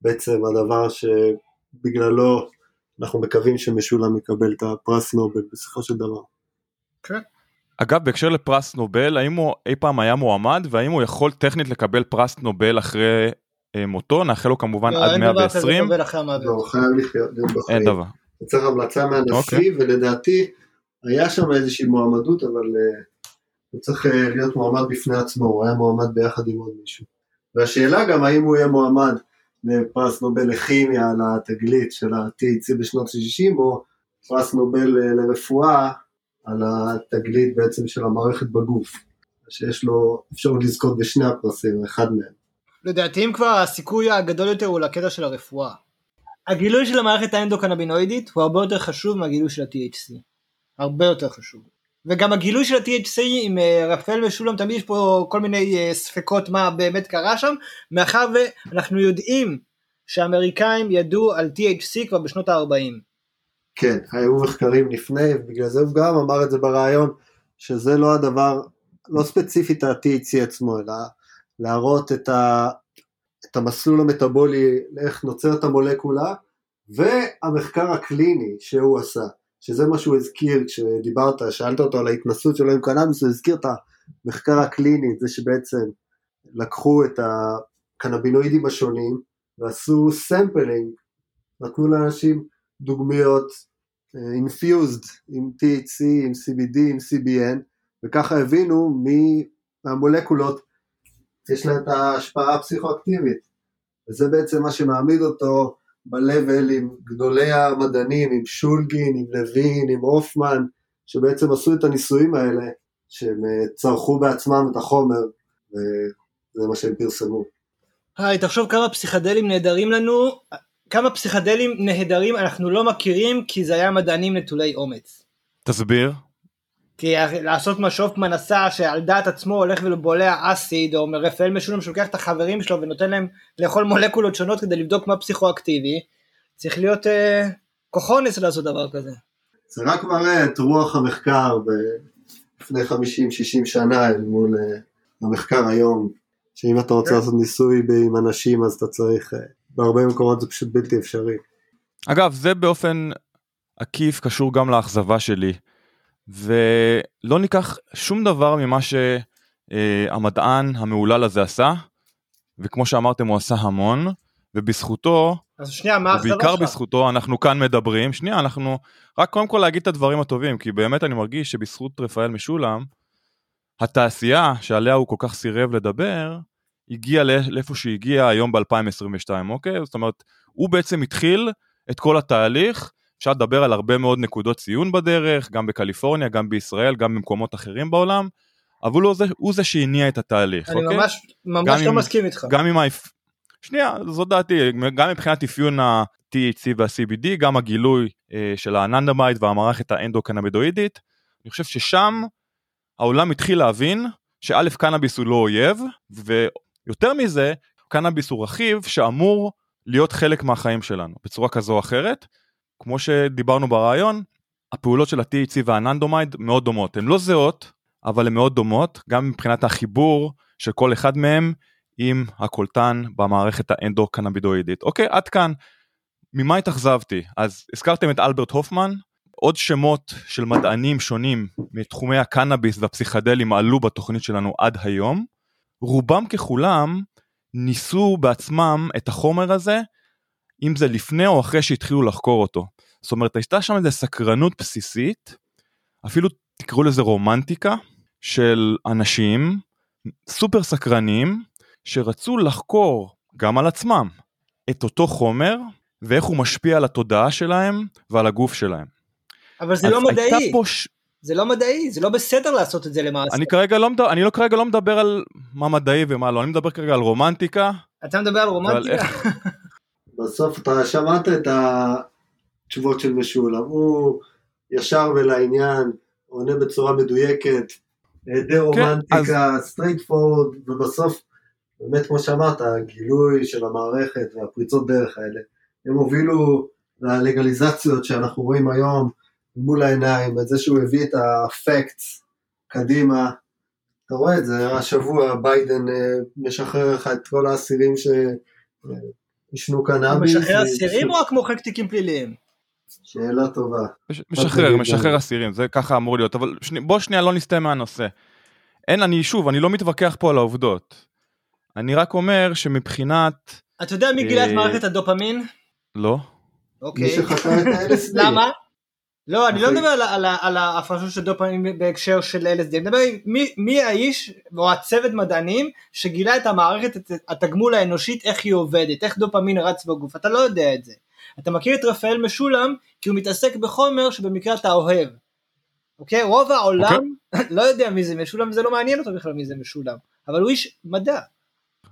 בעצם 0.00 0.40
הדבר 0.44 0.88
שבגללו 0.88 2.48
אנחנו 3.00 3.20
מקווים 3.20 3.58
שמשולם 3.58 4.16
יקבל 4.16 4.52
את 4.52 4.62
הפרס 4.62 5.14
נובל 5.14 5.42
בסופו 5.52 5.82
של 5.82 5.94
דבר. 5.94 6.20
אגב 7.76 8.04
בהקשר 8.04 8.28
לפרס 8.28 8.74
נובל 8.74 9.16
האם 9.16 9.34
הוא 9.34 9.54
אי 9.66 9.76
פעם 9.76 10.00
היה 10.00 10.16
מועמד 10.16 10.66
והאם 10.70 10.92
הוא 10.92 11.02
יכול 11.02 11.30
טכנית 11.30 11.68
לקבל 11.68 12.04
פרס 12.04 12.38
נובל 12.38 12.78
אחרי 12.78 13.30
מותו 13.88 14.24
נאחל 14.24 14.48
לו 14.48 14.58
כמובן 14.58 14.92
לא, 14.92 15.04
עד 15.04 15.10
אין 15.10 15.20
דבר 15.20 15.48
כזה 15.48 15.66
120 15.66 15.84
קובל 15.84 16.02
אחרי 16.02 16.20
המוות. 16.20 16.44
לא, 16.44 16.64
חייב 16.66 16.84
לחיות 16.98 17.30
בחיים. 17.34 17.78
אין 17.78 17.84
דבר. 17.84 18.04
צריך 18.46 18.64
המלצה 18.64 19.06
מהנשיא, 19.06 19.34
אוקיי. 19.34 19.76
ולדעתי 19.78 20.50
היה 21.04 21.30
שם 21.30 21.52
איזושהי 21.52 21.86
מועמדות, 21.86 22.42
אבל 22.42 22.76
אה, 22.76 23.02
הוא 23.70 23.80
צריך 23.80 24.06
אה, 24.06 24.28
להיות 24.28 24.56
מועמד 24.56 24.88
בפני 24.88 25.16
עצמו, 25.16 25.46
הוא 25.46 25.64
היה 25.64 25.74
מועמד 25.74 26.14
ביחד 26.14 26.42
עם 26.48 26.58
עוד 26.58 26.70
מישהו. 26.80 27.06
והשאלה 27.54 28.04
גם 28.04 28.24
האם 28.24 28.42
הוא 28.42 28.56
יהיה 28.56 28.66
מועמד 28.66 29.14
לפרס 29.64 30.22
נובל 30.22 30.48
לכימיה 30.48 31.10
על 31.10 31.16
התגלית 31.20 31.92
של 31.92 32.14
ה-THC 32.14 32.78
בשנות 32.78 33.06
ה-60, 33.08 33.58
או 33.58 33.84
פרס 34.28 34.54
נובל 34.54 35.02
אה, 35.02 35.14
לרפואה 35.14 35.92
על 36.44 36.62
התגלית 36.62 37.56
בעצם 37.56 37.88
של 37.88 38.04
המערכת 38.04 38.46
בגוף, 38.46 38.92
שיש 39.48 39.84
לו 39.84 40.22
אפשרות 40.32 40.64
לזכות 40.64 40.98
בשני 40.98 41.24
הפרסים, 41.24 41.84
אחד 41.84 42.12
מהם. 42.12 42.41
לדעתי 42.84 43.24
אם 43.24 43.32
כבר 43.32 43.46
הסיכוי 43.46 44.10
הגדול 44.10 44.48
יותר 44.48 44.66
הוא 44.66 44.80
לקטע 44.80 45.10
של 45.10 45.24
הרפואה. 45.24 45.74
הגילוי 46.48 46.86
של 46.86 46.98
המערכת 46.98 47.34
האנדוקנבינואידית 47.34 48.30
הוא 48.34 48.42
הרבה 48.42 48.62
יותר 48.62 48.78
חשוב 48.78 49.18
מהגילוי 49.18 49.50
של 49.50 49.62
ה-THC. 49.62 50.14
הרבה 50.78 51.04
יותר 51.04 51.28
חשוב. 51.28 51.62
וגם 52.06 52.32
הגילוי 52.32 52.64
של 52.64 52.74
ה-THC 52.74 53.20
עם 53.42 53.58
אה, 53.58 53.86
רפאל 53.88 54.26
משולם 54.26 54.56
תמיד 54.56 54.76
יש 54.76 54.82
פה 54.82 55.26
כל 55.30 55.40
מיני 55.40 55.76
אה, 55.78 55.94
ספקות 55.94 56.48
מה 56.48 56.70
באמת 56.70 57.06
קרה 57.06 57.38
שם 57.38 57.54
מאחר 57.90 58.26
ואנחנו 58.66 59.00
יודעים 59.00 59.58
שהאמריקאים 60.06 60.90
ידעו 60.90 61.32
על 61.32 61.50
THC 61.58 62.08
כבר 62.08 62.18
בשנות 62.18 62.48
ה-40. 62.48 63.00
כן, 63.74 63.98
היו 64.12 64.36
מחקרים 64.36 64.88
לפני, 64.88 65.34
ובגלל 65.34 65.68
זה 65.68 65.80
הוא 65.80 65.94
גם 65.94 66.14
אמר 66.14 66.44
את 66.44 66.50
זה 66.50 66.58
בריאיון, 66.58 67.10
שזה 67.58 67.96
לא 67.96 68.14
הדבר, 68.14 68.60
לא 69.08 69.22
ספציפית 69.22 69.84
ה-THC 69.84 70.42
עצמו, 70.42 70.78
אלא 70.78 70.92
להראות 71.62 72.12
את, 72.12 72.28
ה, 72.28 72.68
את 73.50 73.56
המסלול 73.56 74.00
המטאבולי, 74.00 74.78
איך 74.98 75.24
נוצרת 75.24 75.64
המולקולה, 75.64 76.34
והמחקר 76.88 77.92
הקליני 77.92 78.56
שהוא 78.58 78.98
עשה, 78.98 79.20
שזה 79.60 79.86
מה 79.86 79.98
שהוא 79.98 80.16
הזכיר 80.16 80.64
כשדיברת, 80.66 81.34
שאלת 81.50 81.80
אותו 81.80 81.98
על 81.98 82.06
ההתנסות 82.06 82.56
שלו 82.56 82.72
עם 82.72 82.80
קנאביס, 82.80 83.22
הוא 83.22 83.30
הזכיר 83.30 83.54
את 83.54 83.66
המחקר 84.24 84.58
הקליני, 84.58 85.16
זה 85.20 85.28
שבעצם 85.28 85.90
לקחו 86.54 87.04
את 87.04 87.18
הקנבינואידים 87.18 88.66
השונים, 88.66 89.20
ועשו 89.58 90.12
sampling, 90.12 90.90
נתנו 91.60 91.88
לאנשים 91.88 92.44
דוגמיות 92.80 93.46
אינפיוזד 94.34 95.00
עם 95.28 95.50
THC, 95.56 96.04
עם 96.24 96.32
CBD, 96.32 96.78
עם 96.90 96.96
CBN, 96.96 97.58
וככה 98.04 98.40
הבינו 98.40 99.02
מהמולקולות 99.84 100.71
יש 101.50 101.66
לה 101.66 101.76
את 101.76 101.88
ההשפעה 101.88 102.54
הפסיכואקטיבית. 102.54 103.52
וזה 104.10 104.28
בעצם 104.28 104.62
מה 104.62 104.70
שמעמיד 104.70 105.20
אותו 105.20 105.76
ב-level 106.06 106.72
עם 106.72 106.90
גדולי 107.04 107.52
המדענים, 107.52 108.32
עם 108.32 108.46
שולגין, 108.46 109.16
עם 109.16 109.26
לוין, 109.28 109.90
עם 109.90 110.00
הופמן, 110.00 110.64
שבעצם 111.06 111.52
עשו 111.52 111.74
את 111.74 111.84
הניסויים 111.84 112.34
האלה, 112.34 112.64
שהם 113.08 113.44
אה, 113.44 113.68
צרכו 113.74 114.18
בעצמם 114.18 114.66
את 114.70 114.76
החומר, 114.76 115.20
וזה 115.70 116.68
מה 116.68 116.76
שהם 116.76 116.94
פרסמו. 116.98 117.44
היי, 118.18 118.38
תחשוב 118.38 118.70
כמה 118.70 118.88
פסיכדלים 118.88 119.48
נהדרים 119.48 119.90
לנו, 119.90 120.40
כמה 120.90 121.10
פסיכדלים 121.10 121.70
נהדרים 121.78 122.36
אנחנו 122.36 122.70
לא 122.70 122.84
מכירים 122.84 123.44
כי 123.48 123.64
זה 123.64 123.74
היה 123.74 123.90
מדענים 123.90 124.36
נטולי 124.36 124.74
אומץ. 124.74 125.22
תסביר. 125.64 126.12
כי 127.02 127.14
לעשות 127.42 127.78
מה 127.78 127.90
שופמן 127.90 128.32
עשה 128.32 128.70
שעל 128.70 129.00
דעת 129.00 129.26
עצמו 129.26 129.54
הולך 129.54 129.80
ובולע 129.84 130.52
אסיד 130.52 130.94
או 130.94 131.06
רפאל 131.22 131.50
משולם 131.50 131.80
שלוקח 131.80 132.06
את 132.06 132.14
החברים 132.14 132.62
שלו 132.62 132.80
ונותן 132.82 133.10
להם 133.10 133.28
לאכול 133.58 133.84
מולקולות 133.84 134.34
שונות 134.34 134.60
כדי 134.60 134.76
לבדוק 134.76 135.06
מה 135.06 135.16
פסיכואקטיבי 135.16 136.00
צריך 136.56 136.78
להיות 136.78 137.06
אה, 137.06 137.48
כוחונס 137.90 138.38
לעשות 138.38 138.64
דבר 138.64 138.90
כזה. 138.92 139.10
זה 139.68 139.82
רק 139.86 140.04
מראה 140.04 140.44
את 140.44 140.58
רוח 140.58 140.96
המחקר 140.96 141.58
לפני 142.60 142.82
50-60 142.82 142.84
שנה 143.64 144.08
אל 144.08 144.20
מול 144.20 144.56
אה, 144.58 144.78
המחקר 145.22 145.68
היום, 145.68 146.08
שאם 146.54 146.80
אתה 146.80 146.94
רוצה 146.94 147.14
לעשות 147.14 147.34
ניסוי 147.34 147.82
עם 148.06 148.16
אנשים 148.16 148.64
אז 148.64 148.72
אתה 148.72 148.86
צריך, 148.86 149.34
אה, 149.34 149.38
בהרבה 149.70 150.06
מקומות 150.06 150.40
זה 150.40 150.46
פשוט 150.46 150.68
בלתי 150.72 150.98
אפשרי. 150.98 151.36
אגב, 152.06 152.32
זה 152.32 152.54
באופן 152.54 153.10
עקיף 153.80 154.20
קשור 154.20 154.52
גם 154.52 154.70
לאכזבה 154.70 155.20
שלי, 155.20 155.52
ולא 156.28 157.38
ניקח 157.38 157.76
שום 157.94 158.24
דבר 158.24 158.56
ממה 158.56 158.78
שהמדען 159.70 160.76
המהולל 160.76 161.24
הזה 161.24 161.42
עשה, 161.42 161.74
וכמו 162.58 162.86
שאמרתם 162.86 163.26
הוא 163.26 163.36
עשה 163.36 163.54
המון, 163.54 164.06
ובזכותו, 164.54 165.36
אז 165.58 165.70
שנייה, 165.70 165.98
מה 165.98 166.12
האכזבה 166.12 166.34
ובעיקר? 166.34 166.56
בזכותו 166.56 167.10
אנחנו 167.10 167.40
כאן 167.40 167.58
מדברים, 167.58 168.12
שנייה 168.12 168.38
אנחנו 168.38 168.78
רק 169.18 169.30
קודם 169.30 169.46
כל 169.46 169.58
להגיד 169.58 169.82
את 169.82 169.86
הדברים 169.88 170.20
הטובים, 170.20 170.58
כי 170.58 170.72
באמת 170.72 171.04
אני 171.04 171.14
מרגיש 171.14 171.50
שבזכות 171.50 172.00
רפאל 172.00 172.28
משולם, 172.28 172.84
התעשייה 173.80 174.54
שעליה 174.60 174.94
הוא 174.94 175.06
כל 175.06 175.16
כך 175.18 175.34
סירב 175.34 175.76
לדבר, 175.76 176.38
הגיעה 176.90 177.24
לא- 177.24 177.34
לאיפה 177.48 177.74
שהגיעה 177.74 178.28
היום 178.28 178.52
ב-2022, 178.52 179.30
אוקיי? 179.50 179.84
זאת 179.84 179.94
אומרת, 179.94 180.24
הוא 180.52 180.70
בעצם 180.70 181.02
התחיל 181.02 181.50
את 181.90 182.00
כל 182.00 182.16
התהליך, 182.16 182.92
אפשר 183.22 183.30
לדבר 183.30 183.64
על 183.64 183.72
הרבה 183.72 183.98
מאוד 183.98 184.18
נקודות 184.18 184.56
ציון 184.56 184.92
בדרך, 184.92 185.50
גם 185.50 185.66
בקליפורניה, 185.66 186.28
גם 186.28 186.48
בישראל, 186.48 186.96
גם 186.96 187.14
במקומות 187.14 187.54
אחרים 187.54 187.90
בעולם, 187.90 188.28
אבל 188.84 189.02
הוא 189.02 189.14
זה, 189.14 189.24
הוא 189.36 189.52
זה 189.52 189.64
שהניע 189.64 190.08
את 190.08 190.18
התהליך, 190.18 190.70
אני 190.70 190.84
אוקיי? 190.84 190.96
ממש 190.96 191.20
ממש 191.44 191.82
לא 191.82 191.90
אם- 191.90 191.94
מסכים 191.94 192.24
איתך. 192.24 192.46
גם 192.50 192.66
עם 192.66 192.78
ה... 192.78 192.82
שנייה, 193.62 193.94
זו 194.10 194.24
דעתי, 194.24 194.72
גם 194.72 195.10
מבחינת 195.10 195.44
אפיון 195.44 195.80
ה-THC 195.80 196.74
וה-CBD, 196.76 197.36
גם 197.38 197.56
הגילוי 197.56 198.08
אה, 198.32 198.52
של 198.56 198.76
האננדמייד 198.76 199.42
והמערכת 199.42 199.90
האנדו-קנבידואידית, 199.92 201.00
אני 201.44 201.50
חושב 201.50 201.64
ששם 201.64 202.22
העולם 202.98 203.30
התחיל 203.30 203.58
להבין 203.58 204.06
שא' 204.40 204.68
קנאביס 204.78 205.18
הוא 205.18 205.26
לא 205.26 205.34
אויב, 205.34 205.80
ויותר 206.10 207.14
מזה, 207.14 207.54
קנאביס 207.88 208.30
הוא 208.30 208.44
רכיב 208.44 208.82
שאמור 208.82 209.52
להיות 209.86 210.12
חלק 210.12 210.42
מהחיים 210.42 210.82
שלנו, 210.82 211.14
בצורה 211.24 211.48
כזו 211.48 211.72
או 211.72 211.78
אחרת. 211.78 212.26
כמו 212.82 212.98
שדיברנו 212.98 213.68
ברעיון, 213.68 214.22
הפעולות 214.72 215.08
של 215.08 215.20
ה-THC 215.20 215.62
והאננדומייד 215.64 216.36
מאוד 216.38 216.64
דומות. 216.64 216.96
הן 216.96 217.04
לא 217.04 217.18
זהות, 217.18 217.72
אבל 218.04 218.26
הן 218.26 218.32
מאוד 218.34 218.54
דומות, 218.54 219.00
גם 219.10 219.28
מבחינת 219.28 219.64
החיבור 219.64 220.32
של 220.58 220.72
כל 220.72 220.92
אחד 220.92 221.16
מהם 221.16 221.52
עם 221.98 222.24
הקולטן 222.38 223.02
במערכת 223.16 223.70
האנדו-קנבידואידית. 223.70 224.82
אוקיי, 224.82 225.06
עד 225.10 225.28
כאן. 225.28 225.52
ממה 226.34 226.56
התאכזבתי? 226.56 227.22
אז 227.36 227.64
הזכרתם 227.74 228.10
את 228.10 228.20
אלברט 228.20 228.50
הופמן, 228.50 228.92
עוד 229.30 229.56
שמות 229.56 230.14
של 230.26 230.44
מדענים 230.44 231.00
שונים 231.00 231.46
מתחומי 231.72 232.18
הקנאביס 232.18 232.78
והפסיכדלים 232.78 233.52
עלו 233.52 233.80
בתוכנית 233.80 234.22
שלנו 234.22 234.52
עד 234.58 234.78
היום. 234.82 235.24
רובם 235.80 236.26
ככולם 236.26 237.00
ניסו 237.54 238.16
בעצמם 238.20 238.88
את 238.96 239.08
החומר 239.08 239.52
הזה, 239.52 239.80
אם 240.62 240.76
זה 240.76 240.88
לפני 240.88 241.26
או 241.26 241.40
אחרי 241.40 241.62
שהתחילו 241.62 242.02
לחקור 242.02 242.42
אותו. 242.42 242.66
זאת 243.02 243.12
אומרת, 243.12 243.36
הייתה 243.36 243.62
שם 243.62 243.76
איזו 243.76 243.90
סקרנות 243.90 244.52
בסיסית, 244.58 245.36
אפילו 246.06 246.28
תקראו 246.56 246.82
לזה 246.82 247.02
רומנטיקה, 247.02 247.74
של 248.20 248.76
אנשים 248.86 249.58
סופר 250.28 250.62
סקרנים, 250.62 251.42
שרצו 251.84 252.38
לחקור 252.38 253.10
גם 253.36 253.58
על 253.58 253.66
עצמם 253.66 254.08
את 254.70 254.82
אותו 254.82 255.06
חומר, 255.06 255.56
ואיך 256.02 256.24
הוא 256.24 256.36
משפיע 256.36 256.76
על 256.76 256.84
התודעה 256.84 257.30
שלהם 257.30 257.86
ועל 258.10 258.26
הגוף 258.26 258.54
שלהם. 258.54 258.86
אבל 259.60 259.76
זה 259.76 259.90
לא 259.90 260.00
מדעי, 260.00 260.52
ש... 260.64 260.88
זה 261.20 261.34
לא 261.34 261.46
מדעי, 261.46 261.90
זה 261.90 262.00
לא 262.00 262.08
בסדר 262.08 262.50
לעשות 262.50 262.86
את 262.86 262.92
זה 262.92 263.02
למעשה. 263.02 263.36
אני 263.36 263.46
כרגע 263.46 263.78
לא 263.78 263.90
מדבר, 263.90 264.12
אני 264.12 264.22
לא 264.22 264.30
כרגע 264.30 264.56
לא 264.56 264.64
מדבר 264.64 264.98
על 264.98 265.24
מה 265.54 265.68
מדעי 265.68 266.04
ומה 266.08 266.30
לא, 266.30 266.42
אני 266.42 266.50
מדבר 266.50 266.70
כרגע 266.70 266.94
על 266.94 267.00
רומנטיקה, 267.00 267.70
אתה 268.04 268.20
מדבר 268.20 268.40
על 268.40 268.48
רומנטיקה? 268.48 268.92
איך, 268.92 269.26
בסוף 270.24 270.58
אתה 270.58 270.84
שמעת 270.84 271.28
את 271.28 271.48
התשובות 272.66 273.00
של 273.00 273.12
משולם, 273.12 273.62
הוא 273.62 274.20
ישר 274.70 275.12
ולעניין, 275.14 275.92
עונה 276.26 276.56
בצורה 276.56 276.92
מדויקת, 276.92 277.72
די 278.48 278.58
רומנטיקה, 278.58 279.56
straightforward, 279.60 280.56
ובסוף, 280.68 281.22
באמת 281.80 282.06
כמו 282.06 282.18
שאמרת, 282.18 282.60
הגילוי 282.60 283.44
של 283.44 283.64
המערכת 283.64 284.26
והפריצות 284.34 284.86
דרך 284.86 285.18
האלה, 285.18 285.40
הם 285.86 285.94
הובילו 285.94 286.68
ללגליזציות 287.00 288.04
שאנחנו 288.04 288.42
רואים 288.42 288.70
היום 288.70 289.10
מול 289.56 289.82
העיניים, 289.82 290.38
את 290.38 290.48
זה 290.48 290.58
שהוא 290.58 290.78
הביא 290.78 291.04
את 291.04 291.10
הפקטס 291.14 292.22
קדימה, 292.68 293.30
אתה 294.06 294.14
רואה 294.14 294.38
את 294.38 294.46
זה, 294.46 294.72
השבוע 294.72 295.34
ביידן 295.34 295.88
אה, 295.88 296.18
משחרר 296.36 296.94
לך 296.94 297.06
את 297.12 297.28
כל 297.28 297.46
האסירים 297.46 297.96
שעישנו 297.96 299.21
הוא 299.72 299.86
קנאביס. 299.86 300.36
משחרר 300.36 300.60
ו- 300.60 300.64
אסירים 300.64 301.10
או 301.10 301.14
רק 301.14 301.32
מוחק 301.32 301.60
תיקים 301.60 301.88
פליליים? 301.88 302.34
שאלה 303.02 303.48
טובה. 303.54 303.78
מש- 304.10 304.22
משחרר, 304.30 304.76
משחרר. 304.76 305.16
אסירים, 305.16 305.52
זה 305.52 305.68
ככה 305.68 305.96
אמור 305.96 306.18
להיות, 306.18 306.34
אבל 306.34 306.54
שני, 306.62 306.80
בוא 306.80 306.98
שנייה 306.98 307.22
לא 307.22 307.32
נסטה 307.32 307.60
מהנושא. 307.60 308.06
אין, 308.88 309.02
אני 309.02 309.22
שוב, 309.22 309.48
אני 309.48 309.60
לא 309.60 309.70
מתווכח 309.70 310.16
פה 310.20 310.30
על 310.30 310.36
העובדות. 310.36 311.06
אני 311.76 311.94
רק 311.94 312.14
אומר 312.14 312.54
שמבחינת, 312.54 313.62
אתה 313.82 313.94
יודע 313.94 314.12
מי 314.12 314.24
גילה 314.24 314.44
את 314.44 314.50
אה, 314.50 314.54
מערכת 314.54 314.84
הדופמין? 314.84 315.46
לא, 315.94 316.16
מי 316.16 316.22
אוקיי. 316.88 317.10
שחקר 317.10 317.34
את 317.60 317.66
ה-LSD. 317.66 318.10
למה? 318.14 318.50
לא, 319.28 319.48
אני 319.48 319.60
לא 319.60 319.66
אוקיי. 319.66 319.80
מדבר 319.80 320.04
על 320.40 320.56
ההפרשות 320.56 321.10
של 321.10 321.20
דופמין 321.20 321.78
בהקשר 321.78 322.20
של 322.20 322.46
LSD, 322.46 322.70
אני 322.70 322.80
מדבר 322.80 322.98
מי- 323.24 323.54
מי 323.56 323.82
האיש 323.82 324.32
או 324.56 324.72
הצוות 324.72 325.12
מדענים 325.12 325.70
שגילה 325.92 326.36
את 326.36 326.46
המערכת, 326.46 326.96
את 326.96 327.12
התגמול 327.28 327.74
האנושית, 327.74 328.24
איך 328.24 328.44
היא 328.44 328.54
עובדת, 328.54 329.04
איך 329.04 329.18
דופמין 329.18 329.58
רץ 329.58 329.84
בגוף, 329.84 330.16
אתה 330.16 330.28
לא 330.28 330.38
יודע 330.38 330.74
את 330.74 330.84
זה. 330.84 330.92
אתה 331.38 331.50
מכיר 331.50 331.74
את 331.74 331.84
רפאל 331.84 332.18
משולם 332.22 332.74
כי 333.00 333.08
הוא 333.08 333.16
מתעסק 333.16 333.56
בחומר 333.56 334.10
שבמקרה 334.10 334.54
אתה 334.54 334.72
אוהב. 334.72 335.08
אוקיי? 335.98 336.22
רוב 336.22 336.52
העולם 336.52 337.14
לא 337.50 337.62
יודע 337.62 337.90
מי 337.90 338.04
זה 338.04 338.14
משולם, 338.14 338.52
זה 338.52 338.62
לא 338.62 338.70
מעניין 338.70 338.98
אותו 338.98 339.14
בכלל 339.14 339.32
מי 339.32 339.44
זה 339.44 339.54
משולם, 339.60 339.96
אבל 340.28 340.40
הוא 340.40 340.50
איש 340.50 340.76
מדע. 340.84 341.20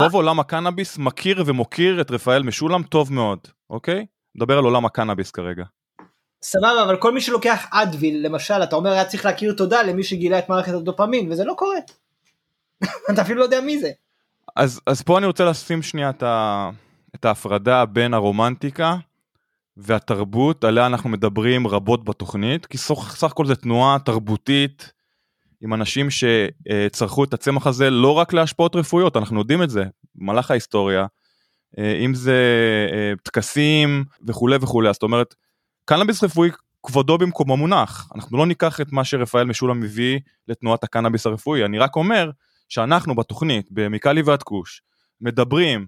רוב 0.03 0.15
עולם 0.15 0.41
הקנאביס 0.41 0.99
מכיר 0.99 1.43
ומוקיר 1.47 2.01
את 2.01 2.11
רפאל 2.11 2.43
משולם 2.43 2.83
טוב 2.83 3.13
מאוד, 3.13 3.39
אוקיי? 3.71 4.07
מדבר 4.35 4.59
על 4.59 4.65
עולם 4.65 4.85
הקנאביס 4.87 5.31
כרגע. 5.31 5.65
סבבה, 6.43 6.83
אבל 6.85 6.97
כל 6.97 7.13
מי 7.13 7.21
שלוקח 7.21 7.67
אדוויל, 7.71 8.27
למשל, 8.27 8.63
אתה 8.63 8.77
אומר 8.77 8.91
היה 8.91 9.05
צריך 9.05 9.25
להכיר 9.25 9.53
תודה 9.53 9.83
למי 9.83 10.05
שגילה 10.05 10.39
את 10.39 10.49
מערכת 10.49 10.73
הדופמין, 10.73 11.33
וזה 11.33 11.45
לא 11.45 11.55
קורה. 11.57 11.77
אתה 13.11 13.23
אפילו 13.23 13.39
לא 13.39 13.45
יודע 13.45 13.61
מי 13.61 13.79
זה. 13.79 13.91
אז, 14.57 14.81
אז 14.87 15.03
פה 15.03 15.19
אני 15.19 15.27
רוצה 15.27 15.45
לשים 15.45 15.83
שנייה 15.83 16.11
את, 16.11 16.23
ה, 16.23 16.71
את 17.15 17.25
ההפרדה 17.25 17.85
בין 17.85 18.15
הרומנטיקה 18.15 18.97
והתרבות 19.77 20.65
עליה 20.65 20.87
אנחנו 20.87 21.11
מדברים 21.11 21.67
רבות 21.67 22.05
בתוכנית, 22.05 22.67
כי 22.67 22.79
סך, 22.79 23.25
הכל 23.25 23.47
זה 23.47 23.57
תנועה 23.57 23.99
תרבותית 24.05 24.93
עם 25.61 25.75
אנשים 25.75 26.09
שצרכו 26.11 27.25
את 27.25 27.35
הצמח 27.35 27.67
הזה 27.67 27.91
לא 27.91 28.13
רק 28.13 28.33
להשפעות 28.33 28.77
רפואיות, 28.77 29.17
אנחנו 29.17 29.39
יודעים 29.39 29.63
את 29.63 29.71
זה 29.71 29.85
במהלך 30.15 30.51
ההיסטוריה, 30.51 31.07
אה, 31.79 32.01
אם 32.05 32.15
זה 32.15 32.37
אה, 32.93 33.13
טקסים 33.23 34.05
וכולי 34.27 34.57
וכולי, 34.61 34.93
זאת 34.93 35.03
אומרת, 35.03 35.35
קנאביס 35.85 36.25
רפואי 36.25 36.51
כבודו 36.83 37.19
במקומו 37.19 37.57
מונח, 37.57 38.09
אנחנו 38.15 38.39
לא 38.39 38.47
ניקח 38.47 38.81
את 38.81 38.93
מה 38.93 39.05
שרפאל 39.05 39.45
משולם 39.45 39.81
מביא 39.81 40.19
לתנועת 40.49 40.85
הקנאביס 40.85 41.27
הרפואי, 41.27 41.65
אני 41.65 41.79
רק 41.79 41.97
אומר 41.97 42.31
שאנחנו 42.69 43.15
בתוכנית, 43.15 43.67
במיקלי 43.71 44.23
ועד 44.23 44.43
כוש, 44.43 44.83
מדברים 45.21 45.87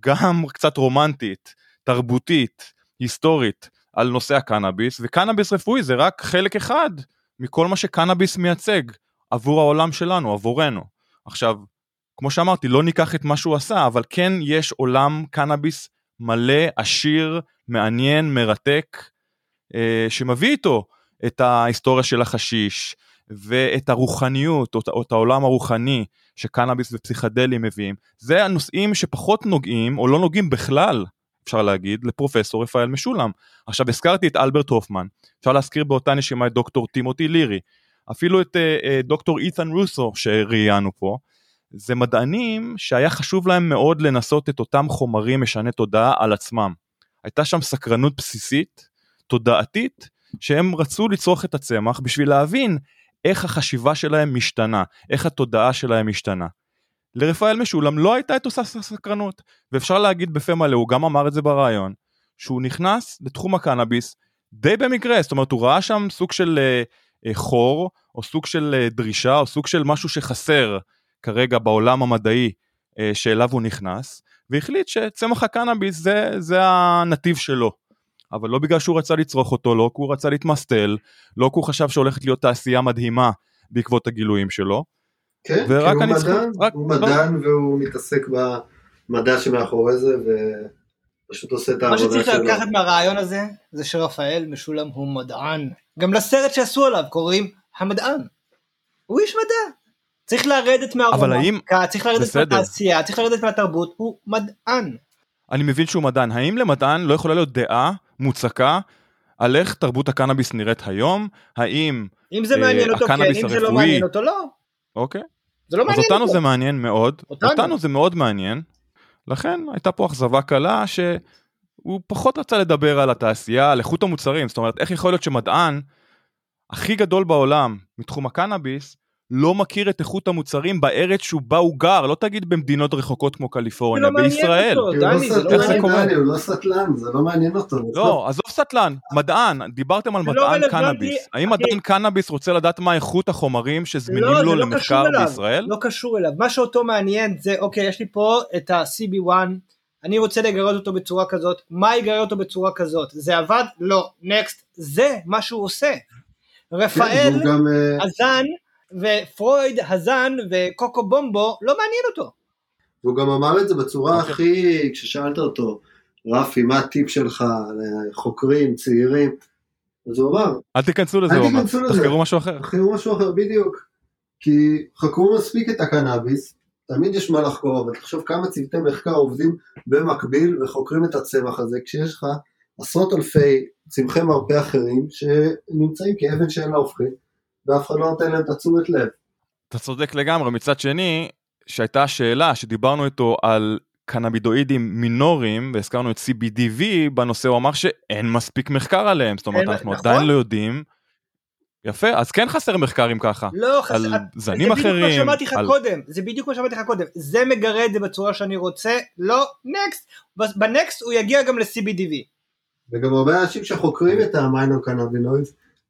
גם 0.00 0.44
קצת 0.48 0.76
רומנטית, 0.76 1.54
תרבותית, 1.84 2.72
היסטורית, 3.00 3.70
על 3.92 4.08
נושא 4.08 4.34
הקנאביס, 4.34 5.00
וקנאביס 5.00 5.52
רפואי 5.52 5.82
זה 5.82 5.94
רק 5.94 6.22
חלק 6.22 6.56
אחד 6.56 6.90
מכל 7.40 7.66
מה 7.66 7.76
שקנאביס 7.76 8.36
מייצג 8.36 8.82
עבור 9.30 9.60
העולם 9.60 9.92
שלנו, 9.92 10.32
עבורנו. 10.32 10.84
עכשיו, 11.24 11.56
כמו 12.16 12.30
שאמרתי, 12.30 12.68
לא 12.68 12.82
ניקח 12.82 13.14
את 13.14 13.24
מה 13.24 13.36
שהוא 13.36 13.54
עשה, 13.54 13.86
אבל 13.86 14.02
כן 14.10 14.32
יש 14.42 14.72
עולם 14.72 15.24
קנאביס 15.30 15.88
מלא, 16.20 16.62
עשיר, 16.76 17.40
מעניין, 17.68 18.34
מרתק, 18.34 19.02
שמביא 20.08 20.50
איתו 20.50 20.84
את 21.26 21.40
ההיסטוריה 21.40 22.02
של 22.02 22.22
החשיש, 22.22 22.96
ואת 23.30 23.88
הרוחניות, 23.88 24.74
או, 24.74 24.80
או 24.88 25.02
את 25.02 25.12
העולם 25.12 25.44
הרוחני 25.44 26.04
שקנאביס 26.36 26.92
ופסיכדלים 26.92 27.62
מביאים. 27.62 27.94
זה 28.18 28.44
הנושאים 28.44 28.94
שפחות 28.94 29.46
נוגעים, 29.46 29.98
או 29.98 30.08
לא 30.08 30.18
נוגעים 30.18 30.50
בכלל, 30.50 31.04
אפשר 31.44 31.62
להגיד, 31.62 32.04
לפרופסור 32.04 32.62
רפאל 32.62 32.86
משולם. 32.86 33.30
עכשיו 33.66 33.86
הזכרתי 33.88 34.26
את 34.26 34.36
אלברט 34.36 34.70
הופמן, 34.70 35.06
אפשר 35.40 35.52
להזכיר 35.52 35.84
באותה 35.84 36.14
נשימה 36.14 36.46
את 36.46 36.52
דוקטור 36.52 36.86
טימותי 36.86 37.28
לירי, 37.28 37.60
אפילו 38.10 38.40
את 38.40 38.56
uh, 38.56 38.84
uh, 38.84 39.06
דוקטור 39.06 39.38
אית'ן 39.38 39.68
רוסו 39.68 40.12
שראיינו 40.14 40.90
פה, 40.98 41.18
זה 41.70 41.94
מדענים 41.94 42.74
שהיה 42.76 43.10
חשוב 43.10 43.48
להם 43.48 43.68
מאוד 43.68 44.00
לנסות 44.00 44.48
את 44.48 44.60
אותם 44.60 44.86
חומרים 44.88 45.40
משני 45.40 45.72
תודעה 45.72 46.12
על 46.18 46.32
עצמם. 46.32 46.72
הייתה 47.24 47.44
שם 47.44 47.60
סקרנות 47.60 48.16
בסיסית, 48.16 48.88
תודעתית, 49.26 50.08
שהם 50.40 50.74
רצו 50.74 51.08
לצרוך 51.08 51.44
את 51.44 51.54
הצמח 51.54 52.00
בשביל 52.00 52.28
להבין 52.28 52.78
איך 53.24 53.44
החשיבה 53.44 53.94
שלהם 53.94 54.34
משתנה, 54.34 54.84
איך 55.10 55.26
התודעה 55.26 55.72
שלהם 55.72 56.06
משתנה. 56.06 56.46
לרפאל 57.14 57.56
משולם 57.56 57.98
לא 57.98 58.14
הייתה 58.14 58.36
את 58.36 58.46
אותה 58.46 58.64
סקרנות, 58.64 59.42
ואפשר 59.72 59.98
להגיד 59.98 60.32
בפה 60.32 60.54
מלא, 60.54 60.76
הוא 60.76 60.88
גם 60.88 61.04
אמר 61.04 61.28
את 61.28 61.32
זה 61.32 61.42
ברעיון, 61.42 61.94
שהוא 62.38 62.62
נכנס 62.62 63.18
לתחום 63.20 63.54
הקנאביס 63.54 64.16
די 64.52 64.76
במקרה, 64.76 65.22
זאת 65.22 65.32
אומרת 65.32 65.52
הוא 65.52 65.66
ראה 65.66 65.82
שם 65.82 66.06
סוג 66.10 66.32
של 66.32 66.58
אה, 66.58 66.82
אה, 67.26 67.34
חור, 67.34 67.90
או 68.14 68.22
סוג 68.22 68.46
של 68.46 68.74
אה, 68.78 68.88
דרישה, 68.90 69.38
או 69.38 69.46
סוג 69.46 69.66
של 69.66 69.82
משהו 69.84 70.08
שחסר 70.08 70.78
כרגע 71.22 71.58
בעולם 71.58 72.02
המדעי 72.02 72.52
אה, 72.98 73.10
שאליו 73.14 73.48
הוא 73.52 73.62
נכנס, 73.62 74.22
והחליט 74.50 74.88
שצמח 74.88 75.42
הקנאביס 75.42 75.96
זה, 75.96 76.30
זה 76.38 76.58
הנתיב 76.62 77.36
שלו. 77.36 77.72
אבל 78.32 78.48
לא 78.48 78.58
בגלל 78.58 78.78
שהוא 78.78 78.98
רצה 78.98 79.16
לצרוך 79.16 79.52
אותו, 79.52 79.74
לא 79.74 79.90
כי 79.94 80.02
הוא 80.02 80.12
רצה 80.12 80.30
להתמסטל, 80.30 80.96
לא 81.36 81.50
כי 81.52 81.52
הוא 81.54 81.64
חשב 81.64 81.88
שהולכת 81.88 82.24
להיות 82.24 82.42
תעשייה 82.42 82.80
מדהימה 82.80 83.30
בעקבות 83.70 84.06
הגילויים 84.06 84.50
שלו. 84.50 84.84
כן, 85.44 85.66
כי 85.66 85.74
הוא 85.74 85.94
מדען, 85.94 86.14
צריך, 86.14 86.36
רק, 86.60 86.72
הוא 86.74 86.88
מדען. 86.88 87.36
והוא 87.44 87.80
מתעסק 87.80 88.22
במדע 89.08 89.40
שמאחורי 89.40 89.96
זה 89.96 90.16
ופשוט 91.28 91.52
עושה 91.52 91.72
את 91.72 91.82
העבודה 91.82 91.98
שלו. 91.98 92.16
מה 92.16 92.22
שצריך 92.22 92.38
לקחת 92.38 92.68
מהרעיון 92.72 93.16
הזה 93.16 93.40
זה 93.72 93.84
שרפאל 93.84 94.46
משולם 94.48 94.88
הוא 94.88 95.14
מדען. 95.14 95.70
גם 95.98 96.14
לסרט 96.14 96.54
שעשו 96.54 96.86
עליו 96.86 97.04
קוראים 97.10 97.50
המדען. 97.78 98.20
הוא 99.06 99.20
איש 99.20 99.34
מדע. 99.36 99.76
צריך 100.26 100.46
לרדת 100.46 100.94
מהרומנטיקה, 100.94 101.86
צריך 101.86 102.06
לרדת 102.06 102.36
מהתעשייה, 102.36 103.02
צריך 103.02 103.18
לרדת 103.18 103.44
מהתרבות, 103.44 103.94
הוא 103.96 104.18
מדען. 104.26 104.96
אני 105.52 105.62
מבין 105.62 105.86
שהוא 105.86 106.02
מדען, 106.02 106.32
האם 106.32 106.58
למדען 106.58 107.00
לא 107.00 107.14
יכולה 107.14 107.34
להיות 107.34 107.52
דעה 107.52 107.92
מוצקה 108.20 108.80
על 109.38 109.56
איך 109.56 109.74
תרבות 109.74 110.08
הקנאביס 110.08 110.52
נראית 110.52 110.82
היום? 110.86 111.28
האם 111.56 112.06
אם 112.32 112.44
זה 112.44 112.56
מעניין 112.56 112.90
אותו 112.90 113.06
כן, 113.06 113.22
אם 113.22 113.48
זה 113.48 113.60
לא 113.60 113.72
מעניין 113.72 114.02
אותו 114.02 114.22
לא. 114.22 114.44
אוקיי. 114.96 115.22
זה 115.68 115.76
לא 115.76 115.84
מעניין 115.84 116.02
אותו. 116.04 116.14
אז 116.14 116.20
אותנו 116.20 116.32
זה 116.32 116.40
מעניין 116.40 116.82
מאוד, 116.82 117.22
אותנו. 117.30 117.50
אותנו 117.50 117.78
זה 117.78 117.88
מאוד 117.88 118.14
מעניין, 118.14 118.62
לכן 119.28 119.60
הייתה 119.72 119.92
פה 119.92 120.06
אכזבה 120.06 120.42
קלה 120.42 120.86
שהוא 120.86 122.00
פחות 122.06 122.38
רצה 122.38 122.58
לדבר 122.58 123.00
על 123.00 123.10
התעשייה, 123.10 123.72
על 123.72 123.78
איכות 123.78 124.02
המוצרים, 124.02 124.48
זאת 124.48 124.56
אומרת 124.56 124.78
איך 124.78 124.90
יכול 124.90 125.10
להיות 125.12 125.22
שמדען 125.22 125.80
הכי 126.70 126.96
גדול 126.96 127.24
בעולם 127.24 127.78
מתחום 127.98 128.26
הקנאביס 128.26 128.96
לא 129.30 129.54
מכיר 129.54 129.90
את 129.90 130.00
איכות 130.00 130.28
המוצרים 130.28 130.80
בארץ 130.80 131.20
שהוא 131.20 131.42
בה 131.44 131.56
הוא 131.56 131.74
גר, 131.78 132.06
לא 132.06 132.16
תגיד 132.20 132.48
במדינות 132.48 132.94
רחוקות 132.94 133.36
כמו 133.36 133.48
קליפורניה, 133.48 134.10
בישראל. 134.10 134.78
הוא 134.78 134.94
לא 134.94 135.18
סטלן, 135.58 136.14
הוא 136.14 136.24
לא 136.24 136.38
סטלן, 136.38 136.96
זה 136.96 137.10
לא 137.14 137.20
מעניין 137.20 137.56
אותו. 137.56 137.76
לא, 137.94 138.28
עזוב 138.28 138.42
סטלן, 138.48 138.94
מדען, 139.12 139.70
דיברתם 139.70 140.16
על 140.16 140.22
לא 140.26 140.32
מדען 140.32 140.70
קנאביס. 140.70 141.28
האם 141.32 141.50
מדען 141.50 141.80
קנאביס 141.80 142.30
רוצה 142.30 142.52
לדעת 142.52 142.80
מה 142.80 142.94
איכות 142.94 143.28
החומרים 143.28 143.86
שזמינים 143.86 144.22
לא, 144.22 144.44
לו 144.44 144.54
למחקר 144.54 145.04
בישראל? 145.18 145.66
לא 145.68 145.76
קשור 145.80 146.18
אליו, 146.18 146.32
מה 146.38 146.50
שאותו 146.50 146.84
מעניין 146.84 147.36
זה, 147.40 147.54
אוקיי, 147.58 147.88
יש 147.88 148.00
לי 148.00 148.06
פה 148.12 148.40
את 148.56 148.70
ה-CB1, 148.70 149.32
אני 150.04 150.18
רוצה 150.18 150.42
לגרד 150.42 150.74
אותו 150.74 150.92
בצורה 150.92 151.24
כזאת, 151.28 151.62
מה 151.70 151.96
יגרד 151.96 152.18
אותו 152.18 152.36
בצורה 152.36 152.70
כזאת? 152.74 153.08
זה 153.12 153.36
עבד? 153.36 153.64
לא. 153.80 154.10
נקסט, 154.22 154.62
זה 154.74 155.16
מה 155.24 155.42
שהוא 155.42 155.64
עושה. 155.64 155.94
כן, 156.70 156.76
רפאל, 156.76 157.34
הזן, 158.00 158.44
ופרויד, 158.92 159.78
הזן 159.88 160.32
וקוקו 160.50 161.08
בומבו 161.08 161.58
לא 161.62 161.72
מעניין 161.78 162.02
אותו. 162.10 162.32
והוא 163.04 163.16
גם 163.16 163.30
אמר 163.30 163.60
את 163.60 163.68
זה 163.68 163.74
בצורה. 163.74 164.18
אוקיי. 164.18 164.32
הכי, 164.32 164.92
כששאלת 164.92 165.38
אותו, 165.38 165.80
רפי, 166.26 166.62
מה 166.62 166.78
הטיפ 166.78 167.10
שלך 167.10 167.44
לחוקרים, 168.10 168.74
צעירים? 168.74 169.36
אז 170.10 170.18
הוא 170.18 170.30
אמר, 170.30 170.58
אל 170.76 170.82
תיכנסו 170.82 171.20
לזה, 171.20 171.36
הוא 171.36 171.48
אמר, 171.48 171.62
תחקרו 171.88 172.22
משהו 172.22 172.38
אחר. 172.38 172.58
תחקרו 172.58 172.94
משהו 172.94 173.16
אחר, 173.16 173.32
בדיוק. 173.32 173.86
כי 174.40 174.86
חקרו 174.96 175.34
מספיק 175.34 175.70
את 175.70 175.80
הקנאביס, 175.80 176.54
תמיד 176.88 177.14
יש 177.14 177.30
מה 177.30 177.40
לחקור, 177.40 177.80
אבל 177.80 177.94
תחשוב 177.94 178.22
כמה 178.26 178.46
צוותי 178.46 178.76
מחקר 178.76 179.14
עובדים 179.14 179.56
במקביל 179.86 180.62
וחוקרים 180.62 181.04
את 181.04 181.14
הצמח 181.14 181.60
הזה, 181.60 181.78
כשיש 181.84 182.14
לך 182.14 182.26
עשרות 182.80 183.12
אלפי 183.12 183.66
צמחי 183.88 184.22
מרפא 184.22 184.60
אחרים 184.60 185.06
שנמצאים 185.10 186.14
כאבן 186.18 186.50
שאין 186.50 186.70
לה 186.70 186.76
הופכית. 186.76 187.25
ואף 187.68 187.86
אחד 187.86 187.94
לא 187.98 188.10
נותן 188.10 188.32
להם 188.32 188.40
את 188.40 188.50
התשומת 188.50 188.88
לב. 188.88 189.08
אתה 189.68 189.78
צודק 189.78 190.14
לגמרי, 190.14 190.50
מצד 190.50 190.80
שני, 190.80 191.28
שהייתה 191.66 192.08
שאלה 192.08 192.54
שדיברנו 192.54 193.04
איתו 193.04 193.36
על 193.42 193.78
קנאבידואידים 194.04 195.00
מינוריים, 195.00 195.72
והזכרנו 195.74 196.10
את 196.10 196.18
CBDV 196.18 196.82
בנושא, 197.14 197.48
הוא 197.48 197.56
אמר 197.56 197.72
שאין 197.72 198.32
מספיק 198.32 198.70
מחקר 198.70 199.08
עליהם, 199.08 199.38
זאת 199.38 199.46
אומרת, 199.46 199.60
אין, 199.60 199.70
אנחנו 199.70 199.92
נכון? 199.92 200.06
עדיין 200.06 200.26
לא 200.26 200.32
יודעים. 200.32 200.84
יפה, 201.84 202.08
אז 202.08 202.30
כן 202.30 202.48
חסר 202.48 202.76
מחקרים 202.76 203.18
ככה. 203.18 203.48
לא, 203.52 203.80
חסר, 203.82 203.94
על 203.94 204.12
זנים 204.36 204.72
אחרים. 204.72 204.84
זה 204.84 204.92
בדיוק 204.92 205.10
מה 205.10 205.12
שאמרתי 205.12 205.44
לך 205.44 205.52
על... 205.52 205.66
קודם, 205.66 206.00
זה 206.06 206.22
בדיוק 206.22 206.48
מה 206.48 206.54
שאמרתי 206.54 206.74
לך 206.74 206.80
קודם. 206.86 207.04
זה 207.14 207.44
מגרד 207.44 207.90
זה 207.92 208.00
בצורה 208.00 208.34
שאני 208.34 208.56
רוצה, 208.56 208.98
לא, 209.18 209.46
נקסט. 209.64 210.08
בנקסט 210.56 211.02
הוא 211.02 211.12
יגיע 211.12 211.42
גם 211.42 211.58
ל-CBDV. 211.58 212.24
וגם 212.92 213.14
הרבה 213.14 213.42
אנשים 213.42 213.64
שחוקרים 213.64 214.20
את 214.20 214.34
המיינור 214.34 214.84
קנאבינויד, 214.84 215.44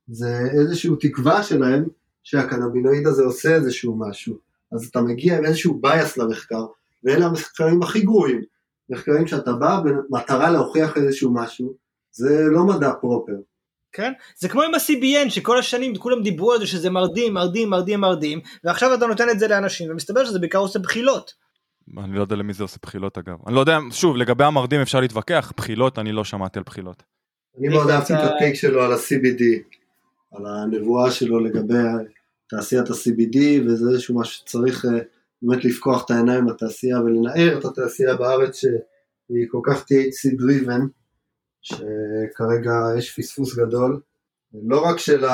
זה 0.09 0.41
איזושהי 0.61 0.91
תקווה 1.01 1.43
שלהם 1.43 1.85
שהקנבינואיד 2.25 3.07
הזה 3.07 3.23
עושה 3.23 3.55
איזשהו 3.55 3.99
משהו. 3.99 4.39
אז 4.73 4.87
אתה 4.87 5.01
מגיע 5.01 5.39
עם 5.39 5.45
איזשהו 5.45 5.81
bias 5.85 6.23
למחקר, 6.23 6.67
ואלה 7.05 7.27
המחקרים 7.27 7.83
הכי 7.83 8.01
גרועים. 8.01 8.43
מחקרים 8.91 9.27
שאתה 9.27 9.53
בא 9.53 9.81
במטרה 9.85 10.51
להוכיח 10.51 10.97
איזשהו 10.97 11.35
משהו, 11.35 11.75
זה 12.13 12.45
לא 12.51 12.65
מדע 12.65 12.93
פרופר. 13.01 13.33
כן? 13.93 14.13
זה 14.39 14.49
כמו 14.49 14.63
עם 14.63 14.75
ה-CBN 14.75 15.31
שכל 15.31 15.59
השנים 15.59 15.97
כולם 15.97 16.23
דיברו 16.23 16.53
על 16.53 16.59
זה 16.59 16.67
שזה 16.67 16.91
מרדים, 16.91 17.35
מרדים, 17.35 17.71
מרדים, 17.71 18.01
מרדים, 18.01 18.41
ועכשיו 18.65 18.95
אתה 18.95 19.07
נותן 19.07 19.31
את 19.31 19.39
זה 19.39 19.49
לאנשים, 19.49 19.91
ומסתבר 19.91 20.25
שזה 20.25 20.39
בעיקר 20.39 20.59
עושה 20.59 20.79
בחילות. 20.79 21.35
אני 21.99 22.17
לא 22.17 22.21
יודע 22.21 22.37
למי 22.37 22.53
זה 22.53 22.63
עושה 22.63 22.77
בחילות 22.83 23.19
אגב. 23.19 23.37
אני 23.47 23.55
לא 23.55 23.61
יודע, 23.61 23.79
שוב, 23.91 24.17
לגבי 24.17 24.45
המרדים 24.45 24.81
אפשר 24.81 25.01
להתווכח, 25.01 25.53
בחילות, 25.57 25.99
אני 25.99 26.13
לא 26.13 26.25
שמעתי 26.25 26.59
על 26.59 26.63
בחילות. 26.67 27.03
אני 27.59 27.69
מאוד 27.69 27.91
אהבתי 27.91 28.15
את 28.15 28.19
הטייק 28.19 28.55
שלו 28.55 28.83
על 28.83 28.93
ה-CBD. 28.93 29.43
על 30.33 30.47
הנבואה 30.47 31.11
שלו 31.11 31.41
לגבי 31.41 31.75
תעשיית 32.49 32.91
ה-CBD 32.91 33.39
וזה 33.67 33.91
איזשהו 33.91 34.21
משהו 34.21 34.35
שצריך 34.35 34.85
אה, 34.85 34.91
באמת 35.43 35.65
לפקוח 35.65 36.05
את 36.05 36.11
העיניים 36.11 36.49
לתעשייה 36.49 37.01
ולנער 37.01 37.59
את 37.59 37.65
התעשייה 37.65 38.17
בארץ 38.17 38.57
שהיא 38.57 39.47
כל 39.51 39.61
כך 39.67 39.83
THC 39.83 40.35
driven 40.41 40.83
שכרגע 41.63 42.73
יש 42.99 43.19
פספוס 43.19 43.57
גדול 43.57 44.01
לא 44.55 44.85
רק 44.85 44.99
של 44.99 45.25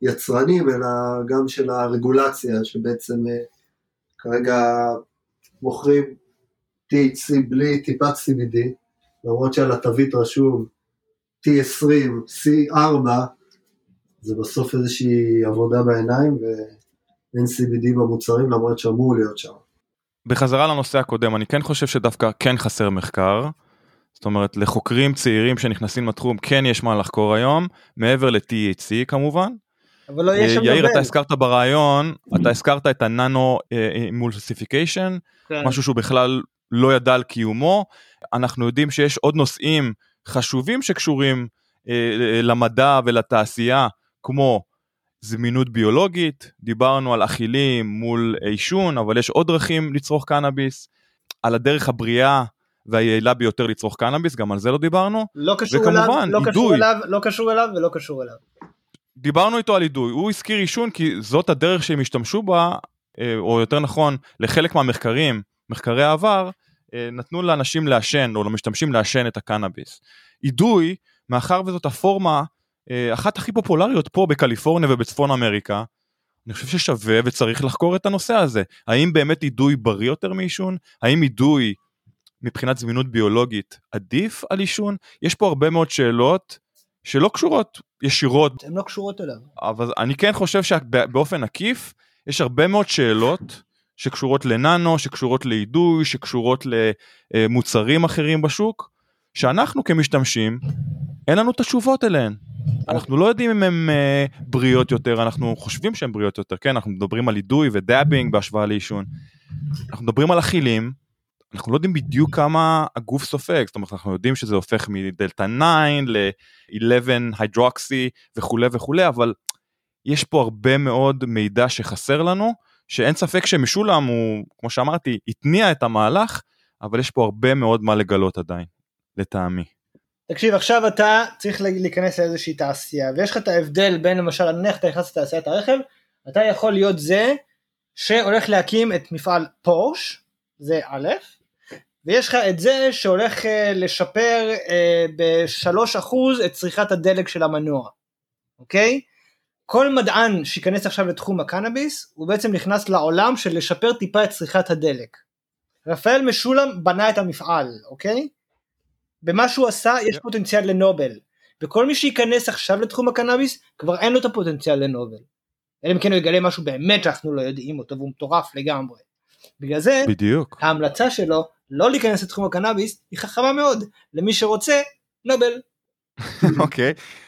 היצרנים 0.00 0.68
אלא 0.68 0.86
גם 1.28 1.48
של 1.48 1.70
הרגולציה 1.70 2.64
שבעצם 2.64 3.26
אה, 3.28 3.44
כרגע 4.18 4.86
מוכרים 5.62 6.04
THC 6.94 7.34
בלי 7.48 7.82
טיפת 7.82 8.14
CBD 8.14 8.58
למרות 9.24 9.54
שעל 9.54 9.72
התווית 9.72 10.14
רשום 10.14 10.66
T20, 11.46 11.84
C4 12.26 13.08
זה 14.20 14.34
בסוף 14.40 14.74
איזושהי 14.74 15.44
עבודה 15.44 15.82
בעיניים 15.82 16.38
ואין 16.40 17.44
CBD 17.46 17.94
במוצרים 17.94 18.50
למרות 18.50 18.78
שאמור 18.78 19.16
להיות 19.16 19.38
שם. 19.38 19.52
בחזרה 20.26 20.66
לנושא 20.66 20.98
הקודם, 20.98 21.36
אני 21.36 21.46
כן 21.46 21.62
חושב 21.62 21.86
שדווקא 21.86 22.30
כן 22.38 22.56
חסר 22.58 22.90
מחקר. 22.90 23.48
זאת 24.14 24.24
אומרת, 24.24 24.56
לחוקרים 24.56 25.14
צעירים 25.14 25.58
שנכנסים 25.58 26.08
לתחום 26.08 26.36
כן 26.38 26.66
יש 26.66 26.82
מה 26.82 26.94
לחקור 26.94 27.34
היום, 27.34 27.66
מעבר 27.96 28.30
ל-THC 28.30 29.04
כמובן. 29.08 29.52
אבל 30.08 30.24
לא 30.24 30.36
יש 30.36 30.52
שם 30.52 30.64
יאיר, 30.64 30.90
אתה 30.90 30.98
הזכרת 30.98 31.32
ברעיון, 31.32 32.14
אתה 32.40 32.50
הזכרת 32.50 32.86
את 32.86 33.02
הננו 33.02 33.58
אמולסיפיקיישן, 34.08 35.12
אה, 35.12 35.18
כן. 35.48 35.68
משהו 35.68 35.82
שהוא 35.82 35.96
בכלל 35.96 36.42
לא 36.70 36.94
ידע 36.94 37.14
על 37.14 37.22
קיומו. 37.22 37.84
אנחנו 38.32 38.66
יודעים 38.66 38.90
שיש 38.90 39.18
עוד 39.18 39.36
נושאים 39.36 39.92
חשובים 40.28 40.82
שקשורים 40.82 41.48
אה, 41.88 42.40
למדע 42.42 43.00
ולתעשייה, 43.04 43.88
כמו 44.22 44.62
זמינות 45.20 45.68
ביולוגית, 45.68 46.52
דיברנו 46.60 47.14
על 47.14 47.24
אכילים 47.24 47.86
מול 47.86 48.36
עישון, 48.40 48.98
אבל 48.98 49.18
יש 49.18 49.30
עוד 49.30 49.46
דרכים 49.46 49.94
לצרוך 49.94 50.24
קנאביס, 50.24 50.88
על 51.42 51.54
הדרך 51.54 51.88
הבריאה 51.88 52.44
והיעילה 52.86 53.34
ביותר 53.34 53.66
לצרוך 53.66 53.96
קנאביס, 53.96 54.36
גם 54.36 54.52
על 54.52 54.58
זה 54.58 54.70
לא 54.70 54.78
דיברנו. 54.78 55.26
לא 55.34 55.54
קשור 55.58 55.80
וכמובן, 55.80 56.28
אליו, 56.28 56.40
לא 56.40 56.50
קשור 56.50 56.74
אליו, 56.74 56.96
לא 57.04 57.20
קשור 57.22 57.52
אליו 57.52 57.68
ולא 57.76 57.90
קשור 57.92 58.22
אליו. 58.22 58.34
דיברנו 59.16 59.58
איתו 59.58 59.76
על 59.76 59.82
אידוי, 59.82 60.12
הוא 60.12 60.30
הזכיר 60.30 60.58
עישון 60.58 60.90
כי 60.90 61.22
זאת 61.22 61.50
הדרך 61.50 61.82
שהם 61.82 62.00
השתמשו 62.00 62.42
בה, 62.42 62.76
אה, 63.20 63.36
או 63.36 63.60
יותר 63.60 63.80
נכון, 63.80 64.16
לחלק 64.40 64.74
מהמחקרים, 64.74 65.42
מחקרי 65.70 66.04
העבר, 66.04 66.50
אה, 66.94 67.08
נתנו 67.12 67.42
לאנשים 67.42 67.88
לעשן, 67.88 68.32
או 68.36 68.44
למשתמשים 68.44 68.92
לעשן 68.92 69.26
את 69.26 69.36
הקנאביס. 69.36 70.00
אידוי, 70.44 70.96
מאחר 71.28 71.62
וזאת 71.66 71.86
הפורמה 71.86 72.42
אחת 73.14 73.38
הכי 73.38 73.52
פופולריות 73.52 74.08
פה 74.08 74.26
בקליפורניה 74.26 74.92
ובצפון 74.92 75.30
אמריקה. 75.30 75.84
אני 76.46 76.54
חושב 76.54 76.66
ששווה 76.66 77.20
וצריך 77.24 77.64
לחקור 77.64 77.96
את 77.96 78.06
הנושא 78.06 78.34
הזה. 78.34 78.62
האם 78.86 79.12
באמת 79.12 79.42
אידוי 79.42 79.76
בריא 79.76 80.06
יותר 80.06 80.32
מעישון? 80.32 80.76
האם 81.02 81.22
אידוי 81.22 81.74
מבחינת 82.42 82.78
זמינות 82.78 83.10
ביולוגית 83.10 83.78
עדיף 83.92 84.44
על 84.50 84.60
עישון? 84.60 84.96
יש 85.22 85.34
פה 85.34 85.46
הרבה 85.46 85.70
מאוד 85.70 85.90
שאלות 85.90 86.58
שלא 87.04 87.30
קשורות 87.34 87.78
ישירות, 88.02 88.64
הן 88.64 88.76
לא 88.76 88.82
קשורות 88.82 89.20
אליו. 89.20 89.36
אבל 89.62 89.92
אני 89.98 90.14
כן 90.14 90.32
חושב 90.32 90.62
שבאופן 90.62 91.44
עקיף 91.44 91.94
יש 92.26 92.40
הרבה 92.40 92.66
מאוד 92.66 92.88
שאלות 92.88 93.62
שקשורות 93.96 94.44
לננו, 94.44 94.98
שקשורות 94.98 95.46
לאידוי, 95.46 96.04
שקשורות 96.04 96.66
למוצרים 97.34 98.04
אחרים 98.04 98.42
בשוק, 98.42 98.90
שאנחנו 99.34 99.84
כמשתמשים, 99.84 100.58
אין 101.28 101.38
לנו 101.38 101.50
את 101.50 101.60
התשובות 101.60 102.04
אליהן. 102.04 102.34
אנחנו 102.88 103.16
לא 103.16 103.24
יודעים 103.24 103.50
אם 103.50 103.62
הן 103.62 103.88
uh, 103.88 104.42
בריאות 104.46 104.90
יותר, 104.90 105.22
אנחנו 105.22 105.56
חושבים 105.56 105.94
שהן 105.94 106.12
בריאות 106.12 106.38
יותר, 106.38 106.56
כן, 106.56 106.70
אנחנו 106.70 106.90
מדברים 106.90 107.28
על 107.28 107.36
אידוי 107.36 107.68
ודאבינג 107.72 108.32
בהשוואה 108.32 108.66
לעישון. 108.66 109.04
אנחנו 109.90 110.04
מדברים 110.04 110.30
על 110.30 110.38
אכילים, 110.38 110.92
אנחנו 111.54 111.72
לא 111.72 111.76
יודעים 111.76 111.92
בדיוק 111.92 112.34
כמה 112.34 112.86
הגוף 112.96 113.24
סופג, 113.24 113.64
זאת 113.66 113.76
אומרת 113.76 113.92
אנחנו 113.92 114.12
יודעים 114.12 114.36
שזה 114.36 114.54
הופך 114.54 114.88
מדלתא 114.88 115.46
9 115.46 115.46
ל-11 116.06 117.10
הידרוקסי 117.38 118.10
וכולי 118.36 118.66
וכולי, 118.72 119.08
אבל 119.08 119.34
יש 120.04 120.24
פה 120.24 120.42
הרבה 120.42 120.78
מאוד 120.78 121.24
מידע 121.24 121.68
שחסר 121.68 122.22
לנו, 122.22 122.52
שאין 122.88 123.14
ספק 123.14 123.46
שמשולם 123.46 124.04
הוא, 124.04 124.44
כמו 124.58 124.70
שאמרתי, 124.70 125.18
התניע 125.28 125.72
את 125.72 125.82
המהלך, 125.82 126.40
אבל 126.82 127.00
יש 127.00 127.10
פה 127.10 127.24
הרבה 127.24 127.54
מאוד 127.54 127.82
מה 127.82 127.94
לגלות 127.94 128.38
עדיין, 128.38 128.64
לטעמי. 129.18 129.64
תקשיב 130.32 130.54
עכשיו 130.54 130.86
אתה 130.86 131.24
צריך 131.38 131.60
להיכנס 131.60 132.18
לאיזושהי 132.18 132.54
תעשייה 132.54 133.10
ויש 133.16 133.30
לך 133.30 133.36
את 133.36 133.48
ההבדל 133.48 133.98
בין 133.98 134.18
למשל 134.18 134.50
נניח 134.50 134.76
אתה 134.76 134.88
נכנס 134.88 135.10
לתעשיית 135.10 135.46
הרכב 135.46 135.78
אתה 136.28 136.40
יכול 136.44 136.72
להיות 136.72 136.98
זה 136.98 137.34
שהולך 137.94 138.48
להקים 138.48 138.92
את 138.92 139.12
מפעל 139.12 139.46
פורש 139.62 140.22
זה 140.58 140.80
א' 140.84 141.08
ויש 142.04 142.28
לך 142.28 142.34
את 142.34 142.58
זה 142.58 142.88
שהולך 142.92 143.44
uh, 143.44 143.48
לשפר 143.74 144.50
uh, 144.66 145.12
ב-3% 145.16 146.44
את 146.46 146.52
צריכת 146.52 146.92
הדלק 146.92 147.28
של 147.28 147.42
המנוע 147.42 147.88
אוקיי? 148.58 149.00
כל 149.66 149.94
מדען 149.94 150.44
שייכנס 150.44 150.86
עכשיו 150.86 151.06
לתחום 151.06 151.40
הקנאביס 151.40 152.12
הוא 152.14 152.28
בעצם 152.28 152.52
נכנס 152.52 152.88
לעולם 152.88 153.36
של 153.36 153.56
לשפר 153.56 153.92
טיפה 153.92 154.24
את 154.24 154.30
צריכת 154.30 154.70
הדלק. 154.70 155.16
רפאל 155.86 156.22
משולם 156.22 156.84
בנה 156.84 157.10
את 157.10 157.18
המפעל 157.18 157.68
אוקיי? 157.90 158.28
במה 159.22 159.48
שהוא 159.48 159.68
עשה 159.68 159.94
יש 160.08 160.16
yeah. 160.16 160.20
פוטנציאל 160.20 160.70
לנובל 160.70 161.10
וכל 161.62 161.86
מי 161.86 161.94
שייכנס 161.94 162.48
עכשיו 162.48 162.80
לתחום 162.80 163.08
הקנאביס 163.08 163.58
כבר 163.78 163.98
אין 163.98 164.12
לו 164.12 164.20
את 164.20 164.24
הפוטנציאל 164.24 164.84
לנובל. 164.84 165.16
אלא 165.84 165.92
אם 165.92 165.98
כן 165.98 166.12
הוא 166.12 166.18
יגלה 166.18 166.40
משהו 166.40 166.64
באמת 166.64 167.04
שאנחנו 167.04 167.34
לא 167.34 167.42
יודעים 167.42 167.78
אותו 167.78 167.96
והוא 167.96 168.10
מטורף 168.10 168.54
לגמרי. 168.54 168.98
בגלל 169.60 169.80
זה 169.80 170.04
בדיוק 170.08 170.58
ההמלצה 170.60 171.10
שלו 171.10 171.48
לא 171.70 171.90
להיכנס 171.90 172.22
לתחום 172.22 172.44
הקנאביס 172.44 173.02
היא 173.10 173.18
חכמה 173.18 173.52
מאוד 173.52 173.84
למי 174.14 174.32
שרוצה 174.32 174.82
נובל. 175.24 175.52
אוקיי. 176.60 176.92
okay. 176.92 177.27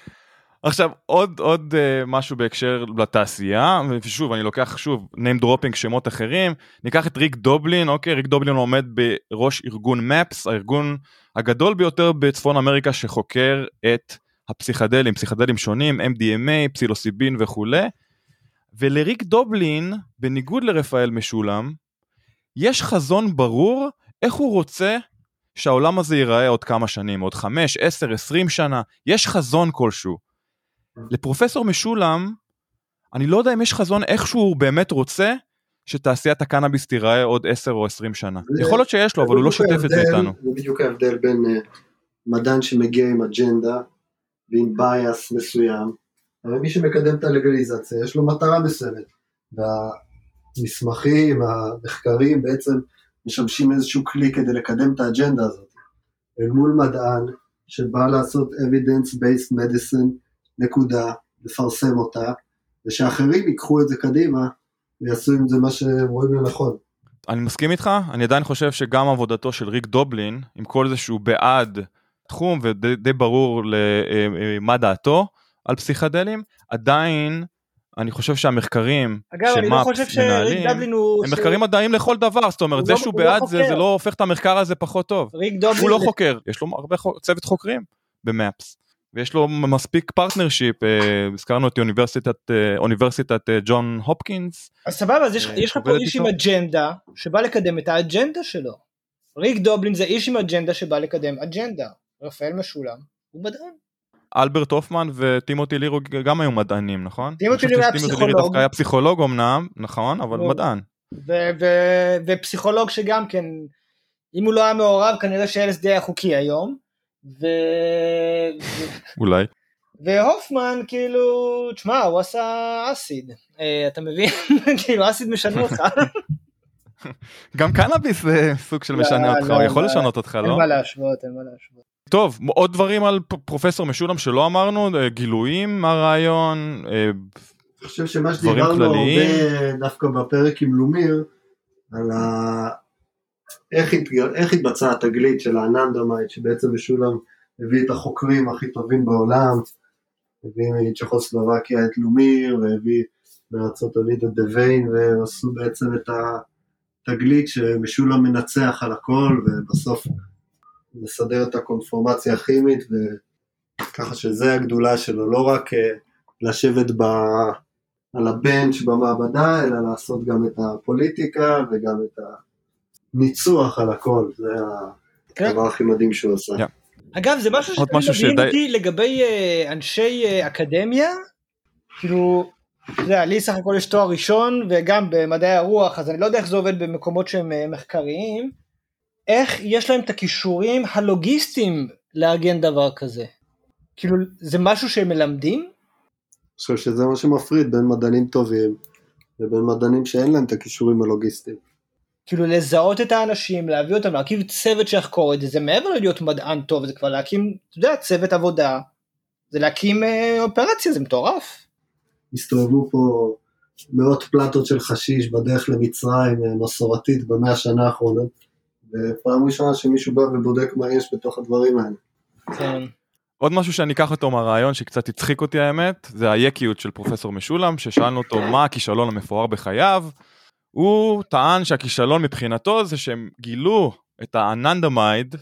עכשיו 0.62 0.90
עוד 1.06 1.40
עוד 1.40 1.74
uh, 1.74 2.06
משהו 2.06 2.36
בהקשר 2.36 2.84
לתעשייה 2.98 3.80
ושוב 4.02 4.32
אני 4.32 4.42
לוקח 4.42 4.76
שוב 4.76 5.08
name 5.16 5.44
dropping 5.44 5.76
שמות 5.76 6.08
אחרים 6.08 6.54
ניקח 6.84 7.06
את 7.06 7.16
ריק 7.16 7.36
דובלין 7.36 7.88
אוקיי 7.88 8.14
ריק 8.14 8.26
דובלין 8.26 8.56
עומד 8.56 8.84
בראש 8.94 9.62
ארגון 9.66 10.08
מפס 10.08 10.46
הארגון 10.46 10.96
הגדול 11.36 11.74
ביותר 11.74 12.12
בצפון 12.12 12.56
אמריקה 12.56 12.92
שחוקר 12.92 13.64
את 13.94 14.16
הפסיכדלים 14.48 15.14
פסיכדלים 15.14 15.56
שונים 15.56 16.00
MDMA 16.00 16.72
פסילוסיבין 16.74 17.36
וכולי. 17.40 17.88
ולריק 18.78 19.22
דובלין 19.22 19.94
בניגוד 20.18 20.64
לרפאל 20.64 21.11
משולם 21.11 21.72
יש 22.56 22.82
חזון 22.82 23.36
ברור 23.36 23.88
איך 24.22 24.34
הוא 24.34 24.52
רוצה 24.52 24.98
שהעולם 25.54 25.98
הזה 25.98 26.16
ייראה 26.16 26.48
עוד 26.48 26.64
כמה 26.64 26.88
שנים 26.88 27.20
עוד 27.20 27.34
5, 27.34 27.76
10, 27.76 28.12
20 28.12 28.48
שנה. 28.48 28.82
יש 29.06 29.26
חזון 29.26 29.70
כלשהו 29.72 30.30
לפרופסור 31.11 31.64
משולם, 31.64 32.32
אני 33.14 33.26
לא 33.26 33.38
יודע 33.38 33.53
אם 33.53 33.62
יש 33.62 33.74
חזון 33.74 34.05
איכשהו 34.05 34.41
הוא 34.41 34.57
באמת 34.57 34.91
רוצה 34.91 35.34
שתעשיית 35.86 36.43
הקנאביס 36.43 36.86
תיראה 36.86 37.22
עוד 37.22 37.47
10 37.47 37.72
או 37.72 37.86
20 37.86 38.12
20 38.12 38.34
זה, 38.51 38.62
יכול 38.62 38.78
להיות 38.78 38.88
שיש 38.88 39.16
לו, 39.16 39.24
אבל 39.24 39.36
הוא 39.36 39.45
לא 39.45 39.53
שוטף 39.53 39.84
את 39.84 39.91
זה 39.91 40.01
איתנו. 40.01 40.32
זה 40.43 40.51
בדיוק 40.55 40.80
ההבדל 40.80 41.18
בין 41.18 41.45
uh, 41.45 41.68
מדען 42.26 42.62
שמגיע 42.62 43.09
עם 43.09 43.22
אג'נדה 43.22 43.80
ועם 44.51 44.74
בייס 44.76 45.32
מסוים, 45.32 45.93
אבל 46.45 46.59
מי 46.59 46.70
שמקדם 46.70 47.14
את 47.14 47.24
הלגליזציה 47.24 47.99
יש 48.05 48.16
לו 48.16 48.26
מטרה 48.26 48.61
מסוימת, 48.61 49.05
והמסמכים, 49.53 51.43
המחקרים 51.43 52.43
בעצם 52.43 52.72
משמשים 53.26 53.72
איזשהו 53.72 54.05
כלי 54.05 54.32
כדי 54.32 54.53
לקדם 54.53 54.95
את 54.95 55.01
האג'נדה 55.01 55.45
הזאת. 55.45 55.68
אל 56.41 56.49
מול 56.49 56.72
מדען 56.78 57.26
שבא 57.66 58.07
לעשות 58.07 58.51
evidence-based 58.51 59.57
medicine 59.57 60.30
נקודה, 60.61 61.12
לפרסם 61.44 61.98
אותה, 61.98 62.32
ושאחרים 62.86 63.48
ייקחו 63.48 63.80
את 63.80 63.88
זה 63.88 63.96
קדימה 63.96 64.48
ויעשו 65.00 65.32
עם 65.32 65.48
זה 65.48 65.58
מה 65.58 65.70
שהם 65.70 66.08
רואים 66.08 66.34
לנכון. 66.34 66.76
אני 67.28 67.40
מסכים 67.40 67.70
איתך, 67.70 67.90
אני 68.11 68.24
עדיין 68.24 68.44
חושב 68.44 68.72
שגם 68.72 69.08
עבודתו 69.08 69.52
של 69.52 69.68
ריק 69.68 69.86
דובלין, 69.86 70.40
עם 70.54 70.64
כל 70.64 70.88
זה 70.88 70.96
שהוא 70.96 71.20
בעד 71.20 71.78
התחום 72.28 72.59
ודי 72.62 73.12
ברור 73.12 73.62
למה 73.64 74.76
דעתו 74.76 75.28
על 75.64 75.76
פסיכדלים, 75.76 76.42
עדיין 76.70 77.44
אני 77.98 78.11
חושב 78.11 78.36
שהמחקרים 78.36 79.20
אגב, 79.34 79.54
אני 79.56 79.68
לא 79.68 79.80
חושב 79.82 80.08
שריק 80.08 80.68
דובלין 80.68 80.92
הוא... 80.92 81.24
הם 81.24 81.32
מחקרים 81.32 81.61
מדעיים 81.61 81.92
לכל 81.92 82.16
דבר, 82.16 82.50
זאת 82.50 82.62
אומרת, 82.62 82.86
זה 82.86 82.92
לא- 82.92 82.98
שהוא 82.98 83.14
לא 83.20 83.24
בעד 83.24 83.46
זה, 83.46 83.62
זה 83.68 83.74
לא 83.74 83.92
הופך 83.92 84.14
את 84.14 84.20
המחקר 84.20 84.58
הזה 84.58 84.74
פחות 84.74 85.08
טוב. 85.08 85.30
ריק 85.34 85.54
דובלין... 85.61 85.82
הוא 85.82 85.90
לא 85.90 85.98
חוקר, 86.04 86.38
יש 86.46 86.61
לו 86.61 86.68
הרבה 86.78 86.96
צוות 87.22 87.44
חוקרים 87.44 87.82
ב 88.24 88.33
MAPS. 88.33 88.76
ויש 89.14 89.34
לו 89.34 89.48
מספיק 89.48 90.11
partnership, 90.11 90.82
אה, 90.82 91.28
הזכרנו 91.34 91.68
את 91.68 91.78
אוניברסיטת, 91.78 92.50
אה, 92.50 92.76
אוניברסיטת 92.76 93.48
אה, 93.48 93.58
ג'ון 93.64 94.00
הופקינס. 94.04 94.70
אז 94.86 94.94
סבבה, 94.94 95.26
אז 95.26 95.34
יש 95.36 95.70
לך 95.70 95.78
פה 95.84 95.96
איש 95.96 96.16
עם 96.16 96.26
אג'נדה 96.26 96.92
שבא 97.14 97.40
לקדם 97.40 97.78
את 97.78 97.88
האג'נדה 97.88 98.44
שלו. 98.44 98.72
ריק 99.38 99.58
דובלין 99.58 99.94
זה 99.94 100.04
איש 100.04 100.28
עם 100.28 100.36
אג'נדה 100.36 100.74
שבא 100.74 100.98
לקדם 100.98 101.38
אג'נדה. 101.38 101.88
רפאל 102.22 102.52
משולם 102.52 102.98
הוא 103.30 103.44
מדען. 103.44 103.72
אלברט 104.36 104.70
הופמן 104.70 105.08
וטימותי 105.14 105.78
לירו 105.78 106.00
גם 106.24 106.40
היו 106.40 106.50
מדענים 106.50 107.04
נכון? 107.04 107.34
טימותי 107.34 107.66
לירו 107.66 107.82
היה 107.82 107.92
פסיכולוג. 107.92 108.40
דווקא 108.40 108.58
היה 108.58 108.68
פסיכולוג 108.68 109.22
אמנם 109.22 109.68
נכון 109.76 110.20
אבל 110.20 110.38
מדען. 110.38 110.80
ופסיכולוג 112.26 112.90
שגם 112.90 113.28
כן 113.28 113.44
אם 114.34 114.44
הוא 114.44 114.54
לא 114.54 114.64
היה 114.64 114.74
מעורב 114.74 115.16
כנראה 115.20 115.46
ש-LSD 115.46 115.88
היה 115.88 116.00
חוקי 116.00 116.36
היום. 116.36 116.89
ו... 117.24 117.46
אולי. 119.18 119.44
והופמן 120.04 120.80
כאילו, 120.88 121.20
תשמע, 121.74 122.02
הוא 122.02 122.20
עשה 122.20 122.84
אסיד, 122.92 123.30
אה, 123.60 123.86
אתה 123.86 124.00
מבין? 124.00 124.30
כאילו 124.84 125.10
אסיד 125.10 125.28
משנה 125.28 125.62
אותך. 125.70 125.82
גם 127.56 127.72
קנאביס 127.72 128.22
זה 128.22 128.52
סוג 128.58 128.84
של 128.84 128.96
משנה 128.96 129.26
לא, 129.26 129.38
אותך, 129.38 129.50
הוא 129.50 129.58
לא, 129.58 129.64
יכול 129.64 129.82
לא. 129.82 129.88
לשנות 129.88 130.16
אותך, 130.16 130.34
לא? 130.34 130.48
אין 130.48 130.58
מה 130.58 130.66
להשוות, 130.66 131.24
אין 131.24 131.32
מה 131.34 131.42
להשוות. 131.42 131.84
טוב, 132.08 132.38
עוד 132.46 132.72
דברים 132.72 133.04
על 133.04 133.20
פרופסור 133.44 133.86
משולם 133.86 134.18
שלא 134.18 134.46
אמרנו, 134.46 134.98
אה, 134.98 135.08
גילויים 135.08 135.80
מהרעיון, 135.80 136.84
אה, 136.88 137.10
אני 137.80 137.88
חושב 137.88 138.06
שמה 138.06 138.34
שדיברנו 138.34 138.84
הרבה 138.84 139.72
דווקא 139.80 140.08
בפרק 140.08 140.62
עם 140.62 140.74
לומיר, 140.74 141.24
על 141.92 142.10
איך, 143.72 143.94
התגל, 143.94 144.34
איך 144.34 144.52
התבצעה 144.52 144.92
התגלית 144.92 145.40
של 145.40 145.56
האננדמייט 145.56 146.30
שבעצם 146.30 146.74
משולם 146.74 147.18
הביא 147.60 147.84
את 147.84 147.90
החוקרים 147.90 148.48
הכי 148.48 148.72
טובים 148.72 149.04
בעולם, 149.04 149.58
הביא 150.44 150.90
מצ'כוסלובקיה 150.90 151.84
את 151.84 151.98
לומיר 151.98 152.58
והביא 152.60 153.04
מארצות 153.50 153.96
הברית 153.96 154.24
את 154.24 154.34
דוויין 154.34 154.88
ועשו 154.88 155.52
בעצם 155.52 155.86
את 155.94 156.08
התגלית 157.08 157.48
שמשולם 157.48 158.22
מנצח 158.22 158.78
על 158.80 158.92
הכל 158.92 159.44
ובסוף 159.46 160.06
מסדר 160.94 161.42
את 161.48 161.54
הקונפורמציה 161.54 162.34
הכימית 162.34 162.84
וככה 163.80 164.14
שזה 164.14 164.54
הגדולה 164.54 164.96
שלו, 164.96 165.30
לא 165.30 165.38
רק 165.38 165.74
אה, 165.74 165.90
לשבת 166.42 166.90
ב... 166.90 167.02
על 168.12 168.28
הבנץ' 168.28 168.82
במעבדה, 168.82 169.64
אלא 169.64 169.80
לעשות 169.90 170.24
גם 170.24 170.46
את 170.46 170.58
הפוליטיקה 170.58 171.64
וגם 171.70 171.96
את 172.04 172.18
ה... 172.18 172.49
ניצוח 173.14 173.78
על 173.78 173.90
הכל, 173.90 174.30
זה 174.36 174.48
כן. 175.34 175.44
הדבר 175.44 175.66
הכי 175.66 175.84
מדהים 175.84 176.12
שהוא 176.12 176.32
עושה. 176.32 176.54
Yeah. 176.56 176.68
אגב 177.12 177.38
זה 177.40 177.50
משהו 177.92 178.14
שמדהים 178.14 178.38
אותי 178.38 178.68
לגבי 178.68 179.22
uh, 179.22 179.72
אנשי 179.72 180.24
uh, 180.24 180.46
אקדמיה, 180.46 181.11
כאילו, 182.00 182.50
אתה 182.90 183.02
יודע, 183.02 183.24
לי 183.24 183.40
סך 183.40 183.54
הכל 183.54 183.74
יש 183.76 183.86
תואר 183.86 184.08
ראשון 184.08 184.66
וגם 184.70 185.06
במדעי 185.11 185.56
הרוח, 185.56 185.98
אז 185.98 186.11
אני 186.11 186.20
לא 186.20 186.26
יודע 186.26 186.38
איך 186.38 186.46
זה 186.46 186.56
עובד 186.56 186.78
במקומות 186.78 187.28
שהם 187.28 187.52
uh, 187.52 187.70
מחקריים, 187.70 188.50
איך 189.28 189.61
יש 189.61 189.90
להם 189.90 190.00
את 190.00 190.11
הכישורים 190.11 190.82
הלוגיסטיים 190.92 191.88
לארגן 192.14 192.61
דבר 192.61 192.90
כזה. 192.96 193.24
כאילו, 193.96 194.16
זה 194.40 194.58
משהו 194.58 194.88
שהם 194.88 195.08
מלמדים? 195.08 195.61
אני 195.61 195.68
חושב 196.56 196.76
שזה 196.76 197.06
מה 197.06 197.16
שמפריד 197.16 197.70
בין 197.70 197.86
מדענים 197.88 198.26
טובים 198.26 198.76
לבין 199.40 199.61
מדענים 199.61 200.06
שאין 200.06 200.32
להם 200.32 200.44
את 200.44 200.52
הכישורים 200.52 201.02
הלוגיסטיים. 201.02 201.56
כאילו 202.31 202.47
לזהות 202.47 203.01
את 203.01 203.12
האנשים, 203.12 203.68
להביא 203.68 203.97
אותם, 203.97 204.12
להקים 204.12 204.43
צוות 204.43 204.89
שיחקור 204.89 205.35
את 205.35 205.41
זה, 205.41 205.47
זה 205.47 205.61
מעבר 205.61 205.89
להיות 205.89 206.20
מדען 206.20 206.61
טוב, 206.61 206.87
זה 206.87 206.93
כבר 206.93 207.09
להקים, 207.09 207.55
אתה 207.70 207.78
יודע, 207.78 207.97
צוות 207.97 208.33
עבודה, 208.33 208.81
זה 209.49 209.59
להקים 209.59 210.03
אה, 210.03 210.43
אופרציה, 210.43 210.93
זה 210.93 211.01
מטורף. 211.01 211.66
הסתובבו 212.35 212.89
פה 212.91 213.35
מאות 213.93 214.22
פלטות 214.22 214.66
של 214.66 214.81
חשיש 214.81 215.31
בדרך 215.31 215.68
למצרים 215.68 216.45
אה, 216.45 216.55
מסורתית 216.61 217.28
במאה 217.28 217.53
השנה 217.53 217.87
האחרונה, 217.87 218.22
ופעם 218.85 219.45
ראשונה 219.47 219.74
שמישהו 219.74 220.14
בא 220.14 220.22
ובודק 220.22 220.76
מה 220.76 220.93
יש 220.93 221.09
בתוך 221.14 221.39
הדברים 221.39 221.78
האלה. 221.78 221.97
כן. 222.59 222.83
עוד 223.39 223.53
משהו 223.53 223.72
שאני 223.72 223.93
אקח 223.93 224.11
אותו 224.11 224.31
מהרעיון 224.31 224.74
שקצת 224.74 225.09
הצחיק 225.09 225.41
אותי 225.41 225.59
האמת, 225.59 226.07
זה 226.11 226.31
היקיות 226.31 226.81
של 226.81 226.91
פרופסור 226.91 227.33
משולם, 227.33 227.78
ששאלנו 227.78 228.18
אותו 228.18 228.41
מה 228.43 228.64
הכישלון 228.64 229.09
המפואר 229.09 229.47
בחייו. 229.47 230.05
הוא 230.70 231.22
טען 231.22 231.64
שהכישלון 231.64 232.22
מבחינתו 232.22 232.84
זה 232.84 232.96
שהם 232.96 233.28
גילו 233.40 233.92
את 234.22 234.34
האננדמייד, 234.34 235.34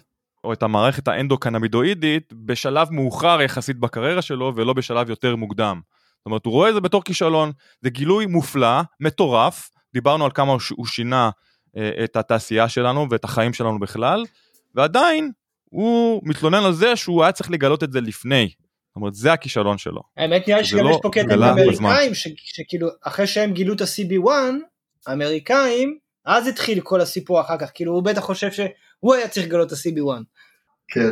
או 0.45 0.53
את 0.53 0.63
המערכת 0.63 1.09
האנדוקנבידואידית, 1.09 2.33
בשלב 2.33 2.91
מאוחר 2.91 3.43
יחסית 3.43 3.79
בקריירה 3.79 4.23
שלו, 4.23 4.53
ולא 4.57 4.73
בשלב 4.73 5.11
יותר 5.11 5.37
מוקדם. 5.37 5.81
זאת 6.19 6.27
אומרת, 6.27 6.47
הוא 6.47 6.53
רואה 6.53 6.69
את 6.69 6.75
זה 6.75 6.81
בתור 6.81 7.05
כישלון, 7.05 7.53
זה 7.81 7.91
גילוי 7.91 8.27
מופלא, 8.27 8.81
מטורף, 9.01 9.71
דיברנו 9.95 10.25
על 10.25 10.31
כמה 10.35 10.57
הוא 10.77 10.87
שינה 10.87 11.31
אה, 11.77 11.91
את 12.05 12.17
התעשייה 12.17 12.69
שלנו 12.69 13.07
ואת 13.11 13.25
החיים 13.25 13.53
שלנו 13.53 13.79
בכלל, 13.79 14.25
ועדיין 14.75 15.33
הוא 15.65 16.23
מתלונן 16.25 16.65
על 16.65 16.73
זה 16.73 16.97
שהוא 16.97 17.23
היה 17.23 17.33
צריך 17.33 17.51
לגלות 17.51 17.85
את 17.85 17.93
זה 17.93 18.01
לפני. 18.01 18.49
זאת 18.89 18.97
אומרת, 18.97 19.15
זה 19.15 19.33
הכישלון 19.33 19.79
שלו. 19.79 20.01
האמת 20.17 20.49
נראה 20.49 20.65
שגם 20.65 20.85
לא 20.85 20.91
יש 20.91 20.97
פה 21.03 21.11
קטע 21.13 21.35
עם 21.35 21.43
האמריקאים, 21.43 22.15
ש- 22.15 22.29
שכאילו 22.37 22.89
אחרי 23.03 23.27
שהם 23.27 23.53
גילו 23.53 23.75
את 23.75 23.81
ה-CB1, 23.81 24.31
האמריקאים, 25.07 25.99
אז 26.25 26.47
התחיל 26.47 26.81
כל 26.81 27.01
הסיפור 27.01 27.41
אחר 27.41 27.59
כך, 27.59 27.71
כאילו 27.75 27.93
הוא 27.93 28.03
בטח 28.03 28.21
חושב 28.21 28.53
שהוא 28.53 29.15
היה 29.15 29.29
צריך 29.29 29.47
לגלות 29.47 29.73
את 29.73 29.73
ה-CB1. 29.73 30.23
כן, 30.89 31.11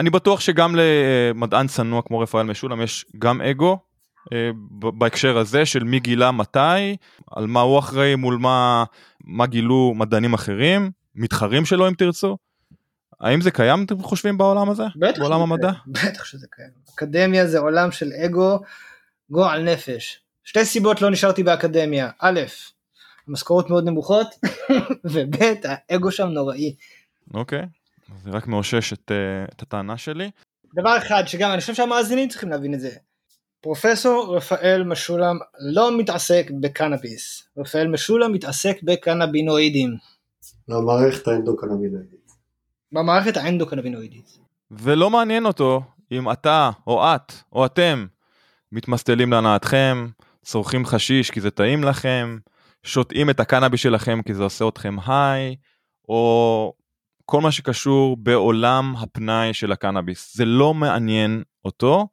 אני 0.00 0.10
בטוח 0.10 0.40
שגם 0.40 0.76
למדען 0.76 1.66
צנוע 1.66 2.02
כמו 2.02 2.18
רפאל 2.18 2.42
משולם 2.42 2.82
יש 2.82 3.04
גם 3.18 3.40
אגו 3.40 3.78
אה, 4.32 4.50
בהקשר 4.70 5.38
הזה 5.38 5.66
של 5.66 5.84
מי 5.84 6.00
גילה 6.00 6.32
מתי, 6.32 6.96
על 7.30 7.46
מה 7.46 7.60
הוא 7.60 7.78
אחראי 7.78 8.14
מול 8.14 8.38
מה, 8.38 8.84
מה 9.24 9.46
גילו 9.46 9.92
מדענים 9.96 10.34
אחרים, 10.34 10.90
מתחרים 11.14 11.64
שלו 11.64 11.88
אם 11.88 11.94
תרצו. 11.94 12.36
האם 13.20 13.40
זה 13.40 13.50
קיים 13.50 13.84
אתם 13.84 14.02
חושבים 14.02 14.38
בעולם 14.38 14.70
הזה? 14.70 14.82
בטח 14.96 15.18
בעולם 15.18 15.36
שזה 15.36 15.42
המדע? 15.42 15.72
קיים, 15.72 16.12
בטח 16.12 16.24
שזה 16.24 16.46
קיים. 16.50 16.70
אקדמיה 16.94 17.46
זה 17.46 17.58
עולם 17.58 17.90
של 17.90 18.12
אגו, 18.12 18.60
גועל 19.30 19.62
נפש. 19.62 20.20
שתי 20.44 20.64
סיבות 20.64 21.02
לא 21.02 21.10
נשארתי 21.10 21.42
באקדמיה. 21.42 22.10
א', 22.18 22.40
המשכורות 23.28 23.70
מאוד 23.70 23.84
נמוכות, 23.84 24.26
וב', 25.12 25.34
האגו 25.64 26.10
שם 26.10 26.28
נוראי. 26.28 26.74
אוקיי, 27.34 27.62
זה 28.24 28.30
רק 28.30 28.46
מאושש 28.46 28.92
את, 28.92 29.10
אה, 29.10 29.44
את 29.44 29.62
הטענה 29.62 29.96
שלי. 29.96 30.30
דבר 30.74 30.98
אחד 30.98 31.22
שגם 31.26 31.50
אני 31.50 31.60
חושב 31.60 31.74
שהמאזינים 31.74 32.28
צריכים 32.28 32.48
להבין 32.48 32.74
את 32.74 32.80
זה. 32.80 32.90
פרופסור 33.60 34.36
רפאל 34.36 34.84
משולם 34.84 35.38
לא 35.60 35.98
מתעסק 35.98 36.50
בקנאביס. 36.60 37.48
רפאל 37.58 37.88
משולם 37.88 38.32
מתעסק 38.32 38.76
בקנבינואידים. 38.82 39.96
המערכת 40.68 41.28
האנדוקנבינאלית. 41.28 42.32
במערכת 42.92 43.36
האנדוקנבינואידית. 43.36 44.38
ולא 44.70 45.10
מעניין 45.10 45.46
אותו 45.46 45.82
אם 46.12 46.30
אתה 46.32 46.70
או 46.86 47.14
את 47.14 47.32
או 47.52 47.66
אתם 47.66 48.06
מתמסטלים 48.72 49.32
להנאתכם, 49.32 50.06
צורכים 50.42 50.86
חשיש 50.86 51.30
כי 51.30 51.40
זה 51.40 51.50
טעים 51.50 51.84
לכם, 51.84 52.38
שותים 52.84 53.30
את 53.30 53.40
הקנאביס 53.40 53.80
שלכם 53.80 54.22
כי 54.22 54.34
זה 54.34 54.42
עושה 54.42 54.68
אתכם 54.68 54.96
היי, 55.06 55.56
או 56.08 56.72
כל 57.24 57.40
מה 57.40 57.52
שקשור 57.52 58.16
בעולם 58.16 58.94
הפנאי 58.98 59.54
של 59.54 59.72
הקנאביס. 59.72 60.36
זה 60.36 60.44
לא 60.44 60.74
מעניין 60.74 61.42
אותו, 61.64 62.08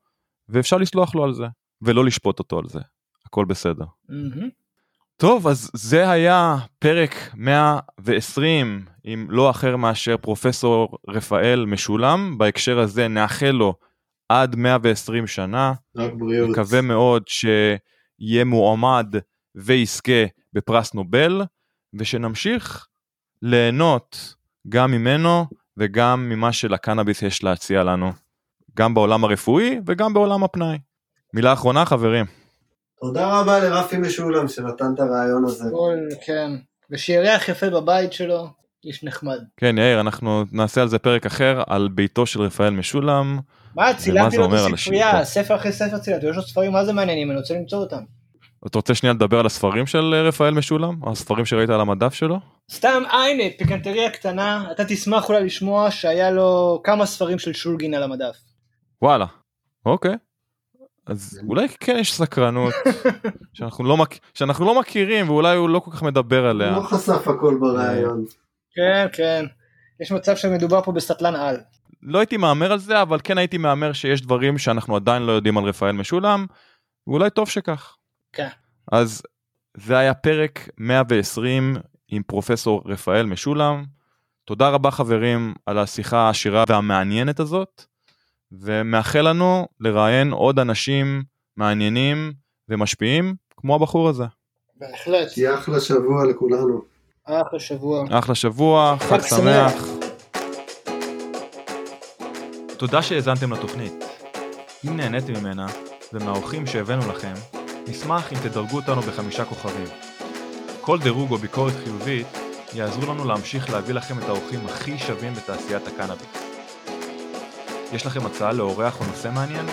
ואפשר 0.50 0.78
לסלוח 0.78 1.16
לו 1.16 1.24
על 1.24 1.34
זה, 1.34 1.46
ולא 1.82 2.06
לשפוט 2.06 2.40
אותו 2.40 2.60
על 2.60 2.68
זה. 2.68 2.80
הכל 3.26 3.46
בסדר. 3.46 3.86
מהמם. 4.10 4.50
טוב, 5.18 5.48
אז 5.48 5.72
זה 5.74 6.10
היה 6.10 6.56
פרק 6.80 7.16
120, 7.36 8.86
עם 9.04 9.28
לא 9.30 9.50
אחר 9.50 9.76
מאשר 9.76 10.18
פרופסור 10.18 10.98
רפאל 11.10 11.66
משולם. 11.66 12.38
בהקשר 12.38 12.80
הזה 12.80 13.08
נאחל 13.08 13.52
לו 13.52 13.74
עד 14.30 14.56
120 14.56 15.28
שנה. 15.28 15.74
רק 15.98 16.12
בריאות. 16.14 16.50
מקווה 16.50 16.82
מאוד 16.82 17.24
שיהיה 17.28 18.46
מועמד 18.46 19.16
ויזכה 19.56 20.26
בפרס 20.54 20.94
נובל, 20.94 21.42
ושנמשיך 22.00 22.88
ליהנות 23.42 24.36
גם 24.70 24.92
ממנו 24.92 25.46
וגם 25.78 26.30
ממה 26.30 26.54
שלקנאביס 26.54 27.22
יש 27.22 27.44
להציע 27.44 27.84
לנו, 27.84 28.12
גם 28.78 28.94
בעולם 28.94 29.24
הרפואי 29.24 29.80
וגם 29.88 30.14
בעולם 30.14 30.44
הפנאי. 30.44 30.78
מילה 31.34 31.54
אחרונה 31.54 31.86
חברים. 31.86 32.26
תודה 33.02 33.40
רבה 33.40 33.60
לרפי 33.60 33.98
משולם 33.98 34.48
שנתן 34.48 34.86
את 34.94 35.00
הרעיון 35.00 35.46
הזה. 35.46 35.64
כן. 36.26 36.52
ושירח 36.92 37.50
יפה 37.50 37.70
בבית 37.70 38.14
שלו, 38.14 38.48
איש 38.86 39.04
נחמד. 39.04 39.40
כן 39.58 39.78
יאיר 39.78 40.00
אנחנו 40.00 40.44
נעשה 40.52 40.82
על 40.82 40.88
זה 40.88 41.00
פרק 41.00 41.26
אחר 41.26 41.64
על 41.68 41.88
ביתו 41.88 42.26
של 42.26 42.42
רפאל 42.42 42.70
משולם. 42.70 43.40
מה, 43.76 43.94
צילמתי 43.94 44.38
לו 44.38 44.46
את 44.46 44.74
הספרייה? 44.74 45.26
ספר 45.26 45.56
אחרי 45.56 45.72
ספר 45.72 45.98
צילמתי, 45.98 46.26
יש 46.26 46.36
לו 46.36 46.42
ספרים 46.42 46.72
מה 46.72 46.86
זה 46.86 46.94
מעניינים, 46.94 47.32
אני 47.32 47.40
רוצה 47.40 47.54
למצוא 47.54 47.80
אותם. 47.80 48.04
אתה 48.68 48.78
רוצה 48.78 48.96
שנייה 48.96 49.14
לדבר 49.14 49.40
על 49.40 49.46
הספרים 49.46 49.86
של 49.86 50.14
אה, 50.14 50.22
רפאל 50.22 50.54
משולם? 50.54 50.96
הספרים 51.08 51.46
שראית 51.46 51.70
על 51.70 51.82
המדף 51.82 52.14
שלו? 52.14 52.40
סתם, 52.72 53.04
אה, 53.12 53.26
הנה, 53.26 53.44
פיקנטריה 53.58 54.10
קטנה, 54.10 54.72
אתה 54.72 54.86
תשמח 54.86 55.30
אולי 55.30 55.46
לשמוע 55.46 55.92
שהיה 55.92 56.32
לו 56.32 56.82
כמה 56.84 57.06
ספרים 57.06 57.40
של 57.40 57.54
שולגין 57.54 57.94
על 57.94 58.04
המדף. 58.04 58.38
וואלה. 59.02 59.26
אוקיי. 59.86 60.16
אז 61.08 61.40
אולי 61.48 61.68
כן 61.80 61.98
יש 62.00 62.14
סקרנות 62.14 62.74
שאנחנו 63.54 63.84
לא, 63.84 63.98
מכ... 63.98 64.10
שאנחנו 64.34 64.66
לא 64.66 64.80
מכירים 64.80 65.30
ואולי 65.30 65.56
הוא 65.56 65.70
לא 65.70 65.80
כל 65.80 65.92
כך 65.92 66.04
מדבר 66.04 66.42
הוא 66.42 66.50
עליה. 66.50 66.72
לא 66.72 66.82
חשף 66.82 67.28
הכל 67.28 67.58
בריאיון. 67.60 68.26
כן, 68.76 69.08
כן. 69.14 69.46
יש 70.00 70.12
מצב 70.12 70.36
שמדובר 70.36 70.82
פה 70.82 70.92
בסטלן 70.92 71.36
על. 71.36 71.58
לא 72.02 72.20
הייתי 72.20 72.38
מהמר 72.38 72.72
על 72.72 72.80
זה 72.80 73.02
אבל 73.02 73.20
כן 73.24 73.38
הייתי 73.38 73.58
מהמר 73.58 73.94
שיש 73.94 74.22
דברים 74.22 74.58
שאנחנו 74.58 74.96
עדיין 74.96 75.24
לא 75.24 75.32
יודעים 75.32 75.58
על 75.58 75.64
רפאל 75.64 75.92
משולם 75.92 76.46
ואולי 77.08 77.30
טוב 77.30 77.50
שכך. 77.50 77.96
כן. 78.34 78.48
אז 78.92 79.22
זה 79.78 79.98
היה 79.98 80.14
פרק 80.14 80.70
120 80.78 81.76
עם 82.08 82.24
פרופסור 82.24 82.84
רפאל 82.86 83.26
משולם. 83.26 83.84
תודה 84.46 84.70
רבה 84.70 84.92
חברים 84.92 85.54
על 85.66 85.78
השיחה 85.78 86.18
העשירה 86.18 86.64
והמעניינת 86.70 87.40
הזאת 87.40 87.86
ומאחל 88.52 89.22
לנו 89.22 89.68
לראיין 89.80 90.32
עוד 90.32 90.60
אנשים 90.60 91.24
מעניינים 91.58 92.34
ומשפיעים 92.70 93.36
כמו 93.58 93.76
הבחור 93.76 94.10
הזה. 94.10 94.24
בהחלט. 94.76 95.34
תהיה 95.34 95.56
אחלה 95.56 95.80
שבוע 95.80 96.26
לכולנו. 96.26 96.82
אחלה 97.24 97.60
שבוע. 97.60 98.06
אחלה 98.12 98.36
שבוע, 98.36 98.96
חג 99.00 99.06
חג 99.06 99.28
שמח. 99.28 99.72
שמח. 99.72 100.02
תודה 102.78 103.02
שהאזנתם 103.02 103.54
לתוכנית. 103.54 103.94
אם 104.88 104.98
נהניתם 104.98 105.34
ממנה 105.34 105.68
ומהאורחים 106.14 106.66
שהבאנו 106.68 107.10
לכם, 107.10 107.34
נשמח 107.88 108.34
אם 108.34 108.38
תדרגו 108.38 108.76
אותנו 108.76 109.02
בחמישה 109.02 109.46
כוכבים. 109.46 109.88
כל 110.82 111.00
דירוג 111.00 111.32
או 111.32 111.38
ביקורת 111.38 111.74
חיובית 111.84 112.28
יעזרו 112.74 113.14
לנו 113.14 113.26
להמשיך 113.26 113.70
להביא 113.70 113.94
לכם 113.94 114.20
את 114.20 114.24
האורחים 114.24 114.66
הכי 114.66 114.98
שווים 114.98 115.34
בתעשיית 115.34 115.88
הקנאביס. 115.88 116.28
יש 117.94 118.06
לכם 118.06 118.26
הצעה 118.26 118.54
לאורח 118.54 119.00
או 119.00 119.06
נושא 119.06 119.30
מעניין? 119.34 119.66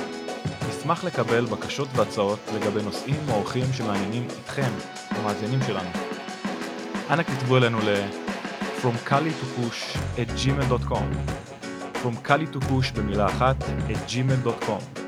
נשמח 0.69 1.05
לקבל 1.05 1.45
בקשות 1.45 1.89
והצעות 1.95 2.39
לגבי 2.55 2.83
נושאים 2.83 3.21
או 3.29 3.35
אורחים 3.35 3.65
שמעניינים 3.73 4.27
אתכם, 4.45 4.71
המאזינים 5.11 5.61
שלנו. 5.67 5.91
אנא 7.11 7.23
כתבו 7.23 7.57
אלינו 7.57 7.79
ל 7.79 7.95
From 8.83 9.11
Kali 9.11 9.33
to 9.41 9.47
Kush 9.57 9.99
at 10.17 10.29
gmail.com 10.41 11.09
From 12.03 12.29
Kali 12.29 12.47
to 12.55 12.61
Kush 12.61 12.97
במילה 12.97 13.27
אחת 13.27 13.57
at 13.63 14.11
gmail.com 14.11 15.08